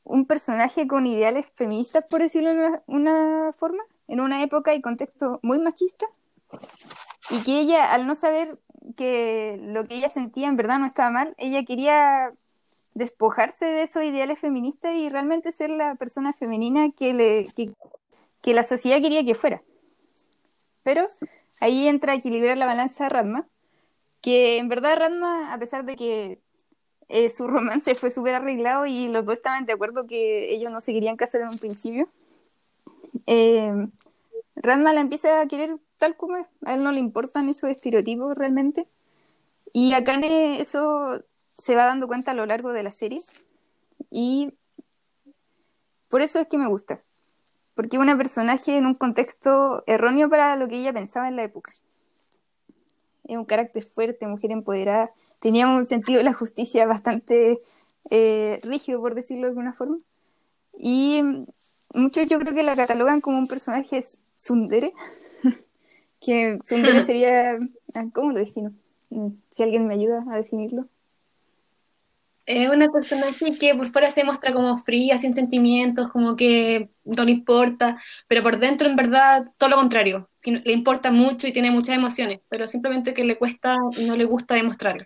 un 0.05 0.27
personaje 0.27 0.87
con 0.87 1.07
ideales 1.07 1.47
feministas, 1.55 2.05
por 2.09 2.21
decirlo 2.21 2.55
de 2.55 2.81
una 2.87 3.53
forma, 3.53 3.83
en 4.09 4.21
una 4.21 4.43
época 4.43 4.75
y 4.75 4.81
contexto 4.81 5.39
muy 5.43 5.59
machista 5.59 6.07
y 7.31 7.43
que 7.43 7.61
ella, 7.61 7.93
al 7.93 8.07
no 8.07 8.15
saber 8.15 8.59
que 8.97 9.59
lo 9.63 9.87
que 9.87 9.97
ella 9.97 10.11
sentía 10.11 10.49
en 10.49 10.57
verdad 10.57 10.79
no 10.79 10.87
estaba 10.87 11.11
mal, 11.11 11.35
ella 11.37 11.65
quería 11.65 12.33
despojarse 12.95 13.67
de 13.67 13.83
esos 13.83 14.03
ideales 14.03 14.39
feministas 14.39 14.95
y 14.95 15.09
realmente 15.09 15.53
ser 15.53 15.71
la 15.71 15.95
persona 15.95 16.33
femenina 16.33 16.91
que, 16.91 17.47
que, 18.43 18.55
la 18.55 18.63
sociedad 18.63 19.01
quería 19.01 19.25
que 19.25 19.35
fuera. 19.35 19.63
Pero 20.83 21.05
ahí 21.61 21.87
entra 21.87 22.13
a 22.13 22.17
equilibrar 22.17 22.57
la 22.57 22.67
balanza 22.67 23.09
Radma, 23.09 23.47
que 24.21 24.59
en 24.59 24.69
verdad 24.69 24.99
Radma, 24.99 25.53
a 25.53 25.59
pesar 25.59 25.85
de 25.85 25.97
que 25.97 26.41
eh, 27.09 27.29
su 27.29 27.47
romance 27.49 27.95
fue 27.95 28.11
súper 28.11 28.35
arreglado 28.35 28.87
y 28.87 29.09
los 29.09 29.25
dos 29.25 29.37
estaban 29.37 29.67
de 29.67 29.73
acuerdo 29.73 30.07
que 30.07 30.55
ellos 30.55 30.73
no 30.73 30.81
se 30.81 30.93
querían 30.93 31.17
en 31.19 31.49
un 31.49 31.59
principio, 31.59 32.09
eh, 33.27 33.89
Radma 34.57 34.93
la 34.93 35.01
empieza 35.01 35.41
a 35.41 35.47
querer 35.47 35.77
tal 35.99 36.17
como 36.17 36.37
es. 36.37 36.47
A 36.65 36.75
él 36.75 36.83
no 36.83 36.93
le 36.93 37.01
importan 37.01 37.49
esos 37.49 37.71
estereotipos 37.71 38.37
realmente. 38.37 38.89
Y 39.73 39.93
a 39.93 40.03
Kane 40.03 40.61
eso 40.61 41.23
se 41.45 41.75
va 41.75 41.85
dando 41.85 42.07
cuenta 42.07 42.31
a 42.31 42.35
lo 42.35 42.47
largo 42.47 42.73
de 42.73 42.83
la 42.83 42.91
serie, 42.91 43.21
y 44.11 44.55
por 46.09 46.23
eso 46.23 46.39
es 46.41 46.47
que 46.49 46.59
me 46.59 46.69
gusta. 46.69 47.01
Porque 47.75 47.97
es 47.97 48.03
una 48.03 48.17
personaje 48.17 48.77
en 48.77 48.87
un 48.87 48.95
contexto 48.95 49.85
erróneo 49.87 50.29
para 50.29 50.57
lo 50.57 50.69
que 50.69 50.77
ella 50.77 50.93
pensaba 50.93 51.29
en 51.29 51.37
la 51.37 51.45
época. 51.45 51.73
Un 53.29 53.45
carácter 53.45 53.85
fuerte, 53.85 54.27
mujer 54.27 54.51
empoderada. 54.51 55.11
Tenía 55.41 55.69
un 55.69 55.87
sentido 55.87 56.19
de 56.19 56.25
la 56.25 56.33
justicia 56.33 56.87
bastante 56.87 57.61
eh, 58.11 58.59
rígido, 58.63 59.01
por 59.01 59.15
decirlo 59.15 59.43
de 59.45 59.49
alguna 59.51 59.73
forma. 59.75 59.99
Y 60.79 61.23
muchos 61.95 62.29
yo 62.29 62.39
creo 62.39 62.55
que 62.55 62.63
la 62.63 62.77
catalogan 62.77 63.21
como 63.21 63.39
un 63.39 63.49
personaje 63.49 64.01
sundere, 64.37 64.93
que 66.21 66.59
sundere 66.65 67.05
sería, 67.05 67.59
ah, 67.95 68.07
¿cómo 68.13 68.33
lo 68.33 68.39
defino? 68.39 68.73
Mm, 69.11 69.29
si 69.51 69.63
alguien 69.63 69.87
me 69.87 69.95
ayuda 69.95 70.25
a 70.31 70.37
definirlo. 70.37 70.89
Es 72.49 72.73
una 72.73 72.89
personaje 72.89 73.59
que 73.59 73.75
por 73.75 73.93
fuera 73.93 74.11
se 74.11 74.25
muestra 74.25 74.55
como 74.55 74.79
fría, 74.79 75.19
sin 75.19 75.35
sentimientos, 75.35 76.11
como 76.11 76.35
que 76.35 76.89
no 77.05 77.25
le 77.27 77.33
importa, 77.33 78.01
pero 78.27 78.43
por 78.43 78.59
dentro 78.59 78.89
en 78.89 78.97
verdad 78.97 79.53
todo 79.59 79.69
lo 79.69 79.77
contrario. 79.77 80.31
Le 80.43 80.73
importa 80.73 81.13
mucho 81.13 81.47
y 81.47 81.53
tiene 81.53 81.71
muchas 81.71 81.95
emociones, 81.95 82.41
pero 82.49 82.67
simplemente 82.67 83.13
que 83.13 83.23
le 83.23 83.37
cuesta 83.37 83.77
y 83.99 84.07
no 84.07 84.17
le 84.17 84.25
gusta 84.25 84.55
demostrarlo. 84.55 85.05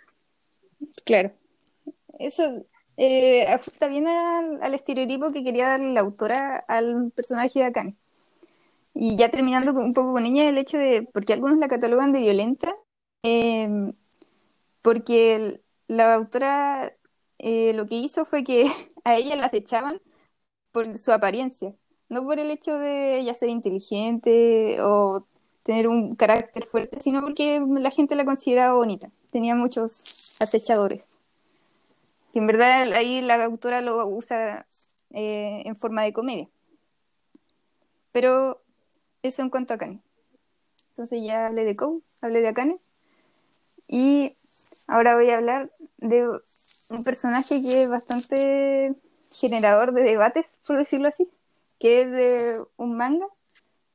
Claro. 1.04 1.32
Eso 2.20 2.64
eh, 2.96 3.44
ajusta 3.48 3.88
bien 3.88 4.06
al, 4.06 4.72
estereotipo 4.74 5.32
que 5.32 5.42
quería 5.42 5.66
dar 5.66 5.80
la 5.80 5.98
autora 5.98 6.64
al 6.68 7.10
personaje 7.10 7.58
de 7.58 7.64
Akane. 7.64 7.96
Y 8.94 9.16
ya 9.16 9.32
terminando 9.32 9.72
un 9.72 9.94
poco 9.94 10.12
con 10.12 10.26
ella, 10.26 10.48
el 10.48 10.58
hecho 10.58 10.78
de, 10.78 11.08
porque 11.12 11.32
algunos 11.32 11.58
la 11.58 11.66
catalogan 11.66 12.12
de 12.12 12.20
violenta, 12.20 12.72
eh, 13.24 13.68
porque 14.80 15.60
la 15.88 16.14
autora 16.14 16.92
eh, 17.42 17.72
lo 17.74 17.86
que 17.86 17.96
hizo 17.96 18.24
fue 18.24 18.44
que 18.44 18.64
a 19.04 19.16
ella 19.16 19.36
la 19.36 19.46
acechaban 19.46 20.00
por 20.72 20.98
su 20.98 21.12
apariencia, 21.12 21.74
no 22.08 22.24
por 22.24 22.38
el 22.38 22.50
hecho 22.50 22.78
de 22.78 23.18
ella 23.18 23.34
ser 23.34 23.50
inteligente 23.50 24.80
o 24.80 25.26
tener 25.62 25.88
un 25.88 26.16
carácter 26.16 26.64
fuerte, 26.64 27.00
sino 27.00 27.20
porque 27.20 27.60
la 27.60 27.90
gente 27.90 28.14
la 28.14 28.24
consideraba 28.24 28.74
bonita. 28.74 29.10
Tenía 29.30 29.54
muchos 29.54 30.36
acechadores. 30.40 31.18
En 32.34 32.46
verdad 32.46 32.92
ahí 32.92 33.20
la 33.20 33.44
autora 33.44 33.80
lo 33.80 34.06
usa 34.06 34.66
eh, 35.10 35.62
en 35.64 35.76
forma 35.76 36.02
de 36.02 36.12
comedia. 36.12 36.48
Pero 38.12 38.62
eso 39.22 39.42
en 39.42 39.50
cuanto 39.50 39.74
a 39.74 39.76
Akane. 39.76 40.00
Entonces 40.90 41.22
ya 41.22 41.46
hablé 41.46 41.64
de 41.64 41.76
Kou, 41.76 42.02
hablé 42.20 42.40
de 42.40 42.48
Akane. 42.48 42.78
Y 43.88 44.34
ahora 44.86 45.14
voy 45.16 45.30
a 45.30 45.36
hablar 45.36 45.70
de 45.98 46.28
un 46.92 47.04
personaje 47.04 47.60
que 47.62 47.84
es 47.84 47.88
bastante 47.88 48.94
generador 49.32 49.92
de 49.92 50.02
debates, 50.02 50.46
por 50.66 50.76
decirlo 50.76 51.08
así, 51.08 51.28
que 51.78 52.02
es 52.02 52.10
de 52.10 52.62
un 52.76 52.96
manga 52.96 53.26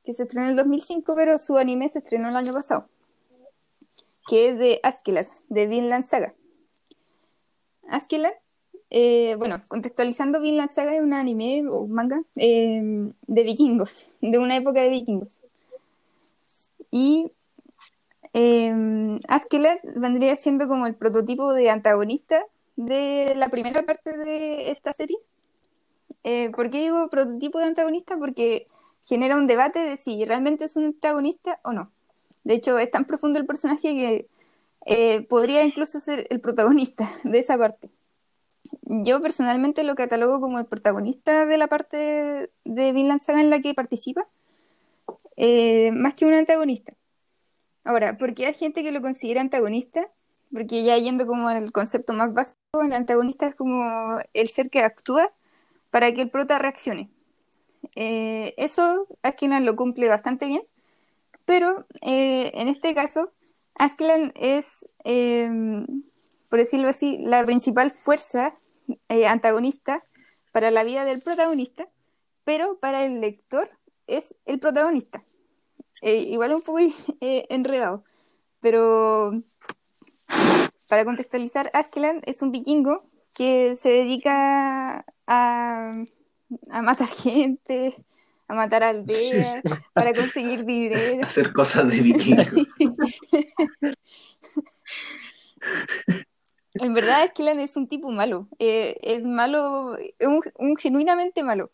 que 0.04 0.12
se 0.12 0.24
estrenó 0.24 0.46
en 0.46 0.50
el 0.50 0.56
2005, 0.56 1.14
pero 1.14 1.38
su 1.38 1.56
anime 1.56 1.88
se 1.88 2.00
estrenó 2.00 2.28
el 2.28 2.36
año 2.36 2.52
pasado, 2.52 2.88
que 4.26 4.50
es 4.50 4.58
de 4.58 4.80
Askeladd, 4.82 5.26
de 5.48 5.66
Vinland 5.66 6.04
Saga. 6.04 6.34
Askeladd, 7.88 8.34
eh, 8.90 9.36
bueno, 9.38 9.62
contextualizando, 9.68 10.40
Vinland 10.40 10.70
Saga 10.70 10.94
es 10.94 11.02
un 11.02 11.12
anime 11.12 11.66
o 11.68 11.86
manga 11.86 12.22
eh, 12.36 13.10
de 13.26 13.42
vikingos, 13.42 14.12
de 14.20 14.38
una 14.38 14.56
época 14.56 14.80
de 14.82 14.90
vikingos. 14.90 15.42
Y 16.90 17.30
eh, 18.32 18.72
vendría 19.94 20.36
siendo 20.36 20.68
como 20.68 20.86
el 20.86 20.94
prototipo 20.94 21.52
de 21.52 21.70
antagonista 21.70 22.44
de 22.78 23.34
la 23.34 23.48
primera 23.48 23.82
parte 23.82 24.16
de 24.16 24.70
esta 24.70 24.92
serie. 24.92 25.18
Eh, 26.22 26.50
¿Por 26.50 26.70
qué 26.70 26.78
digo 26.78 27.10
prototipo 27.10 27.58
de 27.58 27.64
antagonista? 27.64 28.16
Porque 28.16 28.68
genera 29.02 29.36
un 29.36 29.48
debate 29.48 29.80
de 29.80 29.96
si 29.96 30.24
realmente 30.24 30.64
es 30.66 30.76
un 30.76 30.84
antagonista 30.84 31.58
o 31.64 31.72
no. 31.72 31.90
De 32.44 32.54
hecho, 32.54 32.78
es 32.78 32.90
tan 32.90 33.04
profundo 33.04 33.38
el 33.38 33.46
personaje 33.46 33.94
que 33.94 34.28
eh, 34.86 35.22
podría 35.22 35.64
incluso 35.64 35.98
ser 35.98 36.28
el 36.30 36.40
protagonista 36.40 37.10
de 37.24 37.40
esa 37.40 37.58
parte. 37.58 37.90
Yo 38.82 39.20
personalmente 39.20 39.82
lo 39.82 39.96
catalogo 39.96 40.40
como 40.40 40.60
el 40.60 40.66
protagonista 40.66 41.46
de 41.46 41.58
la 41.58 41.66
parte 41.66 42.50
de 42.64 42.92
Vinland 42.92 43.20
Saga 43.20 43.40
en 43.40 43.50
la 43.50 43.60
que 43.60 43.74
participa, 43.74 44.28
eh, 45.36 45.90
más 45.92 46.14
que 46.14 46.26
un 46.26 46.34
antagonista. 46.34 46.92
Ahora, 47.82 48.16
¿por 48.16 48.34
qué 48.34 48.46
hay 48.46 48.54
gente 48.54 48.84
que 48.84 48.92
lo 48.92 49.00
considera 49.00 49.40
antagonista? 49.40 50.08
Porque 50.52 50.82
ya 50.84 50.96
yendo 50.96 51.26
como 51.26 51.50
el 51.50 51.72
concepto 51.72 52.12
más 52.12 52.32
básico, 52.32 52.82
el 52.82 52.92
antagonista 52.92 53.46
es 53.46 53.54
como 53.54 54.18
el 54.32 54.48
ser 54.48 54.70
que 54.70 54.82
actúa 54.82 55.30
para 55.90 56.12
que 56.14 56.22
el 56.22 56.30
prota 56.30 56.58
reaccione. 56.58 57.10
Eh, 57.94 58.54
eso 58.56 59.06
Askeland 59.22 59.64
lo 59.64 59.76
cumple 59.76 60.08
bastante 60.08 60.46
bien, 60.46 60.62
pero 61.44 61.86
eh, 62.02 62.50
en 62.54 62.68
este 62.68 62.94
caso, 62.94 63.32
Askeland 63.74 64.32
es, 64.36 64.88
em, 65.04 65.86
por 66.48 66.58
decirlo 66.58 66.88
así, 66.88 67.18
la 67.18 67.44
principal 67.44 67.90
fuerza 67.90 68.54
eh, 69.08 69.26
antagonista 69.26 70.02
para 70.52 70.70
la 70.70 70.84
vida 70.84 71.04
del 71.04 71.22
protagonista, 71.22 71.88
pero 72.44 72.78
para 72.78 73.04
el 73.04 73.20
lector 73.20 73.70
es 74.06 74.34
el 74.46 74.58
protagonista. 74.58 75.24
igual 76.02 76.54
un 76.54 76.62
poco 76.62 76.78
enredado, 77.20 78.04
pero 78.60 79.42
para 80.88 81.04
contextualizar, 81.04 81.70
Askeland 81.74 82.22
es 82.26 82.42
un 82.42 82.50
vikingo 82.50 83.04
que 83.34 83.76
se 83.76 83.90
dedica 83.90 85.04
a, 85.26 86.04
matar 86.82 87.06
gente, 87.06 87.94
a 88.48 88.54
matar 88.54 88.82
aldeas, 88.82 89.62
para 89.92 90.12
conseguir 90.14 90.64
dinero. 90.64 91.24
Hacer 91.24 91.52
cosas 91.52 91.88
de 91.88 92.00
vikingo. 92.00 92.42
en 96.74 96.94
verdad, 96.94 97.22
Askeland 97.22 97.60
es 97.60 97.76
un 97.76 97.86
tipo 97.86 98.10
malo. 98.10 98.48
Eh, 98.58 98.98
es 99.02 99.22
malo, 99.22 99.96
es 99.96 100.26
un, 100.26 100.76
genuinamente 100.76 101.42
malo. 101.42 101.70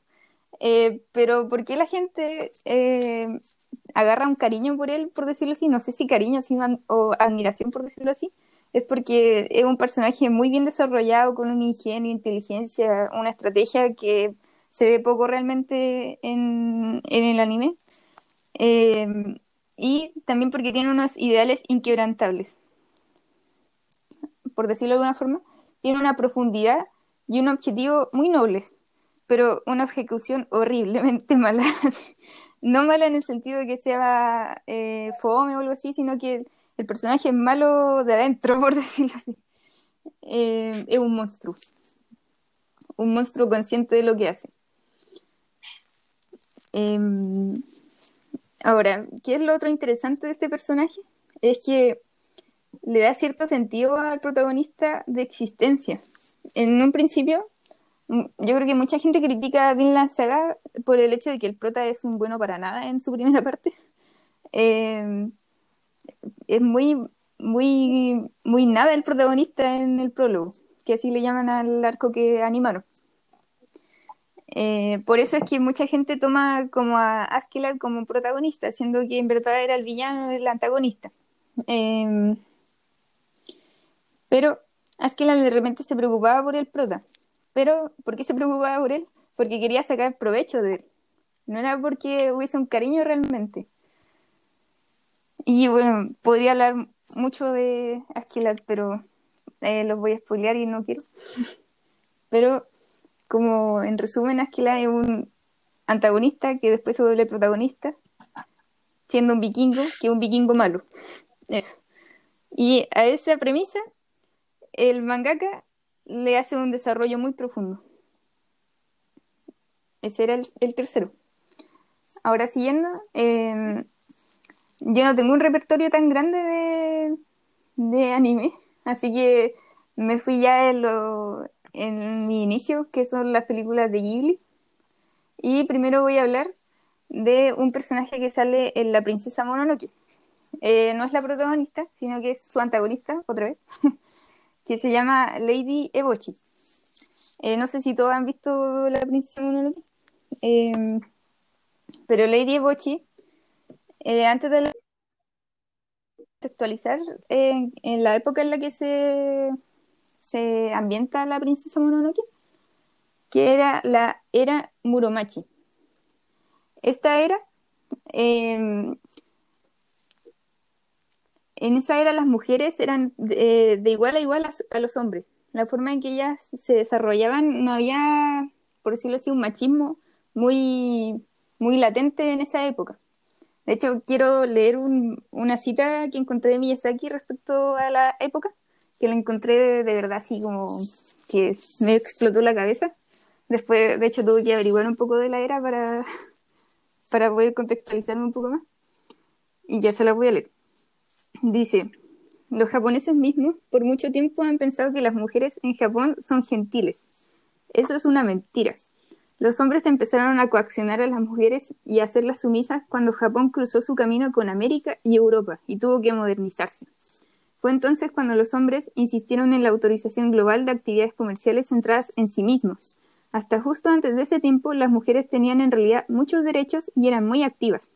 Eh, 0.61 1.03
pero 1.13 1.49
¿por 1.49 1.65
qué 1.65 1.77
la 1.77 1.87
gente 1.87 2.53
eh, 2.65 3.41
agarra 3.95 4.29
un 4.29 4.37
cariño 4.37 4.77
por 4.77 4.91
él, 4.91 5.09
por 5.09 5.27
decirlo 5.27 5.55
así? 5.55 5.69
No 5.69 5.81
sé 5.81 5.93
si 5.93 6.07
cariño 6.07 6.41
o 6.89 7.13
admiración, 7.19 7.71
por 7.71 7.83
decirlo 7.85 8.11
así 8.11 8.33
es 8.75 8.83
porque 8.83 9.47
es 9.51 9.65
un 9.65 9.77
personaje 9.79 10.29
muy 10.31 10.51
bien 10.51 10.65
desarrollado, 10.65 11.35
con 11.35 11.49
un 11.49 11.63
ingenio, 11.63 12.11
inteligencia, 12.11 13.09
una 13.15 13.31
estrategia 13.31 13.95
que 13.95 14.35
se 14.71 14.91
ve 14.91 14.99
poco 15.01 15.29
realmente 15.29 16.19
en, 16.23 17.01
el 17.05 17.39
anime. 17.39 17.77
Eh, 18.55 19.39
y 19.77 20.13
también 20.27 20.51
porque 20.51 20.73
tiene 20.73 20.91
unos 20.91 21.17
ideales 21.17 21.63
inquebrantables. 21.69 22.59
Por 24.57 24.67
decirlo 24.67 24.95
de 24.95 24.97
alguna 24.97 25.15
forma, 25.15 25.41
tiene 25.81 26.01
una 26.01 26.17
profundidad 26.17 26.87
y 27.29 27.41
un 27.41 27.49
objetivo 27.49 28.09
muy 28.13 28.29
nobles, 28.29 28.75
pero 29.27 29.63
una 29.67 29.85
ejecución 29.85 30.47
horriblemente 30.51 31.37
mala. 31.37 31.65
no 32.61 32.85
mala 32.85 33.07
en 33.07 33.17
el 33.17 33.23
sentido 33.23 33.61
de 33.61 33.67
que 33.67 33.77
sea 33.77 34.63
eh, 34.67 35.11
fome 35.21 35.57
o 35.57 35.61
algo 35.61 35.73
así, 35.73 35.93
sino 35.93 36.19
que 36.19 36.45
el 36.77 36.87
personaje 36.87 37.29
es 37.29 37.35
malo 37.35 38.05
de 38.05 38.15
adentro, 38.15 38.59
por 38.61 38.75
decirlo 38.75 39.13
así. 39.17 39.37
Eh, 40.23 40.85
es 40.89 40.99
un 40.99 41.15
monstruo. 41.15 41.57
Un 42.97 43.15
monstruo 43.15 43.49
consciente 43.49 43.97
de 43.97 44.03
lo 44.03 44.17
que 44.17 44.29
hace. 44.29 44.49
Em, 46.73 47.63
ahora, 48.65 49.07
¿qué 49.23 49.37
es 49.37 49.41
lo 49.41 49.55
otro 49.55 49.69
interesante 49.69 50.27
de 50.27 50.33
este 50.33 50.49
personaje? 50.49 51.01
Es 51.41 51.65
que 51.65 52.01
le 52.83 53.01
da 53.01 53.15
cierto 53.15 53.47
sentido 53.47 53.97
al 53.97 54.21
protagonista 54.21 55.05
de 55.07 55.23
existencia. 55.23 56.01
En 56.55 56.83
un 56.83 56.93
principio, 56.93 57.47
yo 58.09 58.29
creo 58.39 58.67
que 58.67 58.75
mucha 58.75 58.99
gente 58.99 59.23
critica 59.23 59.71
a 59.71 59.75
Vinland 59.75 60.11
Saga 60.11 60.57
por 60.85 60.99
el 60.99 61.13
hecho 61.13 61.31
de 61.31 61.39
que 61.39 61.47
el 61.47 61.57
prota 61.57 61.87
es 61.87 62.05
un 62.05 62.19
bueno 62.19 62.39
para 62.39 62.59
nada 62.59 62.89
en 62.89 63.01
su 63.01 63.13
primera 63.13 63.43
parte. 63.43 63.73
Eh, 64.53 65.31
es 66.47 66.61
muy, 66.61 66.97
muy, 67.39 68.31
muy 68.45 68.67
nada 68.67 68.95
el 68.95 69.03
protagonista 69.03 69.77
en 69.77 70.01
el 70.01 70.11
prólogo, 70.11 70.53
que 70.85 70.95
así 70.95 71.11
le 71.11 71.23
llaman 71.23 71.49
al 71.49 71.85
arco 71.85 72.13
que 72.13 72.43
animaron. 72.43 72.85
Eh, 74.57 75.03
por 75.05 75.19
eso 75.19 75.37
es 75.37 75.45
que 75.45 75.59
mucha 75.59 75.87
gente 75.87 76.17
toma 76.17 76.69
como 76.71 76.97
a 76.97 77.25
Askeladd 77.25 77.79
como 77.79 78.07
protagonista, 78.07 78.71
siendo 78.71 79.01
que 79.09 79.19
en 79.19 79.29
verdad 79.29 79.63
era 79.63 79.75
el 79.75 79.85
villano, 79.85 80.31
el 80.31 80.47
antagonista. 80.47 81.11
Em, 81.67 82.37
pero 84.29 84.59
Askeladd 84.99 85.43
de 85.43 85.51
repente 85.51 85.83
se 85.83 85.97
preocupaba 85.97 86.43
por 86.43 86.57
el 86.57 86.67
prota. 86.67 87.03
Pero, 87.55 87.93
¿por 88.05 88.17
qué 88.17 88.25
se 88.25 88.35
preocupaba 88.35 88.79
por 88.81 88.93
él? 88.93 89.07
Porque 89.37 89.61
quería 89.61 89.83
sacar 89.83 90.19
provecho 90.19 90.61
de 90.61 90.75
él. 90.75 90.85
No 91.47 91.59
era 91.59 91.81
porque 91.81 92.33
hubiese 92.33 92.59
un 92.59 92.67
cariño 92.67 93.05
realmente. 93.05 93.67
Y 95.47 95.69
bueno, 95.69 96.11
podría 96.23 96.53
hablar 96.53 96.75
mucho 97.15 97.53
de 97.53 98.03
Askeladd, 98.15 98.59
pero 98.67 99.05
eh, 99.61 99.85
los 99.85 99.99
voy 99.99 100.13
a 100.13 100.19
spoilear 100.19 100.57
y 100.57 100.67
no 100.67 100.85
quiero. 100.85 101.03
pero 102.29 102.67
como 103.29 103.83
en 103.83 103.99
resumen, 103.99 104.41
Askeladd 104.41 104.83
es 104.83 104.89
un 104.89 105.33
antagonista 105.87 106.59
que 106.59 106.71
después 106.71 106.97
se 106.97 107.03
vuelve 107.03 107.27
protagonista, 107.27 107.95
siendo 109.09 109.35
un 109.35 109.41
vikingo, 109.41 109.83
que 110.01 110.09
es 110.09 110.13
un 110.13 110.21
vikingo 110.21 110.55
malo. 110.55 110.85
Eso. 111.49 111.77
Y 112.57 112.89
a 112.95 113.07
esa 113.07 113.37
premisa, 113.37 113.79
el 114.73 115.03
mangaka 115.03 115.65
le 116.07 116.39
hace 116.39 116.57
un 116.57 116.71
desarrollo 116.71 117.19
muy 117.19 117.33
profundo. 117.33 117.83
Ese 120.03 120.25
era 120.25 120.35
el, 120.35 120.47
el 120.61 120.75
tercero. 120.75 121.13
Ahora 122.23 122.47
siguiendo, 122.47 122.89
eh, 123.13 123.85
yo 124.81 125.05
no 125.05 125.15
tengo 125.15 125.33
un 125.33 125.41
repertorio 125.41 125.91
tan 125.91 126.09
grande 126.09 126.39
de, 126.39 127.17
de 127.77 128.13
anime, 128.13 128.53
así 128.85 129.13
que 129.13 129.55
me 129.97 130.19
fui 130.19 130.41
ya 130.41 130.71
en, 130.71 130.83
lo, 130.83 131.49
en 131.73 132.27
mi 132.27 132.43
inicio, 132.43 132.89
que 132.91 133.05
son 133.05 133.33
las 133.33 133.45
películas 133.45 133.91
de 133.91 134.01
Ghibli. 134.01 134.41
Y 135.39 135.65
primero 135.65 136.03
voy 136.03 136.19
a 136.19 136.23
hablar 136.23 136.49
de 137.09 137.53
un 137.53 137.71
personaje 137.71 138.19
que 138.19 138.31
sale 138.31 138.73
en 138.77 138.93
La 138.93 139.03
Princesa 139.03 139.45
Mononoke. 139.45 139.91
Eh, 140.61 140.95
no 140.97 141.05
es 141.05 141.13
la 141.13 141.23
protagonista, 141.23 141.87
sino 141.99 142.21
que 142.21 142.33
es 142.33 142.43
su 142.43 142.61
antagonista, 142.61 143.23
otra 143.27 143.47
vez, 143.47 143.59
que 144.67 144.79
se 144.79 144.91
llama 144.91 145.39
Lady 145.39 145.91
Ebochi. 145.93 146.35
Eh, 147.41 147.57
no 147.57 147.67
sé 147.67 147.81
si 147.81 147.95
todos 147.95 148.11
han 148.13 148.25
visto 148.27 148.89
La 148.91 149.01
Princesa 149.01 149.43
Mononoke, 149.43 149.83
eh, 150.43 151.01
pero 152.07 152.27
Lady 152.27 152.57
Ebochi, 152.57 153.07
eh, 154.01 154.27
antes 154.27 154.51
de 154.51 154.73
contextualizar, 156.41 157.01
en 157.29 158.05
la 158.05 158.17
época 158.17 158.43
en 158.43 158.51
la 158.51 158.59
que 158.59 158.71
se, 158.71 159.51
se 160.19 160.73
ambienta 160.75 161.27
La 161.27 161.41
Princesa 161.41 161.81
Mononoke, 161.81 162.23
que 163.31 163.53
era 163.53 163.81
la 163.85 164.23
era 164.33 164.73
Muromachi. 164.83 165.45
Esta 166.83 167.21
era 167.21 167.39
eh, 168.13 168.97
en 171.57 171.77
esa 171.77 172.01
era 172.01 172.13
las 172.13 172.27
mujeres 172.27 172.81
eran 172.81 173.13
de, 173.17 173.79
de 173.81 173.91
igual 173.91 174.17
a 174.17 174.21
igual 174.21 174.45
a, 174.45 174.51
a, 174.77 174.81
los 174.81 174.97
hombres. 174.97 175.27
La 175.53 175.67
forma 175.67 175.93
en 175.93 176.01
que 176.01 176.09
ellas 176.09 176.51
se 176.53 176.75
desarrollaban, 176.75 177.65
no 177.65 177.73
había, 177.73 178.51
por 178.83 178.93
decirlo 178.93 179.17
así, 179.17 179.31
un 179.31 179.41
machismo 179.41 179.99
muy, 180.35 181.25
muy 181.59 181.79
latente 181.79 182.33
en 182.33 182.41
esa 182.41 182.67
época. 182.67 182.99
De 183.67 183.75
hecho, 183.75 184.03
quiero 184.07 184.45
leer 184.47 184.77
un, 184.77 185.25
una 185.31 185.57
cita 185.57 186.11
que 186.11 186.19
encontré 186.19 186.53
de 186.53 186.59
Miyazaki 186.59 187.09
respecto 187.09 187.77
a 187.77 187.91
la 187.91 188.15
época, 188.21 188.51
que 188.99 189.09
la 189.09 189.15
encontré 189.15 189.55
de, 189.55 189.85
de 189.85 189.95
verdad 189.95 190.19
así 190.19 190.41
como 190.41 190.81
que 191.29 191.57
me 191.81 191.95
explotó 191.95 192.43
la 192.43 192.55
cabeza. 192.55 192.95
Después, 193.49 193.99
de 194.01 194.07
hecho, 194.07 194.25
tuve 194.25 194.45
que 194.45 194.55
averiguar 194.55 194.87
un 194.87 194.97
poco 194.97 195.17
de 195.17 195.29
la 195.29 195.41
era 195.41 195.61
para, 195.63 196.05
para 197.11 197.31
poder 197.31 197.55
contextualizarme 197.55 198.25
un 198.25 198.33
poco 198.33 198.51
más. 198.51 198.63
Y 199.67 199.81
ya 199.81 199.93
se 199.93 200.05
la 200.05 200.13
voy 200.13 200.29
a 200.29 200.33
leer. 200.33 200.54
Dice, 201.43 201.91
los 202.51 202.69
japoneses 202.69 203.15
mismos 203.15 203.57
por 203.71 203.85
mucho 203.85 204.11
tiempo 204.11 204.43
han 204.43 204.59
pensado 204.59 204.93
que 204.93 205.01
las 205.01 205.15
mujeres 205.15 205.59
en 205.63 205.75
Japón 205.75 206.17
son 206.21 206.43
gentiles. 206.43 207.07
Eso 207.73 207.95
es 207.95 208.05
una 208.05 208.23
mentira. 208.23 208.75
Los 209.39 209.59
hombres 209.61 209.85
empezaron 209.85 210.39
a 210.39 210.49
coaccionar 210.49 211.01
a 211.01 211.07
las 211.07 211.21
mujeres 211.21 211.75
y 211.85 211.99
a 211.99 212.05
hacerlas 212.05 212.41
sumisas 212.41 212.83
cuando 212.89 213.13
Japón 213.13 213.51
cruzó 213.51 213.81
su 213.81 213.95
camino 213.95 214.33
con 214.33 214.49
América 214.49 214.99
y 215.03 215.17
Europa 215.17 215.61
y 215.67 215.79
tuvo 215.79 216.01
que 216.01 216.13
modernizarse. 216.13 216.87
Fue 217.61 217.71
entonces 217.73 218.13
cuando 218.13 218.35
los 218.37 218.55
hombres 218.55 218.93
insistieron 218.95 219.53
en 219.53 219.63
la 219.63 219.71
autorización 219.71 220.31
global 220.31 220.65
de 220.65 220.73
actividades 220.73 221.15
comerciales 221.15 221.69
centradas 221.69 222.13
en 222.17 222.29
sí 222.29 222.43
mismos. 222.43 222.99
Hasta 223.33 223.61
justo 223.61 223.89
antes 223.89 224.15
de 224.15 224.23
ese 224.23 224.39
tiempo, 224.39 224.73
las 224.75 224.91
mujeres 224.91 225.29
tenían 225.29 225.61
en 225.61 225.73
realidad 225.73 226.05
muchos 226.09 226.45
derechos 226.45 226.93
y 226.95 227.09
eran 227.09 227.27
muy 227.27 227.43
activas. 227.43 227.93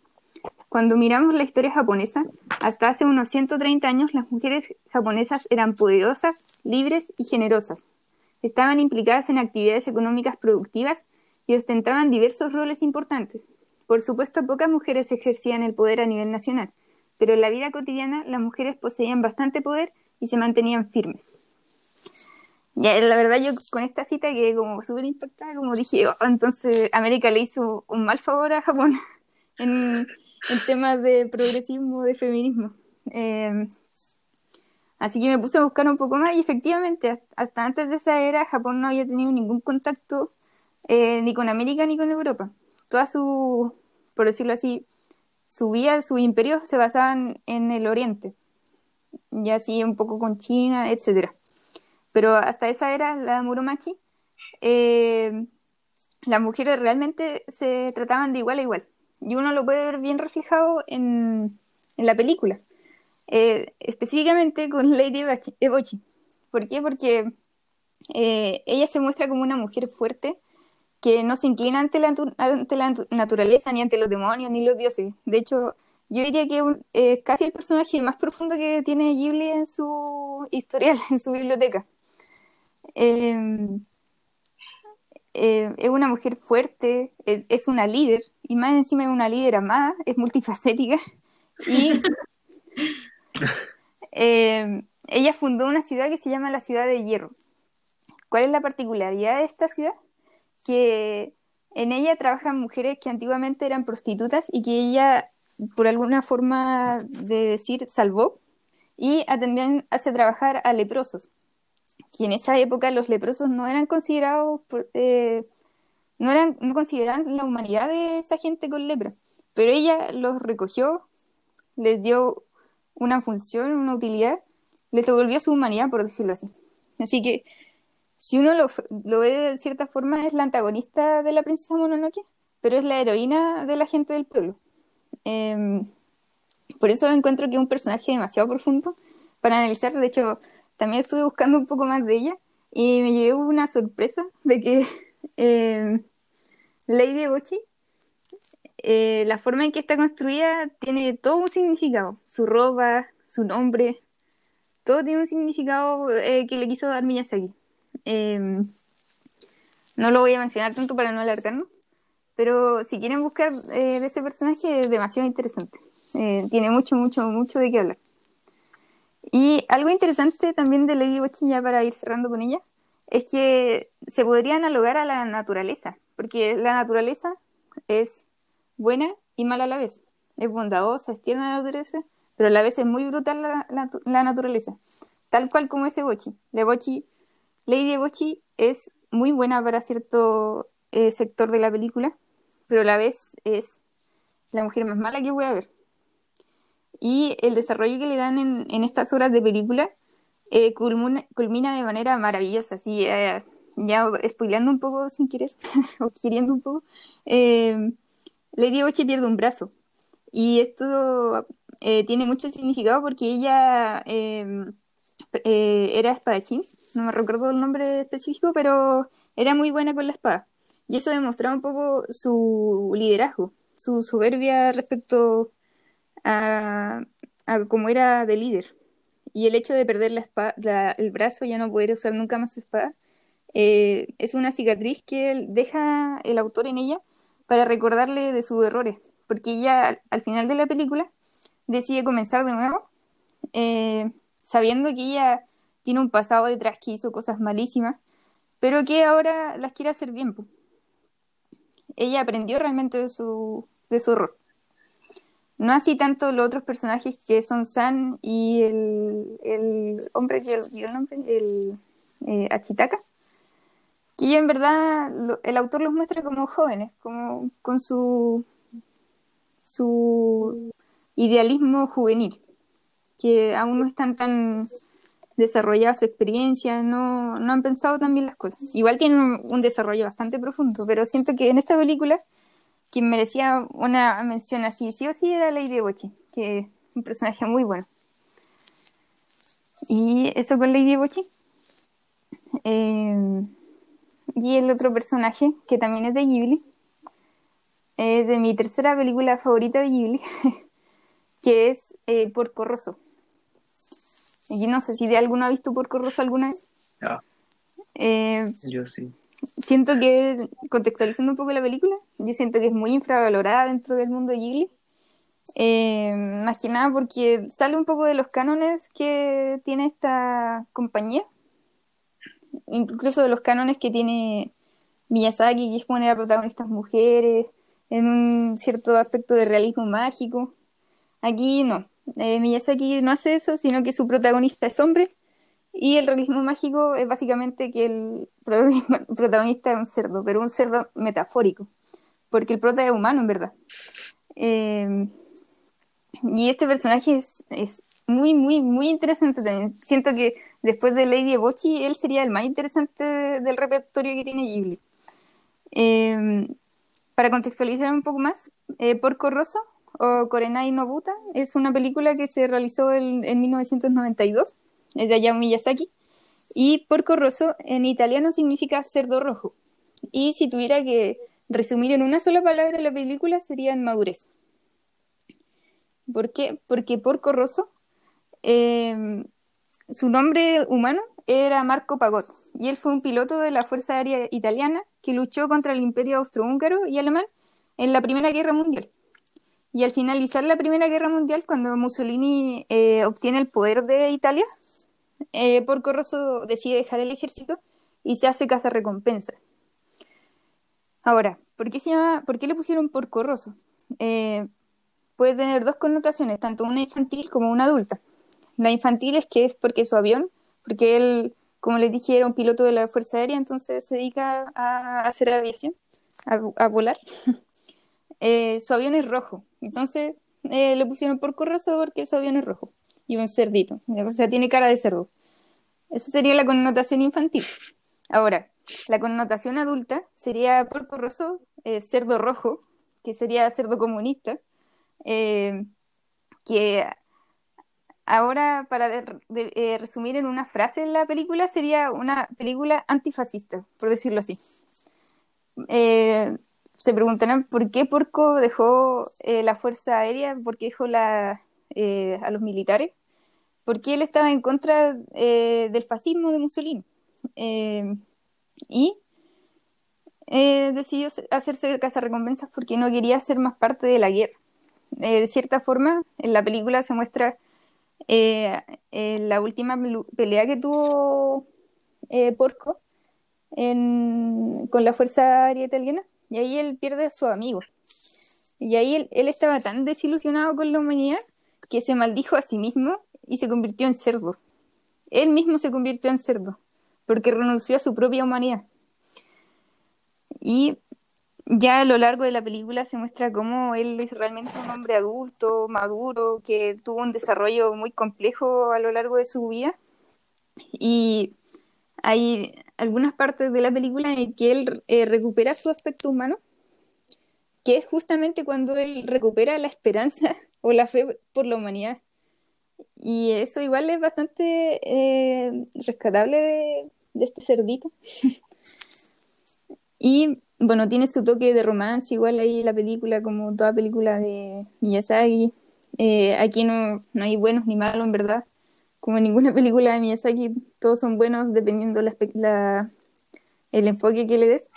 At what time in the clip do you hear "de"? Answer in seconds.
31.03-31.26, 32.03-32.14, 37.89-37.97, 58.32-58.41, 75.27-75.39, 96.86-97.05, 99.39-99.45, 107.09-107.47, 117.88-118.18, 129.30-129.59, 131.22-131.32, 133.66-133.76, 139.92-140.07, 142.07-142.16, 144.45-144.61, 163.53-163.97, 167.59-167.70, 170.87-170.95, 191.51-191.59, 199.32-199.42, 201.76-201.82, 228.27-228.37, 229.75-229.87, 238.33-238.43, 240.49-240.55, 242.45-242.53, 252.99-253.09, 253.89-254.01, 296.14-296.24, 298.26-298.39, 299.80-299.91, 305.07-305.18, 314.32-314.39, 318.05-318.14, 323.22-323.28, 329.34-329.47, 350.95-351.07, 365.09-365.14, 383.38-383.50, 393.84-394.11, 412.64-412.72, 424.67-424.76, 456.32-456.38, 463.86-463.99, 464.92-465.26, 492.25-492.30, 499.17-499.25, 503.53-503.61, 517.14-517.25, 521.53-521.64, 524.21-524.64, 529.95-530.00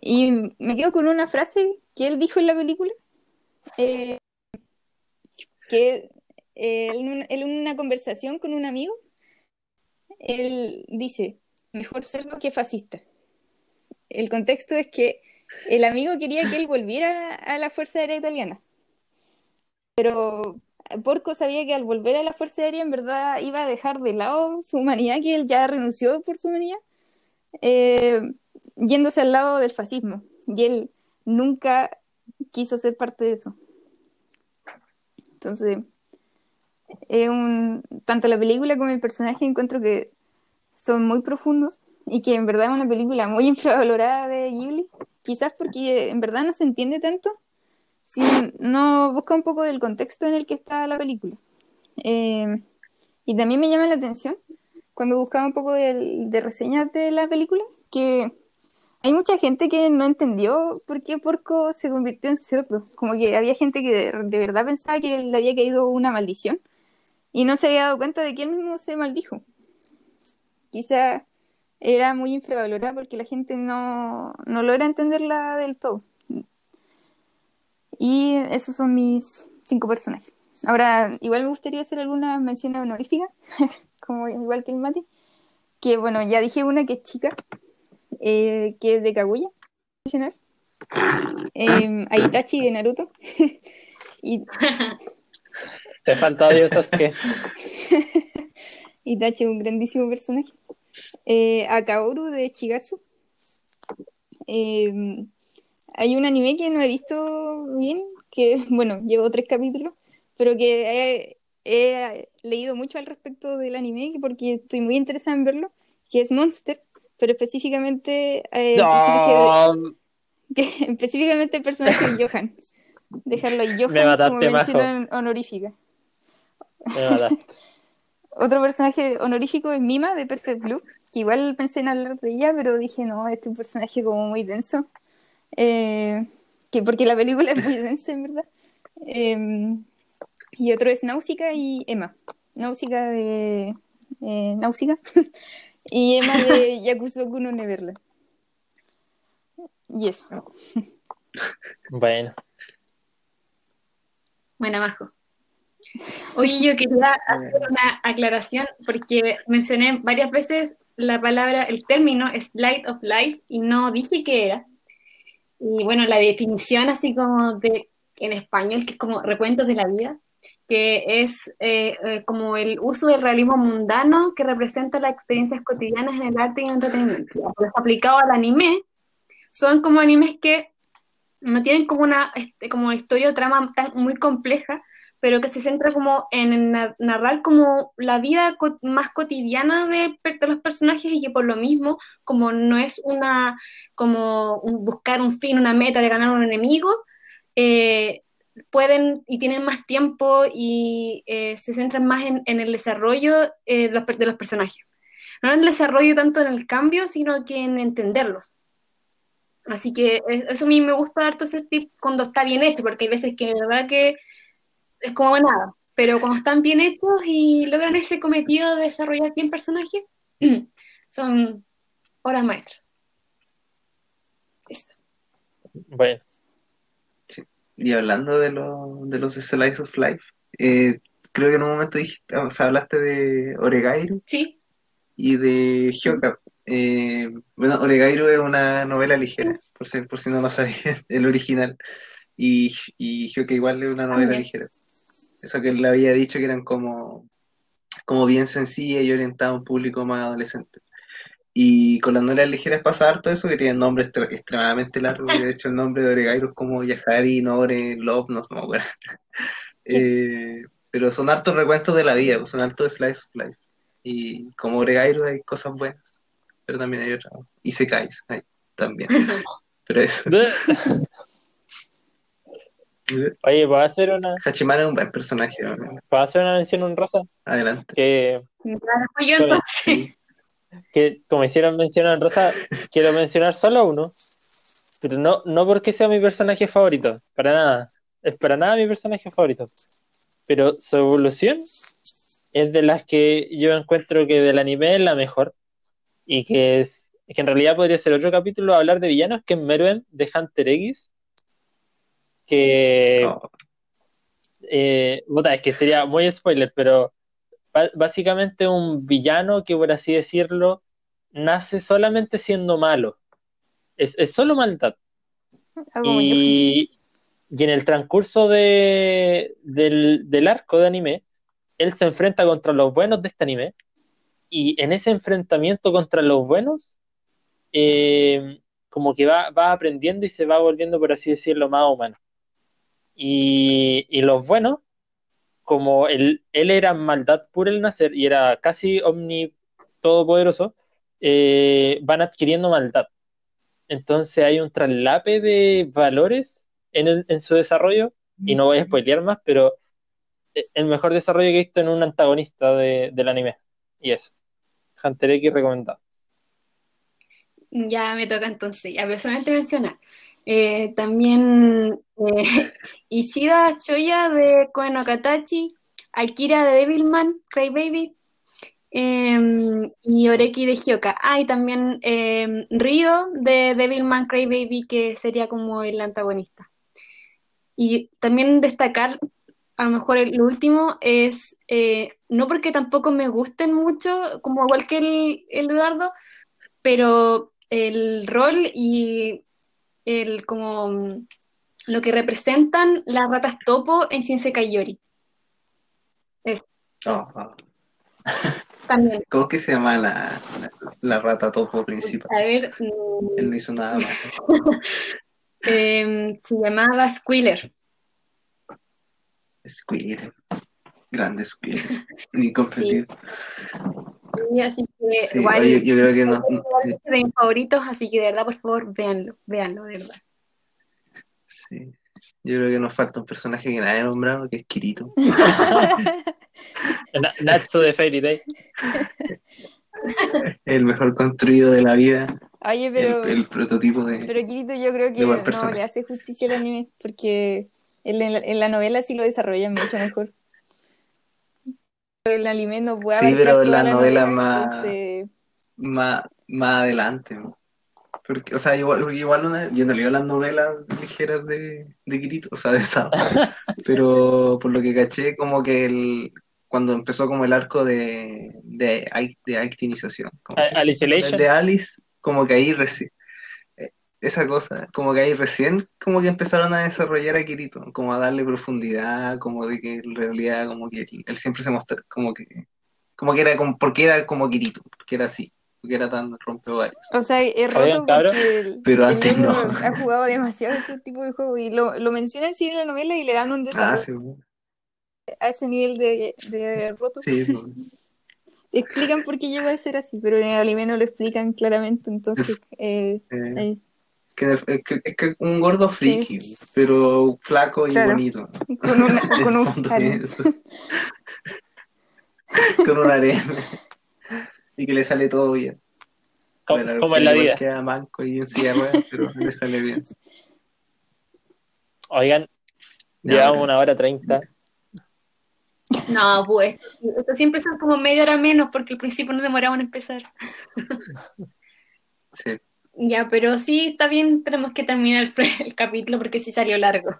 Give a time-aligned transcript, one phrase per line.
[0.00, 2.92] Y me quedo con una frase que él dijo en la película,
[3.76, 4.18] eh,
[5.68, 6.10] que
[6.58, 8.94] en una, en una conversación con un amigo,
[10.18, 11.38] él dice,
[11.72, 13.00] mejor cerdo que fascista.
[14.08, 15.22] El contexto es que
[15.68, 18.60] el amigo quería que él volviera a la Fuerza Aérea Italiana,
[19.94, 20.60] pero
[21.04, 24.14] Porco sabía que al volver a la Fuerza Aérea en verdad iba a dejar de
[24.14, 26.78] lado su humanidad, que él ya renunció por su humanidad,
[27.60, 28.22] eh,
[28.76, 30.22] yéndose al lado del fascismo.
[30.46, 30.90] Y él
[31.24, 31.90] nunca
[32.52, 33.54] quiso ser parte de eso.
[35.32, 35.78] Entonces,
[37.08, 40.10] es un, tanto la película como el personaje encuentro que
[40.74, 41.74] son muy profundos
[42.06, 44.88] y que en verdad es una película muy infravalorada de Ghibli,
[45.22, 47.30] quizás porque en verdad no se entiende tanto
[48.04, 48.22] si
[48.58, 51.36] no busca un poco del contexto en el que está la película.
[52.02, 52.62] Eh,
[53.26, 54.36] y también me llama la atención
[54.94, 58.32] cuando buscaba un poco de, reseñas de la película que
[59.02, 62.88] hay mucha gente que no entendió por qué Porco se convirtió en cerdo.
[62.96, 66.60] Como que había gente que de, de verdad pensaba que le había caído una maldición
[67.32, 69.42] y no se había dado cuenta de que él mismo se maldijo.
[70.70, 71.24] Quizá
[71.80, 76.02] era muy infravalorada porque la gente no, no logra entenderla del todo.
[77.98, 80.38] Y esos son mis cinco personajes.
[80.66, 83.26] Ahora, igual me gustaría hacer alguna mención honorífica,
[84.00, 85.04] como igual que el Mati.
[85.80, 87.36] Que bueno, ya dije una que es chica,
[88.20, 89.48] eh, que es de Kaguya.
[91.54, 93.10] Eh, a Itachi de Naruto.
[94.22, 94.44] y
[96.08, 97.12] Te falta Dios que
[99.04, 100.50] Itachi es un grandísimo personaje.
[101.26, 102.98] Eh, a Kaoru de Chigatsu.
[104.46, 105.26] Eh,
[105.94, 109.92] hay un anime que no he visto bien, que bueno, llevo tres capítulos,
[110.38, 111.36] pero que he,
[111.66, 115.72] he leído mucho al respecto del anime porque estoy muy interesada en verlo,
[116.10, 116.80] que es Monster,
[117.18, 122.54] pero específicamente eh, el personaje de- que- específicamente el personaje de Johan.
[123.26, 125.74] Dejarlo ahí, Johan Me como mención honorífica.
[128.30, 130.82] Otro personaje honorífico es Mima de Perfect Blue,
[131.12, 134.28] que igual pensé en hablar de ella, pero dije, no, este es un personaje como
[134.28, 134.86] muy denso.
[135.56, 136.26] Eh,
[136.70, 138.44] que porque la película es muy densa, en verdad.
[139.06, 139.78] Eh,
[140.52, 142.14] y otro es Náusica y Emma.
[142.54, 143.74] Náusica de...
[144.20, 144.98] Eh, Náusica.
[145.84, 147.98] y Emma de Yakusoku no Neverland.
[149.88, 150.26] Y eso.
[151.90, 152.34] Bueno,
[154.58, 155.12] Buena, Majo.
[156.36, 162.88] Oye, yo quería hacer una aclaración porque mencioné varias veces la palabra, el término Slide
[162.88, 164.66] of Life y no dije qué era.
[165.60, 169.86] Y bueno, la definición así como de, en español, que es como recuentos de la
[169.86, 170.18] vida,
[170.68, 176.14] que es eh, eh, como el uso del realismo mundano que representa las experiencias cotidianas
[176.14, 177.54] en el arte y en el entretenimiento.
[177.74, 178.82] Aplicado al anime,
[179.52, 180.72] son como animes que
[181.40, 184.82] no tienen como una este, como historia o trama tan muy compleja,
[185.20, 190.60] pero que se centra como en na- narrar como la vida más cotidiana de, los
[190.60, 193.58] personajes y que por lo mismo, como no es una,
[193.94, 196.88] como buscar un fin, una meta de ganar un enemigo,
[197.56, 198.22] eh,
[198.70, 204.26] pueden y tienen más tiempo y eh, se centran más en, el desarrollo eh, de,
[204.26, 204.84] los, personajes.
[205.42, 208.54] No en el desarrollo tanto en el cambio, sino que en entenderlos.
[209.66, 212.82] Así que es- eso a mí me gusta harto ese tip cuando está bien hecho,
[212.82, 214.16] porque hay veces que verdad que
[215.00, 219.50] es como nada, pero cuando están bien hechos y logran ese cometido de desarrollar bien
[219.50, 220.04] personajes,
[221.08, 221.64] son
[222.22, 222.80] horas maestras.
[224.68, 224.92] Eso.
[225.72, 226.20] bueno.
[227.76, 230.24] Y hablando de, lo- de los Slice of Life,
[230.58, 231.00] eh,
[231.32, 234.60] creo que en un momento dijiste, o sea, hablaste de Oregairo Sí,
[235.16, 236.40] y de Hyoka.
[236.66, 240.76] Eh, bueno, Oregairo es una novela ligera, por si, por si no lo sabían,
[241.08, 241.76] el original.
[242.36, 244.42] Y, y que igual es una novela También.
[244.42, 244.66] ligera.
[245.40, 247.28] Eso que le había dicho que eran como,
[248.04, 250.80] como bien sencilla y orientada a un público más adolescente.
[251.54, 255.40] Y con las novelas ligeras pasa harto eso, que tienen nombres extre- extremadamente largos.
[255.40, 258.86] De hecho, el nombre de Oregairo es como Yahari, Nore, Love, no se me acuerdo.
[259.84, 263.58] Eh, pero son hartos recuentos de la vida, pues, son hartos slice of life.
[264.02, 266.22] Y como Oregairo hay cosas buenas,
[266.64, 267.32] pero también hay otras.
[267.62, 268.22] Y se caes,
[268.74, 269.08] también.
[269.86, 270.30] Pero eso.
[273.42, 275.62] Oye, ¿puedo hacer una, Hachiman es un buen personaje.
[275.62, 275.98] ¿no?
[276.08, 277.22] ¿puedo hacer una mención honrosa?
[277.44, 277.94] Adelante.
[277.94, 278.40] Que,
[279.20, 279.36] yo.
[279.66, 280.14] Sí.
[280.92, 282.52] que como hicieron mención honrosa,
[282.90, 284.14] quiero mencionar solo uno.
[285.00, 287.92] Pero no, no porque sea mi personaje favorito, para nada.
[288.22, 289.66] Es para nada mi personaje favorito.
[290.46, 291.60] Pero su evolución
[292.52, 295.54] es de las que yo encuentro que del anime es la mejor.
[296.26, 299.60] Y que es que en realidad podría ser otro capítulo hablar de villanos, que es
[299.60, 301.10] Meruem de Hunter X.
[302.48, 303.30] Que
[304.62, 307.12] eh, puta, es que sería muy spoiler, pero
[307.94, 310.82] básicamente un villano que, por así decirlo,
[311.30, 313.18] nace solamente siendo malo.
[313.96, 314.96] Es, es solo maldad.
[315.94, 316.98] Muy Y,
[317.50, 321.24] y en el transcurso de, del, del arco de anime,
[321.78, 323.74] él se enfrenta contra los buenos de este anime.
[324.50, 326.98] Y en ese enfrentamiento contra los buenos,
[327.72, 332.16] eh, como que va, va aprendiendo y se va volviendo, por así decirlo, más humano.
[333.18, 334.80] Y, y los buenos,
[335.64, 339.54] como él, él era maldad pura el nacer y era casi omni
[340.00, 340.76] todopoderoso,
[341.20, 343.08] eh, van adquiriendo maldad.
[343.88, 348.14] Entonces hay un traslape de valores en, el- en su desarrollo,
[348.44, 349.74] y no voy a spoilear más, pero
[350.54, 353.58] eh, el mejor desarrollo que he visto en un antagonista de- del anime.
[354.00, 354.32] Y eso.
[355.04, 356.00] Hunter X recomendado.
[357.70, 358.94] Ya me toca entonces.
[358.94, 359.98] Ya personalmente mencionar.
[360.50, 362.72] Eh, también eh,
[363.10, 365.68] Ishida Choya de Koen no Katachi,
[366.12, 368.16] Akira de Devilman, Crybaby,
[368.92, 371.16] eh, y Oreki de Hyoka.
[371.22, 376.70] Ah, y también eh, Ryo de Devilman Crybaby, que sería como el antagonista.
[377.76, 379.20] Y también destacar,
[379.76, 384.86] a lo mejor el- último es, eh, no porque tampoco me gusten mucho, como igual
[384.86, 386.12] que el Eduardo,
[386.82, 389.44] pero el rol y
[390.08, 391.20] el como
[391.86, 394.98] lo que representan las ratas topo en Shinsekai Yori.
[397.06, 397.56] no, no.
[398.88, 400.70] También, ¿Cómo que se llama la, la,
[401.02, 402.28] la rata topo principal?
[402.34, 404.16] a ver, mm, Él no hizo nada más.
[405.60, 407.70] em, se llamaba Squealer.
[409.66, 410.20] Squid.
[411.10, 411.78] Grande Squid.
[412.34, 413.06] Incomprendido.
[414.54, 416.42] Y así que Sí, igual yo creo que no.
[417.04, 420.14] de mis favoritos, así que de verdad, por favor, véanlo, véanlo, de verdad.
[421.44, 421.92] Sí.
[422.44, 425.12] Yo creo que nos falta un personaje que nadie ha nombrado, que es Kirito.
[427.14, 428.42] Na- Natsu de Fairy Tail.
[430.64, 432.38] El mejor construido de la vida.
[432.60, 434.18] Oye, pero, el, el prototipo de.
[434.24, 435.20] pero Kirito yo creo que
[435.52, 437.68] no le hace justicia al anime, porque
[438.04, 440.32] en la, en la novela sí lo desarrollan mucho mejor.
[442.30, 445.28] El anime no puede Sí, pero la la novela novela, más- entonces-
[445.76, 447.34] más, más adelante.
[447.36, 447.58] ¿no?
[448.26, 452.48] Porque, o sea, igual, igual una, yo no leo las novelas ligeras de, de Kirito,
[452.52, 453.10] o sea, de Sao.
[453.86, 456.32] Pero por lo que caché, como que el,
[456.66, 462.00] cuando empezó como el arco de, de, act- de actinización, como A- que- de Alice,
[462.20, 463.10] como que ahí recién,
[464.20, 468.18] esa cosa, como que ahí recién, como que empezaron a desarrollar a Kirito, como a
[468.18, 472.34] darle profundidad, como de que en realidad, como que él, él siempre se mostró, como
[472.34, 472.46] que,
[473.16, 476.96] como que era como, porque era como Kirito, porque era así, porque era tan rompebarios.
[477.12, 479.50] O sea, es roto porque el, pero el antes no.
[479.84, 483.16] ha jugado demasiado ese tipo de juego y lo, lo mencionan sí en la novela
[483.16, 484.42] y le dan un Ah, desarrollo sí,
[485.40, 487.20] a ese nivel de, de roto.
[487.22, 487.54] sí, sí.
[488.70, 492.10] Explican por qué llegó a ser así, pero en el anime no lo explican claramente,
[492.10, 492.58] entonces...
[492.78, 493.82] Eh, Eh, ahí.
[494.38, 498.10] Que es, que, es que un gordo friki, pero flaco y Claro.
[498.12, 498.48] bonito.
[498.80, 499.66] Con, una, con un
[502.86, 503.40] con un harem.
[504.76, 505.80] y que le sale todo bien.
[506.64, 507.56] Como, Bueno, como en la vida.
[507.56, 510.04] Queda manco y en silla de ruedas, pero le sale bien.
[512.10, 512.46] Oigan,
[513.22, 514.38] Ya, llevamos una hora treinta.
[516.08, 516.76] No, pues,
[517.16, 520.22] esto siempre son como media hora menos, porque al principio nos demoramos en empezar.
[522.34, 522.58] Sí.
[523.00, 525.34] Ya, pero sí, está bien, tenemos que terminar el,
[525.66, 527.10] el capítulo porque sí salió largo.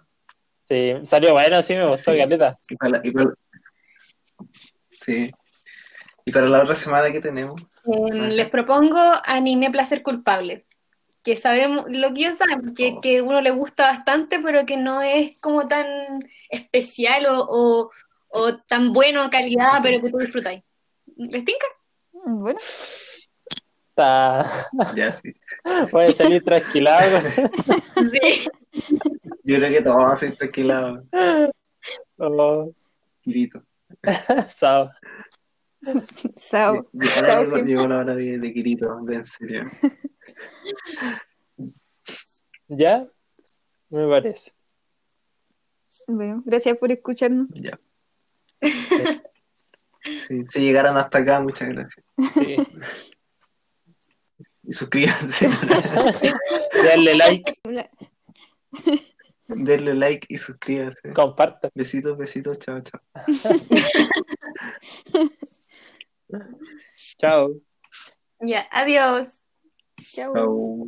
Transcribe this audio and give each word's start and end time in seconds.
Sí, 0.67 0.93
salió 1.03 1.31
bueno, 1.33 1.61
sí 1.63 1.73
me 1.73 1.85
gustó, 1.87 2.11
Sí. 2.11 2.17
Caleta. 2.19 2.59
Y 2.69 2.75
para, 2.75 2.91
la- 2.91 3.01
y 3.03 3.11
para- 3.11 3.33
sí. 4.91 5.31
Y 6.25 6.31
para 6.31 6.47
la 6.47 6.61
otra 6.61 6.75
semana 6.75 7.11
que 7.11 7.21
tenemos, 7.21 7.61
Eh, 7.85 8.13
les 8.13 8.49
propongo 8.49 8.99
anime 9.23 9.71
Placer 9.71 10.03
Culpable, 10.03 10.65
que 11.23 11.35
sabemos, 11.37 11.85
lo 11.89 12.13
que 12.13 12.21
ellos 12.27 12.37
saben, 12.37 12.75
que, 12.75 12.93
Oh. 12.97 13.01
que 13.01 13.21
uno 13.21 13.41
le 13.41 13.51
gusta 13.51 13.83
bastante, 13.87 14.39
pero 14.39 14.65
que 14.65 14.77
no 14.77 15.01
es 15.01 15.39
como 15.39 15.67
tan 15.67 15.87
especial 16.49 17.25
o, 17.27 17.45
o, 17.47 17.91
o 18.27 18.57
tan 18.57 18.91
bueno 18.93 19.23
en 19.23 19.29
calidad, 19.29 19.79
pero 19.81 20.01
que 20.01 20.09
tú 20.11 20.17
disfrutáis. 20.17 20.61
¿Les 21.15 21.43
tinca? 21.45 21.65
Bueno, 22.11 22.59
Está... 23.89 24.67
Ya, 24.95 25.11
sí. 25.13 25.33
Puede 25.91 26.13
salir 26.13 26.43
trasquilado. 26.43 27.21
Sí. 27.31 28.47
Yo 29.43 29.57
creo 29.57 29.69
que 29.69 29.81
todos 29.81 30.05
así 30.05 30.31
tranquilados. 30.31 31.03
Oh, 32.17 32.71
Kirito. 33.21 33.63
Sao. 34.55 34.89
Sao. 36.35 36.87
Llegó 36.93 37.15
Sao 37.15 37.57
llegó 37.65 37.87
la 37.87 37.99
hora 37.99 38.15
de, 38.15 38.37
de 38.37 38.53
Kirito, 38.53 38.99
de 39.03 39.15
en 39.15 39.23
serio. 39.23 39.65
¿Ya? 42.67 43.07
Me 43.89 44.07
parece. 44.07 44.51
Bueno, 46.07 46.43
gracias 46.45 46.77
por 46.77 46.91
escucharnos. 46.91 47.47
Ya. 47.55 47.79
Sí, 50.03 50.45
si 50.49 50.59
llegaron 50.61 50.97
hasta 50.97 51.19
acá, 51.19 51.41
muchas 51.41 51.69
gracias. 51.69 52.05
Sí. 52.33 52.55
Y 54.69 54.73
suscríbanse. 54.73 55.49
Denle 56.83 57.15
like. 57.15 57.59
Denle 59.47 59.95
like 59.95 60.27
y 60.29 60.37
suscríbanse. 60.37 61.11
compartan. 61.13 61.71
Besitos, 61.73 62.15
besitos, 62.15 62.59
chao, 62.59 62.79
chao. 62.81 63.01
Chao. 67.17 67.55
Ya, 68.41 68.67
adiós. 68.71 69.43
Chao. 70.13 70.35
Chao. 70.35 70.87